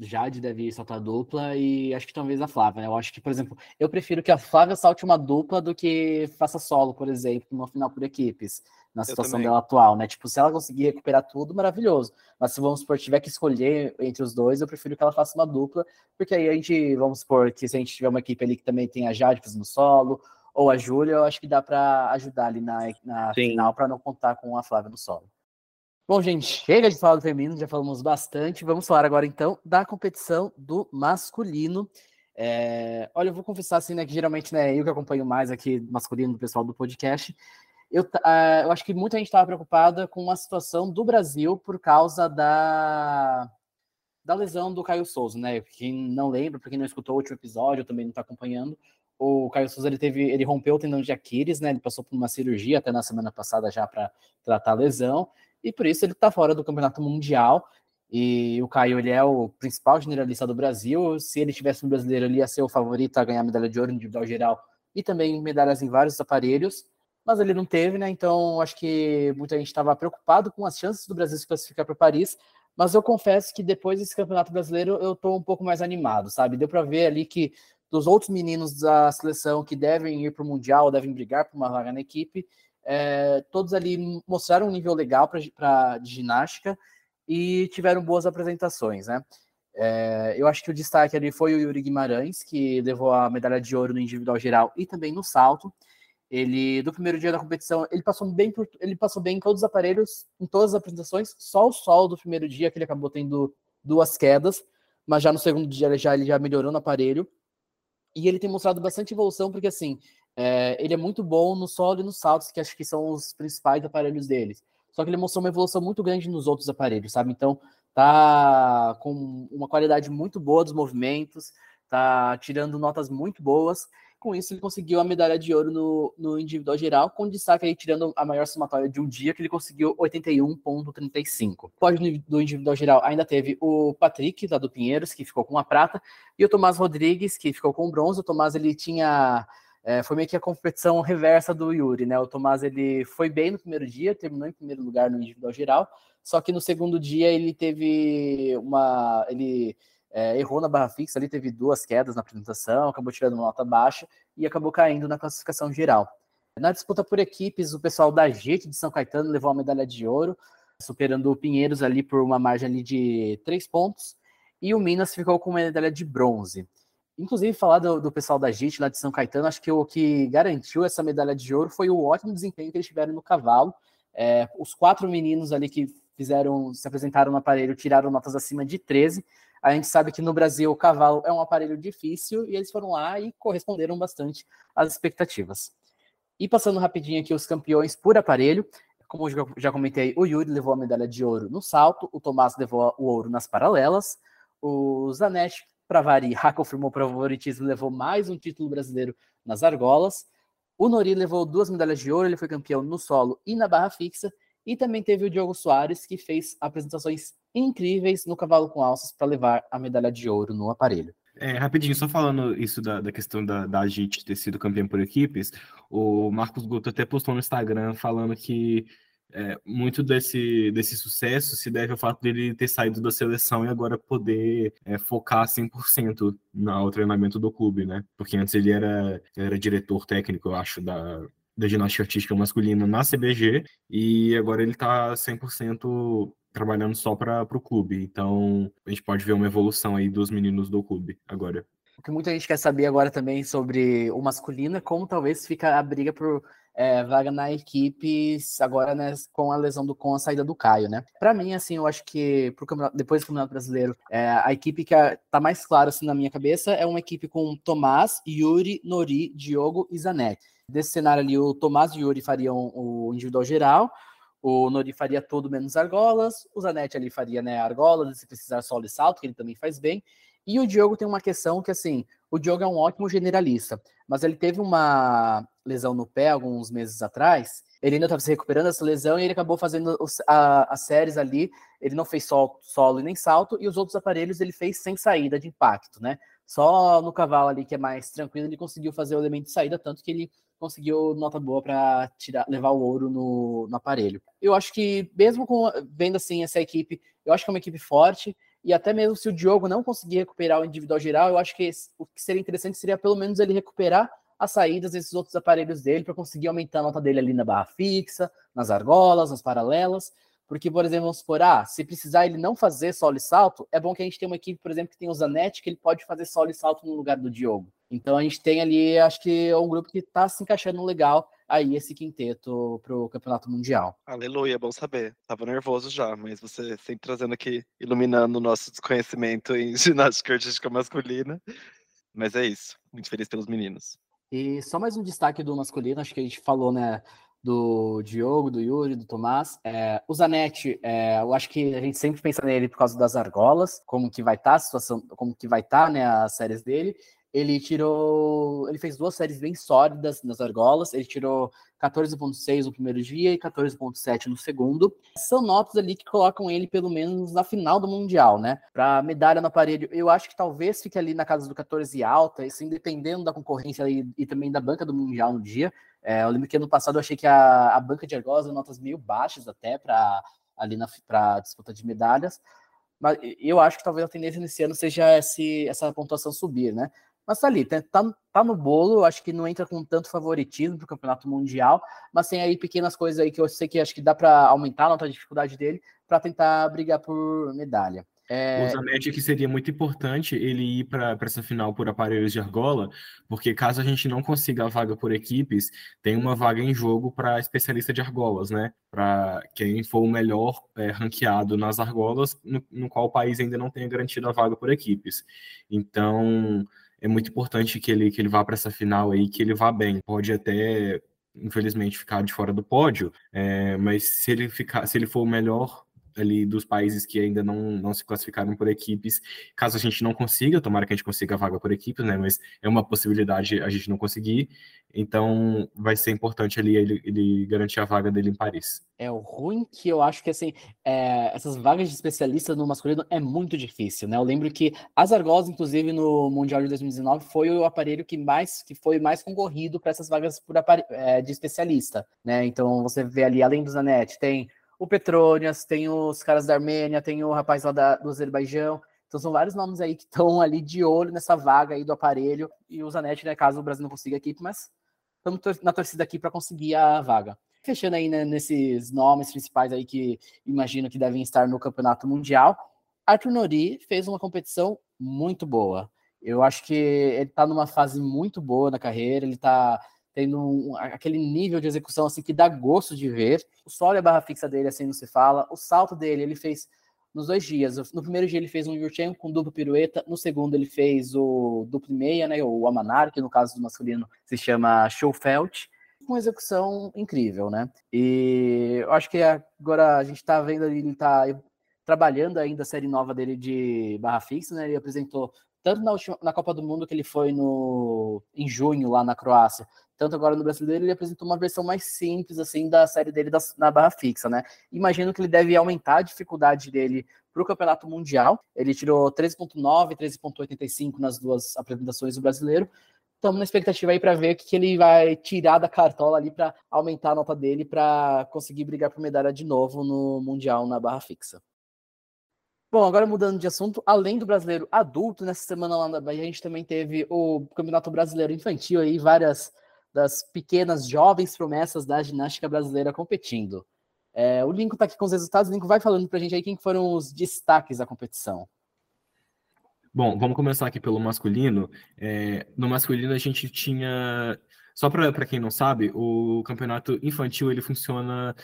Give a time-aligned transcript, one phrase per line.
[0.00, 2.82] Jade deve saltar dupla e acho que talvez a Flávia.
[2.82, 2.88] Né?
[2.88, 6.28] Eu acho que, por exemplo, eu prefiro que a Flávia salte uma dupla do que
[6.38, 8.62] faça solo, por exemplo, numa final por equipes,
[8.94, 10.06] na situação dela atual, né?
[10.06, 12.12] Tipo, se ela conseguir recuperar tudo, maravilhoso.
[12.38, 15.38] Mas se vamos supor, tiver que escolher entre os dois, eu prefiro que ela faça
[15.38, 15.86] uma dupla,
[16.16, 18.64] porque aí a gente, vamos supor, que se a gente tiver uma equipe ali que
[18.64, 20.20] também tem a Jade fazendo solo,
[20.52, 23.98] ou a Júlia, eu acho que dá para ajudar ali na, na final para não
[23.98, 25.28] contar com a Flávia no solo.
[26.10, 28.64] Bom, gente, chega de falar do feminino, já falamos bastante.
[28.64, 31.88] Vamos falar agora, então, da competição do masculino.
[32.34, 33.08] É...
[33.14, 36.32] Olha, eu vou confessar assim, né, que geralmente né, eu que acompanho mais aqui masculino
[36.32, 37.32] do pessoal do podcast.
[37.88, 41.78] Eu, uh, eu acho que muita gente estava preocupada com a situação do Brasil por
[41.78, 43.48] causa da,
[44.24, 45.60] da lesão do Caio Souza, né?
[45.60, 48.76] Quem não lembra, para quem não escutou o último episódio, também não está acompanhando,
[49.20, 51.68] o Caio Souza ele teve, ele rompeu o tendão de Aquiles, né?
[51.68, 54.10] Ele passou por uma cirurgia até na semana passada já para
[54.42, 55.28] tratar a lesão
[55.62, 57.68] e por isso ele está fora do campeonato mundial.
[58.10, 61.20] E o Caio ele é o principal generalista do Brasil.
[61.20, 63.92] Se ele tivesse um brasileiro, ele ia ser o favorito a ganhar medalha de ouro
[63.92, 64.60] individual geral
[64.94, 66.86] e também medalhas em vários aparelhos.
[67.24, 68.08] Mas ele não teve, né?
[68.08, 71.94] Então acho que muita gente estava preocupado com as chances do Brasil se classificar para
[71.94, 72.38] Paris.
[72.74, 76.56] Mas eu confesso que depois desse campeonato brasileiro eu estou um pouco mais animado, sabe?
[76.56, 77.52] Deu para ver ali que
[77.90, 81.68] dos outros meninos da seleção que devem ir para o Mundial, devem brigar por uma
[81.68, 82.46] vaga na equipe,
[82.84, 86.78] é, todos ali mostraram um nível legal para de ginástica
[87.26, 89.22] e tiveram boas apresentações, né?
[89.74, 93.60] É, eu acho que o destaque ali foi o Yuri Guimarães, que levou a medalha
[93.60, 95.72] de ouro no individual geral e também no salto.
[96.30, 99.60] Ele, do primeiro dia da competição, ele passou bem por, ele passou bem em todos
[99.60, 103.10] os aparelhos, em todas as apresentações, só o sol do primeiro dia, que ele acabou
[103.10, 104.62] tendo duas quedas,
[105.06, 107.28] mas já no segundo dia ele já, ele já melhorou no aparelho.
[108.14, 109.98] E ele tem mostrado bastante evolução, porque assim,
[110.36, 113.32] é, ele é muito bom no solo e nos saltos, que acho que são os
[113.32, 114.62] principais aparelhos deles.
[114.92, 117.30] Só que ele mostrou uma evolução muito grande nos outros aparelhos, sabe?
[117.30, 117.60] Então,
[117.94, 121.52] tá com uma qualidade muito boa dos movimentos,
[121.88, 123.86] tá tirando notas muito boas.
[124.20, 127.74] Com isso, ele conseguiu a medalha de ouro no, no individual geral, com destaque aí
[127.74, 131.70] tirando a maior somatória de um dia, que ele conseguiu 81,35.
[131.80, 135.64] Pódio do individual geral ainda teve o Patrick, lá do Pinheiros, que ficou com a
[135.64, 136.02] prata,
[136.38, 138.20] e o Tomás Rodrigues, que ficou com o bronze.
[138.20, 139.46] O Tomás ele tinha
[139.82, 142.18] é, foi meio que a competição reversa do Yuri, né?
[142.18, 145.88] O Tomás ele foi bem no primeiro dia, terminou em primeiro lugar no individual geral,
[146.22, 149.26] só que no segundo dia ele teve uma.
[149.30, 149.74] ele
[150.12, 153.64] é, errou na barra fixa ali, teve duas quedas na apresentação, acabou tirando uma nota
[153.64, 156.08] baixa e acabou caindo na classificação geral.
[156.58, 160.06] Na disputa por equipes, o pessoal da JET de São Caetano levou a medalha de
[160.06, 160.36] ouro,
[160.82, 164.16] superando o Pinheiros ali por uma margem ali de três pontos,
[164.60, 166.68] e o Minas ficou com uma medalha de bronze.
[167.16, 170.26] Inclusive, falar do, do pessoal da JIT lá de São Caetano, acho que o que
[170.28, 173.74] garantiu essa medalha de ouro foi o ótimo desempenho que eles tiveram no cavalo.
[174.14, 175.86] É, os quatro meninos ali que
[176.16, 179.24] fizeram, se apresentaram no aparelho, tiraram notas acima de 13.
[179.62, 182.92] A gente sabe que no Brasil o cavalo é um aparelho difícil e eles foram
[182.92, 185.72] lá e corresponderam bastante às expectativas.
[186.38, 188.66] E passando rapidinho aqui os campeões por aparelho,
[189.06, 192.56] como eu já comentei, o Yuri levou a medalha de ouro no salto, o Tomás
[192.56, 194.16] levou o ouro nas paralelas,
[194.62, 200.24] o Zanetti, para variar, confirmou o favoritismo, levou mais um título brasileiro nas argolas.
[200.78, 203.90] O Nori levou duas medalhas de ouro, ele foi campeão no solo e na barra
[203.90, 204.32] fixa.
[204.64, 209.26] E também teve o Diogo Soares, que fez apresentações incríveis no cavalo com alças para
[209.26, 211.14] levar a medalha de ouro no aparelho.
[211.36, 215.00] É, rapidinho, só falando isso da, da questão da, da JIT ter sido campeão por
[215.00, 215.50] equipes,
[215.88, 218.84] o Marcos Guto até postou no Instagram falando que
[219.32, 223.68] é, muito desse, desse sucesso se deve ao fato dele ter saído da seleção e
[223.68, 228.04] agora poder é, focar 100% no treinamento do clube, né?
[228.16, 231.24] Porque antes ele era, era diretor técnico, eu acho, da,
[231.56, 237.60] da ginástica artística masculina na CBG e agora ele está 100% trabalhando só para o
[237.60, 238.02] clube.
[238.02, 241.64] Então, a gente pode ver uma evolução aí dos meninos do clube agora.
[241.98, 245.78] O que muita gente quer saber agora também sobre o masculino é como talvez fica
[245.78, 246.42] a briga por
[246.74, 250.88] é, vaga na equipe agora né, com a lesão do com a saída do Caio,
[250.88, 251.04] né?
[251.18, 252.54] Para mim, assim, eu acho que
[252.94, 256.72] depois do Campeonato Brasileiro, é, a equipe que está mais clara assim na minha cabeça
[256.72, 260.46] é uma equipe com Tomás, Yuri, Nori, Diogo e Zanetti.
[260.66, 263.90] Desse cenário ali, o Tomás e o Yuri fariam o individual geral,
[264.42, 268.86] o Nori faria tudo menos argolas, o Zanetti ali faria né, argolas, se precisar solo
[268.86, 270.02] e salto, que ele também faz bem.
[270.46, 274.24] E o Diogo tem uma questão que, assim, o Diogo é um ótimo generalista, mas
[274.24, 277.62] ele teve uma lesão no pé alguns meses atrás.
[277.82, 281.50] Ele ainda estava se recuperando dessa lesão e ele acabou fazendo as séries ali.
[281.80, 284.96] Ele não fez solo, solo e nem salto, e os outros aparelhos ele fez sem
[284.96, 286.18] saída de impacto, né?
[286.50, 289.78] Só no cavalo ali, que é mais tranquilo, ele conseguiu fazer o elemento de saída,
[289.78, 294.20] tanto que ele conseguiu nota boa para tirar levar o ouro no, no aparelho.
[294.42, 297.78] Eu acho que, mesmo com, vendo assim essa equipe, eu acho que é uma equipe
[297.78, 298.36] forte.
[298.64, 301.70] E até mesmo se o Diogo não conseguir recuperar o individual geral, eu acho que
[301.96, 306.02] o que seria interessante seria pelo menos ele recuperar as saídas desses outros aparelhos dele
[306.02, 310.12] para conseguir aumentar a nota dele ali na barra fixa, nas argolas, nas paralelas.
[310.50, 313.78] Porque, por exemplo, vamos supor, ah, se precisar ele não fazer solo e salto, é
[313.78, 315.76] bom que a gente tenha uma equipe, por exemplo, que tem o Zanetti, que ele
[315.76, 317.72] pode fazer solo e salto no lugar do Diogo.
[317.88, 321.30] Então a gente tem ali, acho que é um grupo que está se encaixando legal
[321.48, 323.96] aí esse quinteto para o Campeonato Mundial.
[324.04, 325.14] Aleluia, bom saber.
[325.24, 330.68] Tava nervoso já, mas você sempre trazendo aqui, iluminando o nosso desconhecimento em ginástica artística
[330.68, 331.40] masculina.
[332.12, 333.96] Mas é isso, muito feliz pelos meninos.
[334.32, 337.02] E só mais um destaque do masculino, acho que a gente falou, né,
[337.42, 339.58] do Diogo, do Yuri, do Tomás.
[339.64, 343.16] É, o Zanetti, é, eu acho que a gente sempre pensa nele por causa das
[343.16, 346.36] argolas, como que vai estar tá a situação, como que vai estar, tá, né, as
[346.36, 346.94] séries dele.
[347.32, 348.68] Ele tirou.
[348.68, 350.92] Ele fez duas séries bem sólidas nas argolas.
[350.92, 351.50] Ele tirou
[351.80, 354.94] 14,6 no primeiro dia e 14,7 no segundo.
[355.16, 358.60] São notas ali que colocam ele, pelo menos, na final do Mundial, né?
[358.72, 362.44] Para medalha no aparelho, eu acho que talvez fique ali na casa do 14 alta,
[362.44, 365.72] assim, dependendo da concorrência ali, e também da banca do Mundial no dia.
[366.02, 368.54] É, eu lembro que ano passado eu achei que a, a banca de argolas deu
[368.54, 370.22] notas meio baixas até para
[370.56, 370.76] ali
[371.06, 372.40] para disputa de medalhas.
[372.98, 376.90] Mas eu acho que talvez a tendência nesse ano seja esse, essa pontuação subir, né?
[377.30, 378.02] Mas tá ali, tá, tá,
[378.32, 381.80] tá no bolo, acho que não entra com tanto favoritismo pro campeonato mundial,
[382.12, 384.86] mas tem aí pequenas coisas aí que eu sei que acho que dá para aumentar
[384.86, 388.04] a nota de dificuldade dele para tentar brigar por medalha.
[388.28, 388.66] É...
[388.66, 392.90] O Zanetti que seria muito importante ele ir para essa final por aparelhos de argola,
[393.28, 395.70] porque caso a gente não consiga a vaga por equipes,
[396.02, 398.72] tem uma vaga em jogo para especialista de argolas, né?
[398.90, 403.56] Para quem for o melhor é, ranqueado nas argolas, no, no qual o país ainda
[403.56, 405.24] não tenha garantido a vaga por equipes.
[405.70, 406.66] Então,
[407.00, 409.72] é muito importante que ele, que ele vá para essa final aí, que ele vá
[409.72, 410.00] bem.
[410.04, 411.00] Pode até,
[411.34, 415.26] infelizmente, ficar de fora do pódio, é, mas se ele ficar, se ele for o
[415.26, 415.84] melhor
[416.16, 419.20] ali dos países que ainda não, não se classificaram por equipes.
[419.56, 422.16] Caso a gente não consiga, tomara que a gente consiga a vaga por equipes, né?
[422.16, 424.48] Mas é uma possibilidade a gente não conseguir.
[424.92, 428.84] Então vai ser importante ali ele, ele garantir a vaga dele em Paris.
[428.98, 430.52] É o ruim que eu acho que assim,
[430.84, 434.16] é, essas vagas de especialistas no masculino é muito difícil, né?
[434.16, 438.62] Eu lembro que as argolas, inclusive no Mundial de 2019, foi o aparelho que mais
[438.62, 440.56] que foi mais concorrido para essas vagas por
[440.90, 442.44] é, de especialista, né?
[442.44, 444.48] Então você vê ali, além do Zanetti, tem
[444.80, 448.80] o Petronias, tem os caras da Armênia, tem o rapaz lá da, do Azerbaijão.
[449.06, 452.50] Então são vários nomes aí que estão ali de olho nessa vaga aí do aparelho.
[452.66, 454.70] E o Zanetti, né, caso o Brasil não consiga a equipe, mas
[455.18, 457.36] estamos na torcida aqui para conseguir a vaga.
[457.62, 462.56] Fechando aí né, nesses nomes principais aí que imagino que devem estar no Campeonato Mundial,
[463.04, 465.90] Arthur Nori fez uma competição muito boa.
[466.22, 469.78] Eu acho que ele está numa fase muito boa na carreira, ele está
[470.14, 473.44] tendo um, aquele nível de execução assim que dá gosto de ver.
[473.64, 475.46] O solo e a barra fixa dele, assim, não se fala.
[475.50, 476.68] O salto dele, ele fez
[477.14, 477.92] nos dois dias.
[477.92, 481.66] No primeiro dia ele fez um Yurchen com duplo pirueta, no segundo ele fez o
[481.68, 485.68] duplo meia, né, o Amanar, que no caso do masculino se chama Schofield,
[486.06, 487.70] com execução incrível, né?
[487.92, 491.24] E eu acho que agora a gente está vendo ele está
[491.84, 494.66] trabalhando ainda a série nova dele de barra fixa, né?
[494.66, 495.32] Ele apresentou
[495.62, 499.14] tanto na, última, na Copa do Mundo que ele foi no em junho lá na
[499.14, 499.66] Croácia,
[500.00, 503.36] tanto agora no brasileiro, ele apresentou uma versão mais simples, assim, da série dele da,
[503.58, 504.42] na barra fixa, né?
[504.72, 508.42] Imagino que ele deve aumentar a dificuldade dele para o campeonato mundial.
[508.56, 512.66] Ele tirou 13,9 13,85 nas duas apresentações do brasileiro.
[513.16, 516.30] Estamos na expectativa aí para ver o que, que ele vai tirar da cartola ali
[516.30, 520.80] para aumentar a nota dele para conseguir brigar por medalha de novo no Mundial na
[520.80, 521.42] barra fixa.
[522.72, 526.24] Bom, agora mudando de assunto, além do brasileiro adulto, nessa semana lá na Bahia, a
[526.24, 529.52] gente também teve o Campeonato Brasileiro Infantil aí, várias
[529.92, 533.66] das pequenas jovens promessas da ginástica brasileira competindo.
[534.12, 535.50] É, o Lincoln está aqui com os resultados.
[535.50, 538.48] O Lincoln vai falando para a gente aí quem foram os destaques da competição.
[539.92, 541.68] Bom, vamos começar aqui pelo masculino.
[541.98, 544.38] É, no masculino a gente tinha,
[544.74, 548.34] só para quem não sabe, o campeonato infantil ele funciona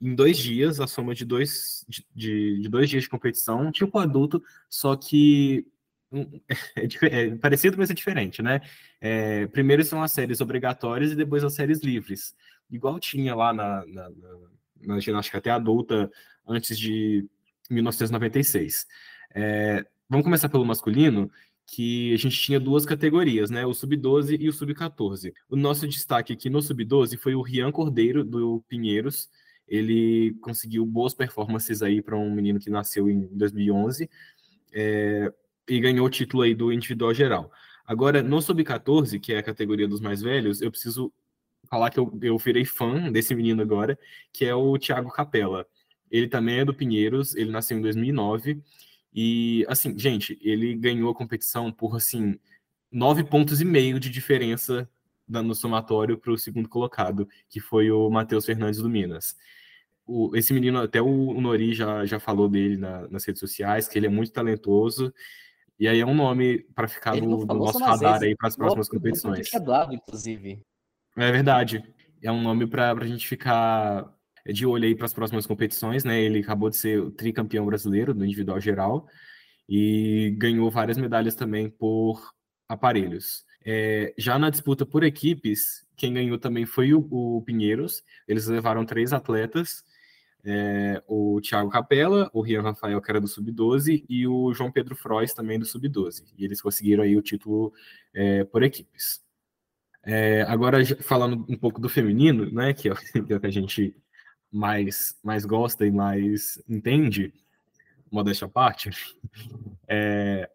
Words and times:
em 0.00 0.16
dois 0.16 0.36
dias, 0.36 0.80
a 0.80 0.88
soma 0.88 1.14
de 1.14 1.24
dois, 1.24 1.84
de, 1.88 2.04
de 2.60 2.68
dois 2.68 2.90
dias 2.90 3.04
de 3.04 3.08
competição, 3.08 3.70
tipo 3.70 3.96
adulto, 4.00 4.42
só 4.68 4.96
que 4.96 5.64
é, 6.76 7.22
é, 7.26 7.36
parecido, 7.36 7.76
mas 7.78 7.90
é 7.90 7.94
diferente, 7.94 8.42
né? 8.42 8.60
É, 9.00 9.46
primeiro 9.46 9.84
são 9.84 10.02
as 10.02 10.12
séries 10.12 10.40
obrigatórias 10.40 11.12
e 11.12 11.16
depois 11.16 11.42
as 11.42 11.54
séries 11.54 11.80
livres. 11.80 12.34
Igual 12.70 13.00
tinha 13.00 13.34
lá 13.34 13.52
na, 13.52 13.84
na, 13.86 14.10
na, 14.10 14.38
na 14.82 15.00
ginástica 15.00 15.38
até 15.38 15.50
adulta, 15.50 16.10
antes 16.46 16.78
de 16.78 17.26
1996. 17.70 18.86
É, 19.34 19.84
vamos 20.08 20.24
começar 20.24 20.48
pelo 20.48 20.64
masculino, 20.64 21.30
que 21.66 22.12
a 22.12 22.16
gente 22.18 22.38
tinha 22.38 22.60
duas 22.60 22.84
categorias, 22.84 23.50
né? 23.50 23.64
O 23.64 23.72
sub-12 23.72 24.36
e 24.38 24.48
o 24.48 24.52
sub-14. 24.52 25.32
O 25.48 25.56
nosso 25.56 25.88
destaque 25.88 26.32
aqui 26.32 26.50
no 26.50 26.60
sub-12 26.60 27.16
foi 27.16 27.34
o 27.34 27.42
Rian 27.42 27.72
Cordeiro, 27.72 28.22
do 28.24 28.62
Pinheiros. 28.68 29.30
Ele 29.66 30.36
conseguiu 30.42 30.84
boas 30.84 31.14
performances 31.14 31.82
aí 31.82 32.02
para 32.02 32.16
um 32.16 32.34
menino 32.34 32.58
que 32.58 32.68
nasceu 32.68 33.08
em 33.08 33.26
2011. 33.32 34.10
É, 34.74 35.32
e 35.72 35.80
ganhou 35.80 36.06
o 36.06 36.10
título 36.10 36.42
aí 36.42 36.54
do 36.54 36.70
individual 36.70 37.14
geral. 37.14 37.50
Agora, 37.86 38.22
no 38.22 38.42
Sub-14, 38.42 39.18
que 39.18 39.32
é 39.32 39.38
a 39.38 39.42
categoria 39.42 39.88
dos 39.88 40.02
mais 40.02 40.20
velhos, 40.20 40.60
eu 40.60 40.70
preciso 40.70 41.10
falar 41.66 41.88
que 41.88 41.98
eu, 41.98 42.12
eu 42.20 42.36
virei 42.36 42.66
fã 42.66 43.10
desse 43.10 43.34
menino 43.34 43.62
agora, 43.62 43.98
que 44.30 44.44
é 44.44 44.54
o 44.54 44.76
Thiago 44.76 45.10
Capella. 45.10 45.66
Ele 46.10 46.28
também 46.28 46.58
é 46.58 46.64
do 46.64 46.74
Pinheiros, 46.74 47.34
ele 47.34 47.50
nasceu 47.50 47.78
em 47.78 47.80
2009, 47.80 48.62
e, 49.14 49.64
assim, 49.66 49.98
gente, 49.98 50.38
ele 50.42 50.74
ganhou 50.74 51.10
a 51.10 51.14
competição 51.14 51.72
por, 51.72 51.96
assim, 51.96 52.38
nove 52.90 53.24
pontos 53.24 53.62
e 53.62 53.64
meio 53.64 53.98
de 53.98 54.10
diferença 54.10 54.86
no 55.26 55.54
somatório 55.54 56.18
para 56.18 56.32
o 56.32 56.38
segundo 56.38 56.68
colocado, 56.68 57.26
que 57.48 57.60
foi 57.60 57.90
o 57.90 58.10
Matheus 58.10 58.44
Fernandes 58.44 58.80
do 58.80 58.90
Minas. 58.90 59.36
O, 60.06 60.36
esse 60.36 60.52
menino, 60.52 60.80
até 60.80 61.00
o, 61.00 61.40
Nori 61.40 61.72
já, 61.72 62.04
já 62.04 62.20
falou 62.20 62.46
dele 62.46 62.76
na, 62.76 63.08
nas 63.08 63.24
redes 63.24 63.40
sociais, 63.40 63.88
que 63.88 63.98
ele 63.98 64.06
é 64.06 64.10
muito 64.10 64.32
talentoso, 64.32 65.14
e 65.82 65.88
aí 65.88 65.98
é 65.98 66.06
um 66.06 66.14
nome 66.14 66.60
para 66.76 66.86
ficar 66.86 67.16
no, 67.16 67.44
no, 67.44 67.54
nosso 67.54 67.80
radar 67.80 68.22
aí 68.22 68.36
para 68.36 68.46
as 68.46 68.54
próximas 68.54 68.88
competições. 68.88 69.50
Quebrado, 69.50 69.92
inclusive. 69.92 70.62
É 71.16 71.32
verdade. 71.32 71.82
É 72.22 72.30
um 72.30 72.40
nome 72.40 72.68
para 72.68 72.92
a 72.92 73.04
gente 73.04 73.26
ficar 73.26 74.08
de 74.46 74.64
olho 74.64 74.84
aí 74.84 74.94
para 74.94 75.06
as 75.06 75.12
próximas 75.12 75.44
competições, 75.44 76.04
né? 76.04 76.20
Ele 76.22 76.38
acabou 76.38 76.70
de 76.70 76.76
ser 76.76 77.00
o 77.00 77.10
tricampeão 77.10 77.66
brasileiro 77.66 78.14
do 78.14 78.24
individual 78.24 78.60
geral 78.60 79.08
e 79.68 80.32
ganhou 80.38 80.70
várias 80.70 80.96
medalhas 80.96 81.34
também 81.34 81.68
por 81.68 82.30
aparelhos. 82.68 83.44
É, 83.66 84.14
já 84.16 84.38
na 84.38 84.50
disputa 84.50 84.86
por 84.86 85.02
equipes, 85.02 85.84
quem 85.96 86.14
ganhou 86.14 86.38
também 86.38 86.64
foi 86.64 86.94
o, 86.94 87.08
o 87.10 87.42
Pinheiros. 87.42 88.04
Eles 88.28 88.46
levaram 88.46 88.86
três 88.86 89.12
atletas 89.12 89.82
é, 90.44 91.02
o 91.06 91.40
Thiago 91.40 91.70
Capella, 91.70 92.30
o 92.32 92.40
Rian 92.40 92.62
Rafael, 92.62 93.00
que 93.00 93.10
era 93.10 93.20
do 93.20 93.28
Sub-12, 93.28 94.04
e 94.08 94.26
o 94.26 94.52
João 94.52 94.72
Pedro 94.72 94.96
Frois, 94.96 95.32
também 95.32 95.58
do 95.58 95.64
Sub-12. 95.64 96.24
E 96.36 96.44
eles 96.44 96.60
conseguiram 96.60 97.04
aí 97.04 97.16
o 97.16 97.22
título 97.22 97.72
é, 98.12 98.44
por 98.44 98.62
equipes. 98.62 99.22
É, 100.04 100.42
agora, 100.42 100.84
falando 101.02 101.46
um 101.48 101.56
pouco 101.56 101.80
do 101.80 101.88
feminino, 101.88 102.50
né, 102.50 102.72
que 102.72 102.88
é, 102.88 102.94
que, 103.24 103.32
é 103.32 103.36
o 103.36 103.40
que 103.40 103.46
a 103.46 103.50
gente 103.50 103.94
mais, 104.50 105.16
mais 105.22 105.44
gosta 105.44 105.86
e 105.86 105.90
mais 105.90 106.62
entende, 106.68 107.32
modéstia 108.10 108.46
à 108.46 108.50
parte, 108.50 108.90
é, 109.88 110.50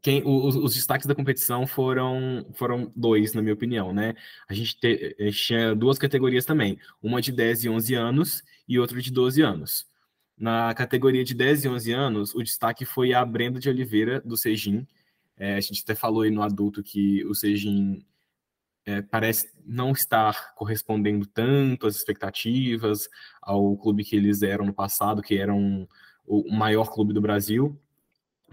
quem, 0.00 0.22
os, 0.24 0.56
os, 0.56 0.74
destaques 0.74 1.06
da 1.06 1.14
competição 1.14 1.66
foram, 1.66 2.46
foram 2.54 2.92
dois, 2.96 3.34
na 3.34 3.42
minha 3.42 3.54
opinião, 3.54 3.92
né? 3.92 4.14
A 4.48 4.54
gente, 4.54 4.78
te, 4.78 5.16
a 5.18 5.24
gente, 5.24 5.38
tinha 5.38 5.74
duas 5.74 5.98
categorias 5.98 6.44
também, 6.44 6.78
uma 7.02 7.20
de 7.20 7.32
10 7.32 7.64
e 7.64 7.68
11 7.68 7.94
anos 7.94 8.42
e 8.68 8.78
outra 8.78 9.00
de 9.00 9.10
12 9.12 9.42
anos. 9.42 9.86
Na 10.38 10.74
categoria 10.74 11.24
de 11.24 11.34
10 11.34 11.64
e 11.64 11.68
11 11.68 11.92
anos, 11.92 12.34
o 12.34 12.42
destaque 12.42 12.84
foi 12.84 13.12
a 13.12 13.24
Brenda 13.24 13.60
de 13.60 13.68
Oliveira, 13.68 14.20
do 14.20 14.36
Sejin. 14.36 14.86
É, 15.36 15.56
a 15.56 15.60
gente 15.60 15.82
até 15.82 15.94
falou 15.94 16.22
aí 16.22 16.30
no 16.30 16.42
adulto 16.42 16.82
que 16.82 17.24
o 17.26 17.34
Sejin 17.34 18.04
é, 18.84 19.02
parece 19.02 19.52
não 19.64 19.92
estar 19.92 20.54
correspondendo 20.54 21.26
tanto 21.26 21.86
às 21.86 21.96
expectativas, 21.96 23.08
ao 23.40 23.76
clube 23.76 24.04
que 24.04 24.16
eles 24.16 24.42
eram 24.42 24.66
no 24.66 24.74
passado, 24.74 25.22
que 25.22 25.36
era 25.36 25.54
um, 25.54 25.86
o 26.26 26.52
maior 26.52 26.90
clube 26.92 27.12
do 27.12 27.20
Brasil. 27.20 27.78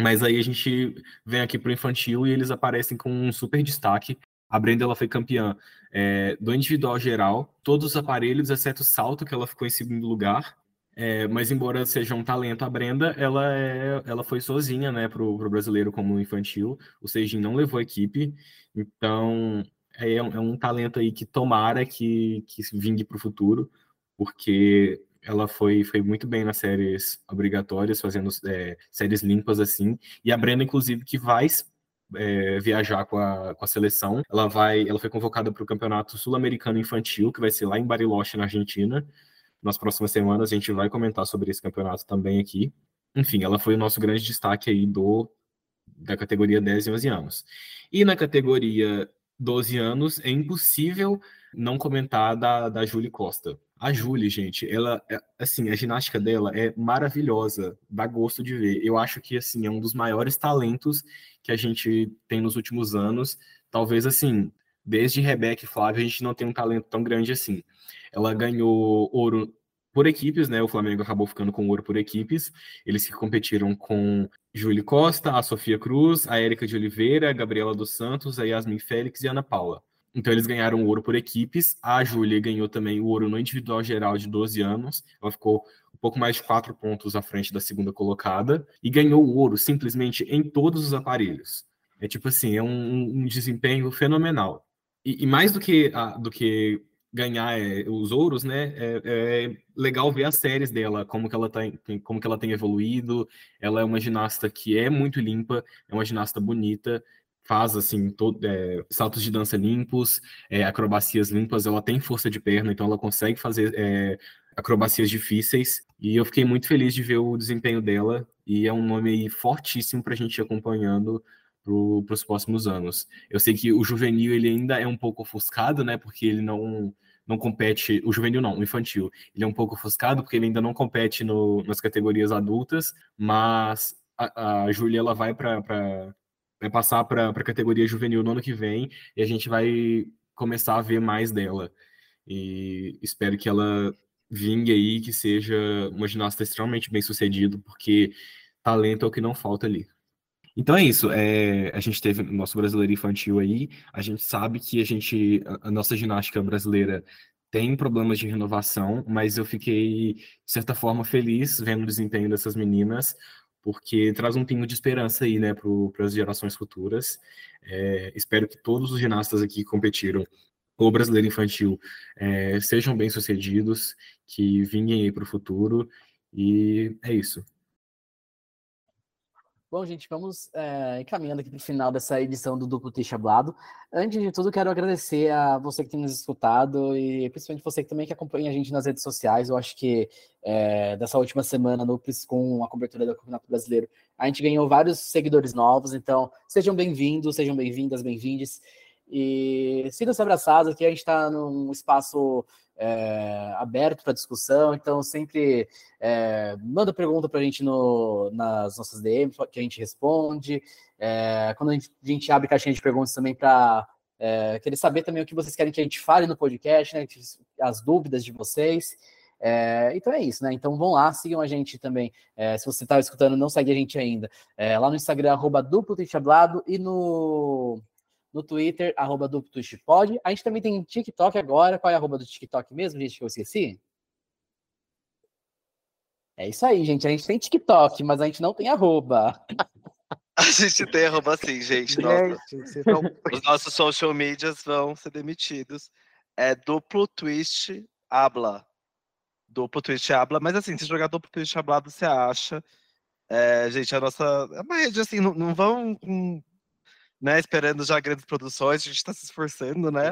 Mas 0.01 0.23
aí 0.23 0.39
a 0.39 0.41
gente 0.41 0.95
vem 1.25 1.41
aqui 1.41 1.59
para 1.59 1.69
o 1.69 1.73
infantil 1.73 2.25
e 2.25 2.31
eles 2.31 2.51
aparecem 2.51 2.97
com 2.97 3.11
um 3.11 3.31
super 3.33 3.61
destaque. 3.61 4.17
A 4.49 4.59
Brenda 4.59 4.85
ela 4.85 4.95
foi 4.95 5.07
campeã 5.07 5.55
é, 5.91 6.37
do 6.39 6.53
individual 6.55 6.97
geral, 6.97 7.53
todos 7.63 7.87
os 7.87 7.97
aparelhos, 7.97 8.49
exceto 8.49 8.81
o 8.81 8.85
salto, 8.85 9.25
que 9.25 9.33
ela 9.33 9.45
ficou 9.45 9.67
em 9.67 9.71
segundo 9.71 10.07
lugar. 10.07 10.57
É, 10.95 11.27
mas 11.27 11.51
embora 11.51 11.85
seja 11.85 12.15
um 12.15 12.23
talento, 12.23 12.63
a 12.63 12.69
Brenda 12.69 13.15
ela, 13.17 13.55
é, 13.55 14.01
ela 14.05 14.23
foi 14.23 14.41
sozinha 14.41 14.91
né, 14.91 15.07
para 15.07 15.23
o 15.23 15.49
brasileiro 15.49 15.91
como 15.91 16.19
infantil. 16.19 16.77
O 17.01 17.07
Seijin 17.07 17.39
não 17.39 17.55
levou 17.55 17.79
a 17.79 17.83
equipe, 17.83 18.33
então 18.75 19.63
é 19.97 20.21
um, 20.21 20.27
é 20.33 20.39
um 20.39 20.57
talento 20.57 20.99
aí 20.99 21.11
que 21.11 21.25
tomara 21.25 21.85
que, 21.85 22.43
que 22.47 22.61
vingue 22.73 23.03
para 23.03 23.17
o 23.17 23.19
futuro, 23.19 23.69
porque 24.17 25.01
ela 25.21 25.47
foi, 25.47 25.83
foi 25.83 26.01
muito 26.01 26.27
bem 26.27 26.43
nas 26.43 26.57
séries 26.57 27.19
obrigatórias, 27.29 27.99
fazendo 28.01 28.29
é, 28.45 28.77
séries 28.91 29.21
limpas 29.21 29.59
assim. 29.59 29.97
E 30.23 30.31
a 30.31 30.37
Brenda, 30.37 30.63
inclusive, 30.63 31.03
que 31.03 31.17
vai 31.17 31.47
é, 32.15 32.59
viajar 32.59 33.05
com 33.05 33.17
a, 33.17 33.53
com 33.55 33.65
a 33.65 33.67
seleção. 33.67 34.21
Ela 34.31 34.47
vai, 34.47 34.87
ela 34.87 34.99
foi 34.99 35.09
convocada 35.09 35.51
para 35.51 35.63
o 35.63 35.65
Campeonato 35.65 36.17
Sul-Americano 36.17 36.79
Infantil, 36.79 37.31
que 37.31 37.41
vai 37.41 37.51
ser 37.51 37.65
lá 37.65 37.77
em 37.77 37.85
Bariloche, 37.85 38.37
na 38.37 38.43
Argentina. 38.43 39.05
Nas 39.61 39.77
próximas 39.77 40.11
semanas 40.11 40.51
a 40.51 40.55
gente 40.55 40.71
vai 40.71 40.89
comentar 40.89 41.25
sobre 41.25 41.51
esse 41.51 41.61
campeonato 41.61 42.05
também 42.05 42.39
aqui. 42.39 42.73
Enfim, 43.15 43.43
ela 43.43 43.59
foi 43.59 43.75
o 43.75 43.77
nosso 43.77 43.99
grande 43.99 44.23
destaque 44.23 44.69
aí 44.69 44.85
do 44.85 45.29
da 45.97 46.15
categoria 46.15 46.61
10 46.61 46.87
e 46.87 46.91
11 46.91 47.07
anos. 47.09 47.45
E 47.91 48.05
na 48.05 48.15
categoria 48.15 49.09
12 49.39 49.77
anos, 49.77 50.19
é 50.19 50.29
impossível 50.29 51.19
não 51.53 51.77
comentar 51.77 52.35
da, 52.35 52.69
da 52.69 52.85
Julie 52.85 53.09
Costa. 53.09 53.59
A 53.79 53.93
Julie, 53.93 54.29
gente, 54.29 54.69
ela, 54.69 55.01
é, 55.09 55.17
assim, 55.39 55.69
a 55.69 55.75
ginástica 55.75 56.19
dela 56.19 56.51
é 56.53 56.73
maravilhosa, 56.75 57.79
dá 57.89 58.05
gosto 58.05 58.43
de 58.43 58.57
ver. 58.57 58.81
Eu 58.83 58.97
acho 58.97 59.21
que, 59.21 59.37
assim, 59.37 59.65
é 59.65 59.71
um 59.71 59.79
dos 59.79 59.93
maiores 59.93 60.35
talentos 60.35 61.01
que 61.41 61.51
a 61.51 61.55
gente 61.55 62.11
tem 62.27 62.41
nos 62.41 62.57
últimos 62.57 62.93
anos. 62.93 63.37
Talvez, 63.71 64.05
assim, 64.05 64.51
desde 64.85 65.21
Rebeca 65.21 65.63
e 65.63 65.67
Flávia, 65.67 66.01
a 66.03 66.07
gente 66.07 66.23
não 66.23 66.33
tem 66.33 66.47
um 66.47 66.53
talento 66.53 66.87
tão 66.89 67.01
grande 67.03 67.31
assim. 67.31 67.63
Ela 68.11 68.33
ganhou 68.33 69.09
ouro 69.13 69.53
por 69.93 70.07
equipes, 70.07 70.49
né? 70.49 70.61
O 70.61 70.67
Flamengo 70.67 71.01
acabou 71.01 71.25
ficando 71.27 71.51
com 71.51 71.67
ouro 71.67 71.83
por 71.83 71.95
equipes. 71.95 72.51
Eles 72.85 73.05
que 73.05 73.13
competiram 73.13 73.75
com 73.75 74.29
Júlia 74.53 74.83
Costa, 74.83 75.37
a 75.37 75.43
Sofia 75.43 75.79
Cruz, 75.79 76.27
a 76.27 76.39
Érica 76.39 76.67
de 76.67 76.75
Oliveira, 76.75 77.29
a 77.29 77.33
Gabriela 77.33 77.73
dos 77.73 77.95
Santos, 77.95 78.39
a 78.39 78.43
Yasmin 78.43 78.79
Félix 78.79 79.21
e 79.21 79.27
a 79.27 79.31
Ana 79.31 79.43
Paula. 79.43 79.81
Então 80.13 80.33
eles 80.33 80.47
ganharam 80.47 80.85
ouro 80.85 81.01
por 81.01 81.15
equipes. 81.15 81.77
A 81.81 82.03
Júlia 82.03 82.39
ganhou 82.39 82.67
também 82.67 82.99
o 82.99 83.05
ouro 83.05 83.29
no 83.29 83.39
individual 83.39 83.83
geral 83.83 84.17
de 84.17 84.27
12 84.27 84.61
anos. 84.61 85.03
Ela 85.21 85.31
ficou 85.31 85.63
um 85.93 85.97
pouco 85.97 86.17
mais 86.17 86.37
de 86.37 86.43
quatro 86.43 86.73
pontos 86.73 87.15
à 87.15 87.21
frente 87.21 87.53
da 87.53 87.59
segunda 87.59 87.93
colocada 87.93 88.67
e 88.81 88.89
ganhou 88.89 89.23
o 89.23 89.35
ouro 89.35 89.57
simplesmente 89.57 90.23
em 90.23 90.43
todos 90.43 90.85
os 90.85 90.93
aparelhos. 90.93 91.65
É 91.99 92.07
tipo 92.07 92.27
assim, 92.27 92.55
é 92.55 92.63
um, 92.63 93.21
um 93.21 93.25
desempenho 93.25 93.91
fenomenal. 93.91 94.65
E, 95.03 95.23
e 95.23 95.27
mais 95.27 95.51
do 95.51 95.59
que, 95.59 95.91
a, 95.93 96.17
do 96.17 96.29
que 96.31 96.81
ganhar 97.11 97.59
é, 97.59 97.83
os 97.89 98.11
ouros, 98.11 98.43
né? 98.43 98.73
É, 98.75 99.01
é, 99.03 99.57
legal 99.75 100.11
ver 100.11 100.25
as 100.25 100.35
séries 100.35 100.71
dela, 100.71 101.05
como 101.05 101.27
que 101.27 101.35
ela 101.35 101.49
tá, 101.49 101.61
como 102.03 102.19
que 102.19 102.27
ela 102.27 102.37
tem 102.37 102.51
evoluído. 102.51 103.27
Ela 103.59 103.81
é 103.81 103.83
uma 103.83 103.99
ginasta 103.99 104.49
que 104.49 104.77
é 104.77 104.89
muito 104.89 105.19
limpa, 105.19 105.63
é 105.87 105.93
uma 105.93 106.05
ginasta 106.05 106.39
bonita, 106.39 107.03
faz 107.49 107.75
assim 107.75 108.11
todo, 108.11 108.45
é, 108.45 108.85
saltos 108.91 109.23
de 109.23 109.31
dança 109.31 109.57
limpos, 109.57 110.21
é, 110.51 110.63
acrobacias 110.63 111.31
limpas. 111.31 111.65
Ela 111.65 111.81
tem 111.81 111.99
força 111.99 112.29
de 112.29 112.39
perna, 112.39 112.71
então 112.71 112.85
ela 112.85 112.95
consegue 112.95 113.39
fazer 113.39 113.73
é, 113.75 114.19
acrobacias 114.55 115.09
difíceis. 115.09 115.81
E 115.99 116.15
eu 116.15 116.23
fiquei 116.25 116.45
muito 116.45 116.67
feliz 116.67 116.93
de 116.93 117.01
ver 117.01 117.17
o 117.17 117.35
desempenho 117.35 117.81
dela. 117.81 118.27
E 118.45 118.67
é 118.67 118.71
um 118.71 118.85
nome 118.85 119.27
fortíssimo 119.31 120.03
para 120.03 120.13
a 120.13 120.15
gente 120.15 120.37
ir 120.37 120.43
acompanhando 120.43 121.23
para 121.63 122.13
os 122.13 122.23
próximos 122.23 122.67
anos. 122.67 123.07
Eu 123.31 123.39
sei 123.39 123.55
que 123.55 123.73
o 123.73 123.83
juvenil 123.83 124.31
ele 124.31 124.47
ainda 124.47 124.79
é 124.79 124.85
um 124.85 124.97
pouco 124.97 125.23
ofuscado, 125.23 125.83
né? 125.83 125.97
Porque 125.97 126.27
ele 126.27 126.43
não 126.43 126.93
não 127.25 127.37
compete, 127.37 128.01
o 128.05 128.11
juvenil 128.11 128.41
não, 128.41 128.57
o 128.57 128.63
infantil, 128.63 129.11
ele 129.35 129.43
é 129.43 129.47
um 129.47 129.53
pouco 129.53 129.75
ofuscado 129.75 130.23
porque 130.23 130.35
ele 130.35 130.47
ainda 130.47 130.61
não 130.61 130.73
compete 130.73 131.23
no, 131.23 131.63
nas 131.63 131.79
categorias 131.79 132.31
adultas, 132.31 132.91
mas 133.15 133.95
a, 134.17 134.63
a 134.63 134.71
Júlia 134.71 134.99
ela 134.99 135.13
vai 135.13 135.35
para 135.35 135.61
vai 136.59 136.69
passar 136.69 137.03
para 137.05 137.29
a 137.29 137.43
categoria 137.43 137.87
juvenil 137.87 138.23
no 138.23 138.31
ano 138.31 138.41
que 138.41 138.53
vem 138.53 138.89
e 139.15 139.21
a 139.21 139.25
gente 139.25 139.49
vai 139.49 140.05
começar 140.35 140.77
a 140.77 140.81
ver 140.81 140.99
mais 140.99 141.31
dela. 141.31 141.71
E 142.27 142.99
espero 143.01 143.37
que 143.37 143.49
ela 143.49 143.93
vingue 144.29 144.71
aí, 144.71 145.01
que 145.01 145.11
seja 145.11 145.55
uma 145.91 146.07
ginasta 146.07 146.43
extremamente 146.43 146.91
bem 146.91 147.01
sucedido, 147.01 147.59
porque 147.59 148.11
talento 148.63 149.05
é 149.05 149.07
o 149.07 149.11
que 149.11 149.21
não 149.21 149.33
falta 149.33 149.65
ali. 149.65 149.87
Então 150.55 150.75
é 150.75 150.83
isso. 150.83 151.09
É, 151.11 151.71
a 151.73 151.79
gente 151.79 152.01
teve 152.01 152.21
o 152.21 152.33
nosso 152.33 152.57
brasileiro 152.57 152.91
infantil 152.91 153.39
aí. 153.39 153.69
A 153.93 154.01
gente 154.01 154.21
sabe 154.21 154.59
que 154.59 154.81
a 154.81 154.85
gente, 154.85 155.41
a, 155.45 155.69
a 155.69 155.71
nossa 155.71 155.95
ginástica 155.95 156.41
brasileira 156.43 157.03
tem 157.51 157.75
problemas 157.75 158.19
de 158.19 158.27
renovação, 158.27 159.03
mas 159.07 159.37
eu 159.37 159.45
fiquei, 159.45 160.15
de 160.15 160.23
certa 160.45 160.75
forma, 160.75 161.03
feliz 161.03 161.59
vendo 161.59 161.83
o 161.83 161.85
desempenho 161.85 162.29
dessas 162.29 162.55
meninas, 162.55 163.15
porque 163.61 164.13
traz 164.13 164.35
um 164.35 164.45
pingo 164.45 164.65
de 164.65 164.73
esperança 164.73 165.25
aí, 165.25 165.39
né, 165.39 165.53
para 165.53 166.05
as 166.05 166.13
gerações 166.13 166.55
futuras. 166.55 167.19
É, 167.63 168.11
espero 168.15 168.47
que 168.47 168.61
todos 168.61 168.91
os 168.91 168.99
ginastas 168.99 169.41
aqui 169.41 169.55
que 169.55 169.65
competiram 169.65 170.25
o 170.77 170.91
brasileiro 170.91 171.27
infantil 171.27 171.79
é, 172.17 172.59
sejam 172.61 172.95
bem-sucedidos, 172.95 173.95
que 174.25 174.63
vinguem 174.63 175.03
aí 175.03 175.11
para 175.11 175.23
o 175.23 175.27
futuro, 175.27 175.89
e 176.33 176.97
é 177.03 177.13
isso. 177.13 177.43
Bom, 179.71 179.85
gente, 179.85 180.07
vamos 180.09 180.49
é, 180.51 180.99
encaminhando 180.99 181.41
aqui 181.41 181.49
para 181.51 181.57
o 181.57 181.61
final 181.61 181.91
dessa 181.91 182.19
edição 182.19 182.57
do 182.57 182.65
Duplo 182.65 182.91
T 182.91 183.03
Chablado. 183.03 183.55
Antes 183.93 184.19
de 184.19 184.31
tudo, 184.31 184.51
quero 184.51 184.67
agradecer 184.67 185.29
a 185.29 185.59
você 185.59 185.83
que 185.83 185.91
tem 185.91 185.99
nos 185.99 186.11
escutado 186.11 186.97
e 186.97 187.29
principalmente 187.29 187.63
você 187.63 187.83
que 187.83 187.89
também 187.89 188.07
que 188.07 188.11
acompanha 188.11 188.49
a 188.49 188.53
gente 188.53 188.71
nas 188.71 188.87
redes 188.87 189.03
sociais. 189.03 189.47
Eu 189.47 189.55
acho 189.55 189.75
que 189.75 190.09
é, 190.41 190.97
dessa 190.97 191.19
última 191.19 191.43
semana, 191.43 191.85
no 191.85 192.01
com 192.25 192.63
a 192.63 192.67
cobertura 192.67 193.05
do 193.05 193.15
Campeonato 193.15 193.47
Brasileiro, 193.47 193.87
a 194.17 194.25
gente 194.25 194.41
ganhou 194.41 194.67
vários 194.67 194.97
seguidores 195.01 195.53
novos. 195.53 195.93
Então, 195.93 196.31
sejam 196.47 196.73
bem-vindos, 196.73 197.35
sejam 197.35 197.55
bem-vindas, 197.55 198.01
bem-vindes. 198.01 198.59
E 199.09 199.89
sintam-se 199.91 200.21
abraçados, 200.21 200.71
aqui 200.71 200.85
a 200.85 200.89
gente 200.89 200.99
está 200.99 201.29
num 201.29 201.71
espaço 201.71 202.45
é, 202.77 203.53
aberto 203.57 204.03
para 204.03 204.13
discussão, 204.13 204.73
então 204.73 205.03
sempre 205.03 205.67
é, 205.99 206.55
manda 206.61 206.93
pergunta 206.93 207.27
para 207.27 207.39
a 207.39 207.43
gente 207.43 207.63
no, 207.63 208.29
nas 208.31 208.77
nossas 208.77 209.01
DMs, 209.01 209.35
que 209.51 209.59
a 209.59 209.63
gente 209.63 209.79
responde. 209.79 210.61
É, 210.97 211.53
quando 211.57 211.71
a 211.71 211.73
gente, 211.73 211.91
a 212.03 212.07
gente, 212.07 212.31
abre 212.31 212.47
caixinha 212.47 212.73
de 212.73 212.81
perguntas 212.81 213.13
também 213.13 213.35
para 213.35 213.87
é, 214.17 214.59
querer 214.59 214.77
saber 214.77 215.03
também 215.03 215.23
o 215.23 215.25
que 215.25 215.35
vocês 215.35 215.55
querem 215.55 215.73
que 215.73 215.81
a 215.81 215.83
gente 215.83 215.99
fale 215.99 216.27
no 216.27 216.37
podcast, 216.37 216.95
né, 216.95 217.05
as 217.61 217.81
dúvidas 217.81 218.23
de 218.23 218.31
vocês. 218.31 218.95
É, 219.41 219.91
então 219.95 220.11
é 220.11 220.19
isso, 220.19 220.43
né? 220.43 220.51
Então 220.51 220.77
vão 220.77 220.91
lá, 220.91 221.11
sigam 221.13 221.39
a 221.39 221.47
gente 221.47 221.77
também. 221.79 222.11
É, 222.35 222.57
se 222.57 222.65
você 222.65 222.83
está 222.83 222.99
escutando, 222.99 223.37
não 223.37 223.49
segue 223.49 223.71
a 223.71 223.75
gente 223.75 223.97
ainda. 223.97 224.29
É, 224.57 224.77
lá 224.77 224.89
no 224.89 224.95
Instagram, 224.95 225.31
arroba 225.31 225.63
duplo 225.63 225.95
e 226.67 226.77
no 226.77 227.81
no 228.33 228.43
Twitter, 228.43 228.93
arroba 228.95 229.27
do 229.27 229.43
Pod. 229.85 230.19
A 230.23 230.29
gente 230.29 230.43
também 230.43 230.61
tem 230.61 230.83
TikTok 230.83 231.37
agora. 231.37 231.79
Qual 231.79 231.91
é 231.91 231.93
a 231.93 231.97
arroba 231.97 232.17
do 232.17 232.25
TikTok 232.25 232.73
mesmo, 232.73 232.99
gente, 232.99 233.17
que 233.17 233.23
eu 233.23 233.27
esqueci? 233.27 233.79
É 236.37 236.47
isso 236.47 236.65
aí, 236.65 236.85
gente. 236.85 237.05
A 237.05 237.09
gente 237.09 237.27
tem 237.27 237.37
TikTok, 237.37 238.03
mas 238.03 238.21
a 238.21 238.25
gente 238.25 238.41
não 238.41 238.53
tem 238.53 238.69
arroba. 238.69 239.33
A 240.39 240.51
gente 240.51 240.85
tem 240.85 241.05
arroba 241.05 241.35
sim, 241.35 241.61
gente. 241.61 241.99
Nossa. 241.99 242.39
Gente. 242.49 242.79
Os 243.33 243.41
nossos 243.43 243.73
social 243.73 244.13
medias 244.13 244.63
vão 244.63 244.95
ser 244.95 245.11
demitidos. 245.11 245.91
É 246.37 246.55
duplo 246.55 247.05
twist 247.09 247.85
habla. 248.09 248.65
Duplo 249.49 249.81
twist 249.81 250.13
habla. 250.13 250.39
Mas 250.39 250.55
assim, 250.55 250.77
se 250.77 250.85
jogar 250.85 251.07
duplo 251.07 251.29
twist 251.29 251.59
hablado, 251.59 251.91
você 251.91 252.05
acha. 252.05 252.63
É, 253.27 253.69
gente, 253.69 253.93
a 253.93 253.99
nossa. 253.99 254.23
É 254.53 254.61
uma 254.61 254.77
rede 254.77 255.01
assim, 255.01 255.19
não, 255.19 255.33
não 255.33 255.53
vão 255.53 255.93
com 255.93 256.41
né, 257.21 257.37
esperando 257.37 257.83
já 257.83 257.99
grandes 257.99 258.23
produções, 258.23 258.81
a 258.81 258.85
gente 258.85 258.97
está 258.97 259.13
se 259.13 259.25
esforçando, 259.25 259.91
né? 259.91 260.11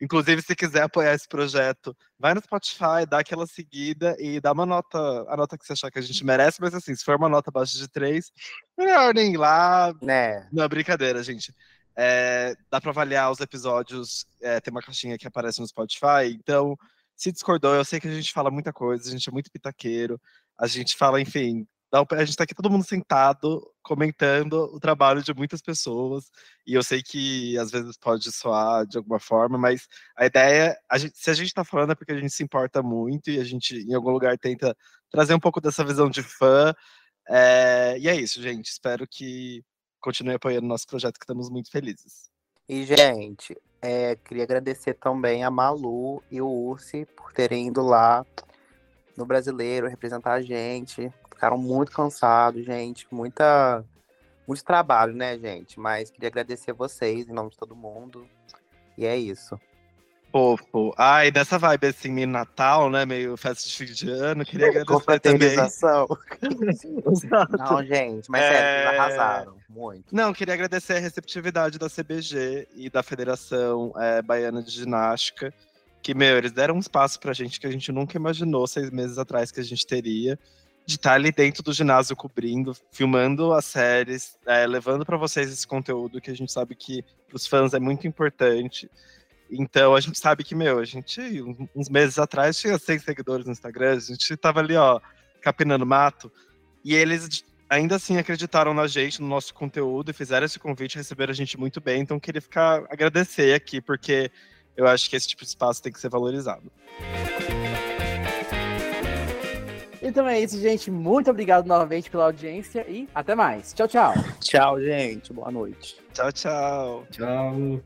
Inclusive, 0.00 0.42
se 0.42 0.54
quiser 0.54 0.82
apoiar 0.82 1.14
esse 1.14 1.26
projeto, 1.26 1.96
vai 2.18 2.34
no 2.34 2.42
Spotify, 2.42 3.06
dá 3.08 3.20
aquela 3.20 3.46
seguida 3.46 4.14
e 4.18 4.38
dá 4.40 4.52
uma 4.52 4.66
nota, 4.66 4.98
a 5.28 5.36
nota 5.36 5.56
que 5.56 5.64
você 5.64 5.72
achar 5.72 5.90
que 5.90 5.98
a 5.98 6.02
gente 6.02 6.24
merece, 6.24 6.60
mas 6.60 6.74
assim, 6.74 6.94
se 6.94 7.04
for 7.04 7.16
uma 7.16 7.28
nota 7.28 7.50
abaixo 7.50 7.78
de 7.78 7.88
três, 7.88 8.30
melhor 8.76 9.14
nem 9.14 9.32
ir 9.32 9.38
lá. 9.38 9.94
Né? 10.02 10.46
Não, 10.52 10.68
brincadeira, 10.68 11.22
gente. 11.22 11.54
É, 11.96 12.54
dá 12.70 12.80
para 12.80 12.90
avaliar 12.90 13.30
os 13.30 13.40
episódios, 13.40 14.26
é, 14.40 14.60
tem 14.60 14.70
uma 14.70 14.82
caixinha 14.82 15.16
que 15.16 15.26
aparece 15.26 15.60
no 15.60 15.66
Spotify, 15.66 16.32
então, 16.32 16.76
se 17.16 17.32
discordou, 17.32 17.74
eu 17.74 17.84
sei 17.84 18.00
que 18.00 18.08
a 18.08 18.14
gente 18.14 18.32
fala 18.32 18.50
muita 18.50 18.72
coisa, 18.72 19.08
a 19.08 19.12
gente 19.12 19.28
é 19.28 19.32
muito 19.32 19.50
pitaqueiro, 19.50 20.20
a 20.58 20.66
gente 20.66 20.96
fala, 20.96 21.20
enfim, 21.20 21.66
a 21.92 22.18
gente 22.20 22.30
está 22.30 22.44
aqui 22.44 22.54
todo 22.54 22.70
mundo 22.70 22.84
sentado, 22.84 23.70
comentando 23.82 24.54
o 24.74 24.80
trabalho 24.80 25.22
de 25.22 25.34
muitas 25.34 25.60
pessoas, 25.60 26.30
e 26.66 26.72
eu 26.72 26.82
sei 26.82 27.02
que 27.02 27.58
às 27.58 27.70
vezes 27.70 27.98
pode 27.98 28.32
soar 28.32 28.86
de 28.86 28.96
alguma 28.96 29.20
forma, 29.20 29.58
mas 29.58 29.86
a 30.16 30.24
ideia, 30.24 30.74
a 30.90 30.96
gente, 30.96 31.18
se 31.18 31.30
a 31.30 31.34
gente 31.34 31.48
está 31.48 31.64
falando 31.64 31.92
é 31.92 31.94
porque 31.94 32.12
a 32.12 32.18
gente 32.18 32.32
se 32.32 32.42
importa 32.42 32.82
muito 32.82 33.30
e 33.30 33.38
a 33.38 33.44
gente, 33.44 33.76
em 33.76 33.92
algum 33.92 34.10
lugar, 34.10 34.38
tenta 34.38 34.74
trazer 35.10 35.34
um 35.34 35.40
pouco 35.40 35.60
dessa 35.60 35.84
visão 35.84 36.08
de 36.08 36.22
fã. 36.22 36.74
É, 37.28 37.96
e 37.98 38.08
é 38.08 38.16
isso, 38.16 38.40
gente. 38.40 38.66
Espero 38.70 39.06
que 39.06 39.62
continue 40.00 40.34
apoiando 40.34 40.66
nosso 40.66 40.86
projeto, 40.86 41.18
que 41.18 41.24
estamos 41.24 41.50
muito 41.50 41.70
felizes. 41.70 42.30
E, 42.66 42.84
gente, 42.84 43.54
é, 43.82 44.16
queria 44.16 44.44
agradecer 44.44 44.94
também 44.94 45.44
a 45.44 45.50
Malu 45.50 46.22
e 46.30 46.40
o 46.40 46.48
Ursi 46.48 47.04
por 47.16 47.32
terem 47.32 47.68
ido 47.68 47.82
lá 47.82 48.24
no 49.14 49.26
brasileiro 49.26 49.88
representar 49.88 50.32
a 50.32 50.40
gente 50.40 51.12
ficaram 51.42 51.58
muito 51.58 51.90
cansados, 51.90 52.64
gente. 52.64 53.04
Muita, 53.10 53.84
muito 54.46 54.64
trabalho, 54.64 55.12
né, 55.12 55.36
gente? 55.36 55.80
Mas 55.80 56.08
queria 56.08 56.28
agradecer 56.28 56.72
vocês 56.72 57.28
em 57.28 57.32
nome 57.32 57.50
de 57.50 57.56
todo 57.56 57.74
mundo. 57.74 58.24
E 58.96 59.04
é 59.04 59.16
isso. 59.16 59.58
Fofo. 60.30 60.94
Ai, 60.96 61.32
dessa 61.32 61.58
vibe 61.58 61.88
assim, 61.88 62.10
meio 62.10 62.28
Natal, 62.28 62.88
né? 62.88 63.04
Meio 63.04 63.36
festa 63.36 63.68
de 63.68 63.74
fim 63.74 63.92
de 63.92 64.08
ano. 64.08 64.44
Queria 64.44 64.68
agradecer 64.70 65.20
também. 65.20 65.56
Não, 67.58 67.84
gente, 67.84 68.30
mas 68.30 68.42
é... 68.42 68.48
sério, 68.48 69.00
arrasaram 69.00 69.56
muito. 69.68 70.14
Não, 70.14 70.32
queria 70.32 70.54
agradecer 70.54 70.94
a 70.94 71.00
receptividade 71.00 71.76
da 71.76 71.90
CBG 71.90 72.68
e 72.76 72.88
da 72.88 73.02
Federação 73.02 73.92
é, 73.96 74.22
Baiana 74.22 74.62
de 74.62 74.70
Ginástica. 74.70 75.52
Que, 76.00 76.14
meu, 76.14 76.38
eles 76.38 76.52
deram 76.52 76.76
um 76.76 76.80
espaço 76.80 77.18
pra 77.18 77.32
gente 77.32 77.60
que 77.60 77.66
a 77.66 77.70
gente 77.70 77.90
nunca 77.90 78.16
imaginou 78.16 78.66
seis 78.66 78.90
meses 78.90 79.18
atrás 79.18 79.50
que 79.50 79.60
a 79.60 79.64
gente 79.64 79.86
teria 79.86 80.38
de 80.84 80.96
estar 80.96 81.14
ali 81.14 81.30
dentro 81.30 81.62
do 81.62 81.72
ginásio 81.72 82.16
cobrindo, 82.16 82.76
filmando 82.90 83.52
as 83.52 83.64
séries, 83.64 84.36
é, 84.46 84.66
levando 84.66 85.04
para 85.04 85.16
vocês 85.16 85.50
esse 85.50 85.66
conteúdo 85.66 86.20
que 86.20 86.30
a 86.30 86.34
gente 86.34 86.50
sabe 86.50 86.74
que 86.74 87.02
para 87.28 87.36
os 87.36 87.46
fãs 87.46 87.72
é 87.72 87.78
muito 87.78 88.06
importante. 88.06 88.90
Então 89.50 89.94
a 89.94 90.00
gente 90.00 90.18
sabe 90.18 90.42
que, 90.42 90.54
meu, 90.54 90.78
a 90.78 90.84
gente, 90.84 91.20
uns 91.74 91.88
meses 91.88 92.18
atrás, 92.18 92.58
tinha 92.58 92.78
seis 92.78 93.02
seguidores 93.02 93.46
no 93.46 93.52
Instagram, 93.52 93.96
a 93.96 94.00
gente 94.00 94.36
tava 94.36 94.60
ali, 94.60 94.74
ó, 94.74 95.00
capinando 95.40 95.86
mato, 95.86 96.32
e 96.84 96.94
eles 96.94 97.44
ainda 97.68 97.96
assim 97.96 98.16
acreditaram 98.16 98.74
na 98.74 98.86
gente, 98.86 99.20
no 99.20 99.28
nosso 99.28 99.54
conteúdo, 99.54 100.10
e 100.10 100.14
fizeram 100.14 100.46
esse 100.46 100.58
convite, 100.58 100.96
receberam 100.96 101.30
a 101.30 101.34
gente 101.34 101.58
muito 101.58 101.80
bem, 101.80 102.00
então 102.00 102.18
queria 102.18 102.40
ficar 102.40 102.84
agradecer 102.90 103.54
aqui, 103.54 103.80
porque 103.80 104.30
eu 104.76 104.86
acho 104.86 105.08
que 105.08 105.16
esse 105.16 105.28
tipo 105.28 105.42
de 105.42 105.48
espaço 105.48 105.82
tem 105.82 105.92
que 105.92 106.00
ser 106.00 106.08
valorizado. 106.08 106.70
Então 110.02 110.26
é 110.28 110.40
isso, 110.40 110.60
gente. 110.60 110.90
Muito 110.90 111.30
obrigado 111.30 111.64
novamente 111.66 112.10
pela 112.10 112.24
audiência 112.24 112.84
e 112.88 113.08
até 113.14 113.36
mais. 113.36 113.72
Tchau, 113.72 113.86
tchau. 113.86 114.12
Tchau, 114.40 114.80
gente. 114.80 115.32
Boa 115.32 115.52
noite. 115.52 115.96
Tchau, 116.12 116.32
tchau. 116.32 117.06
Tchau. 117.10 117.80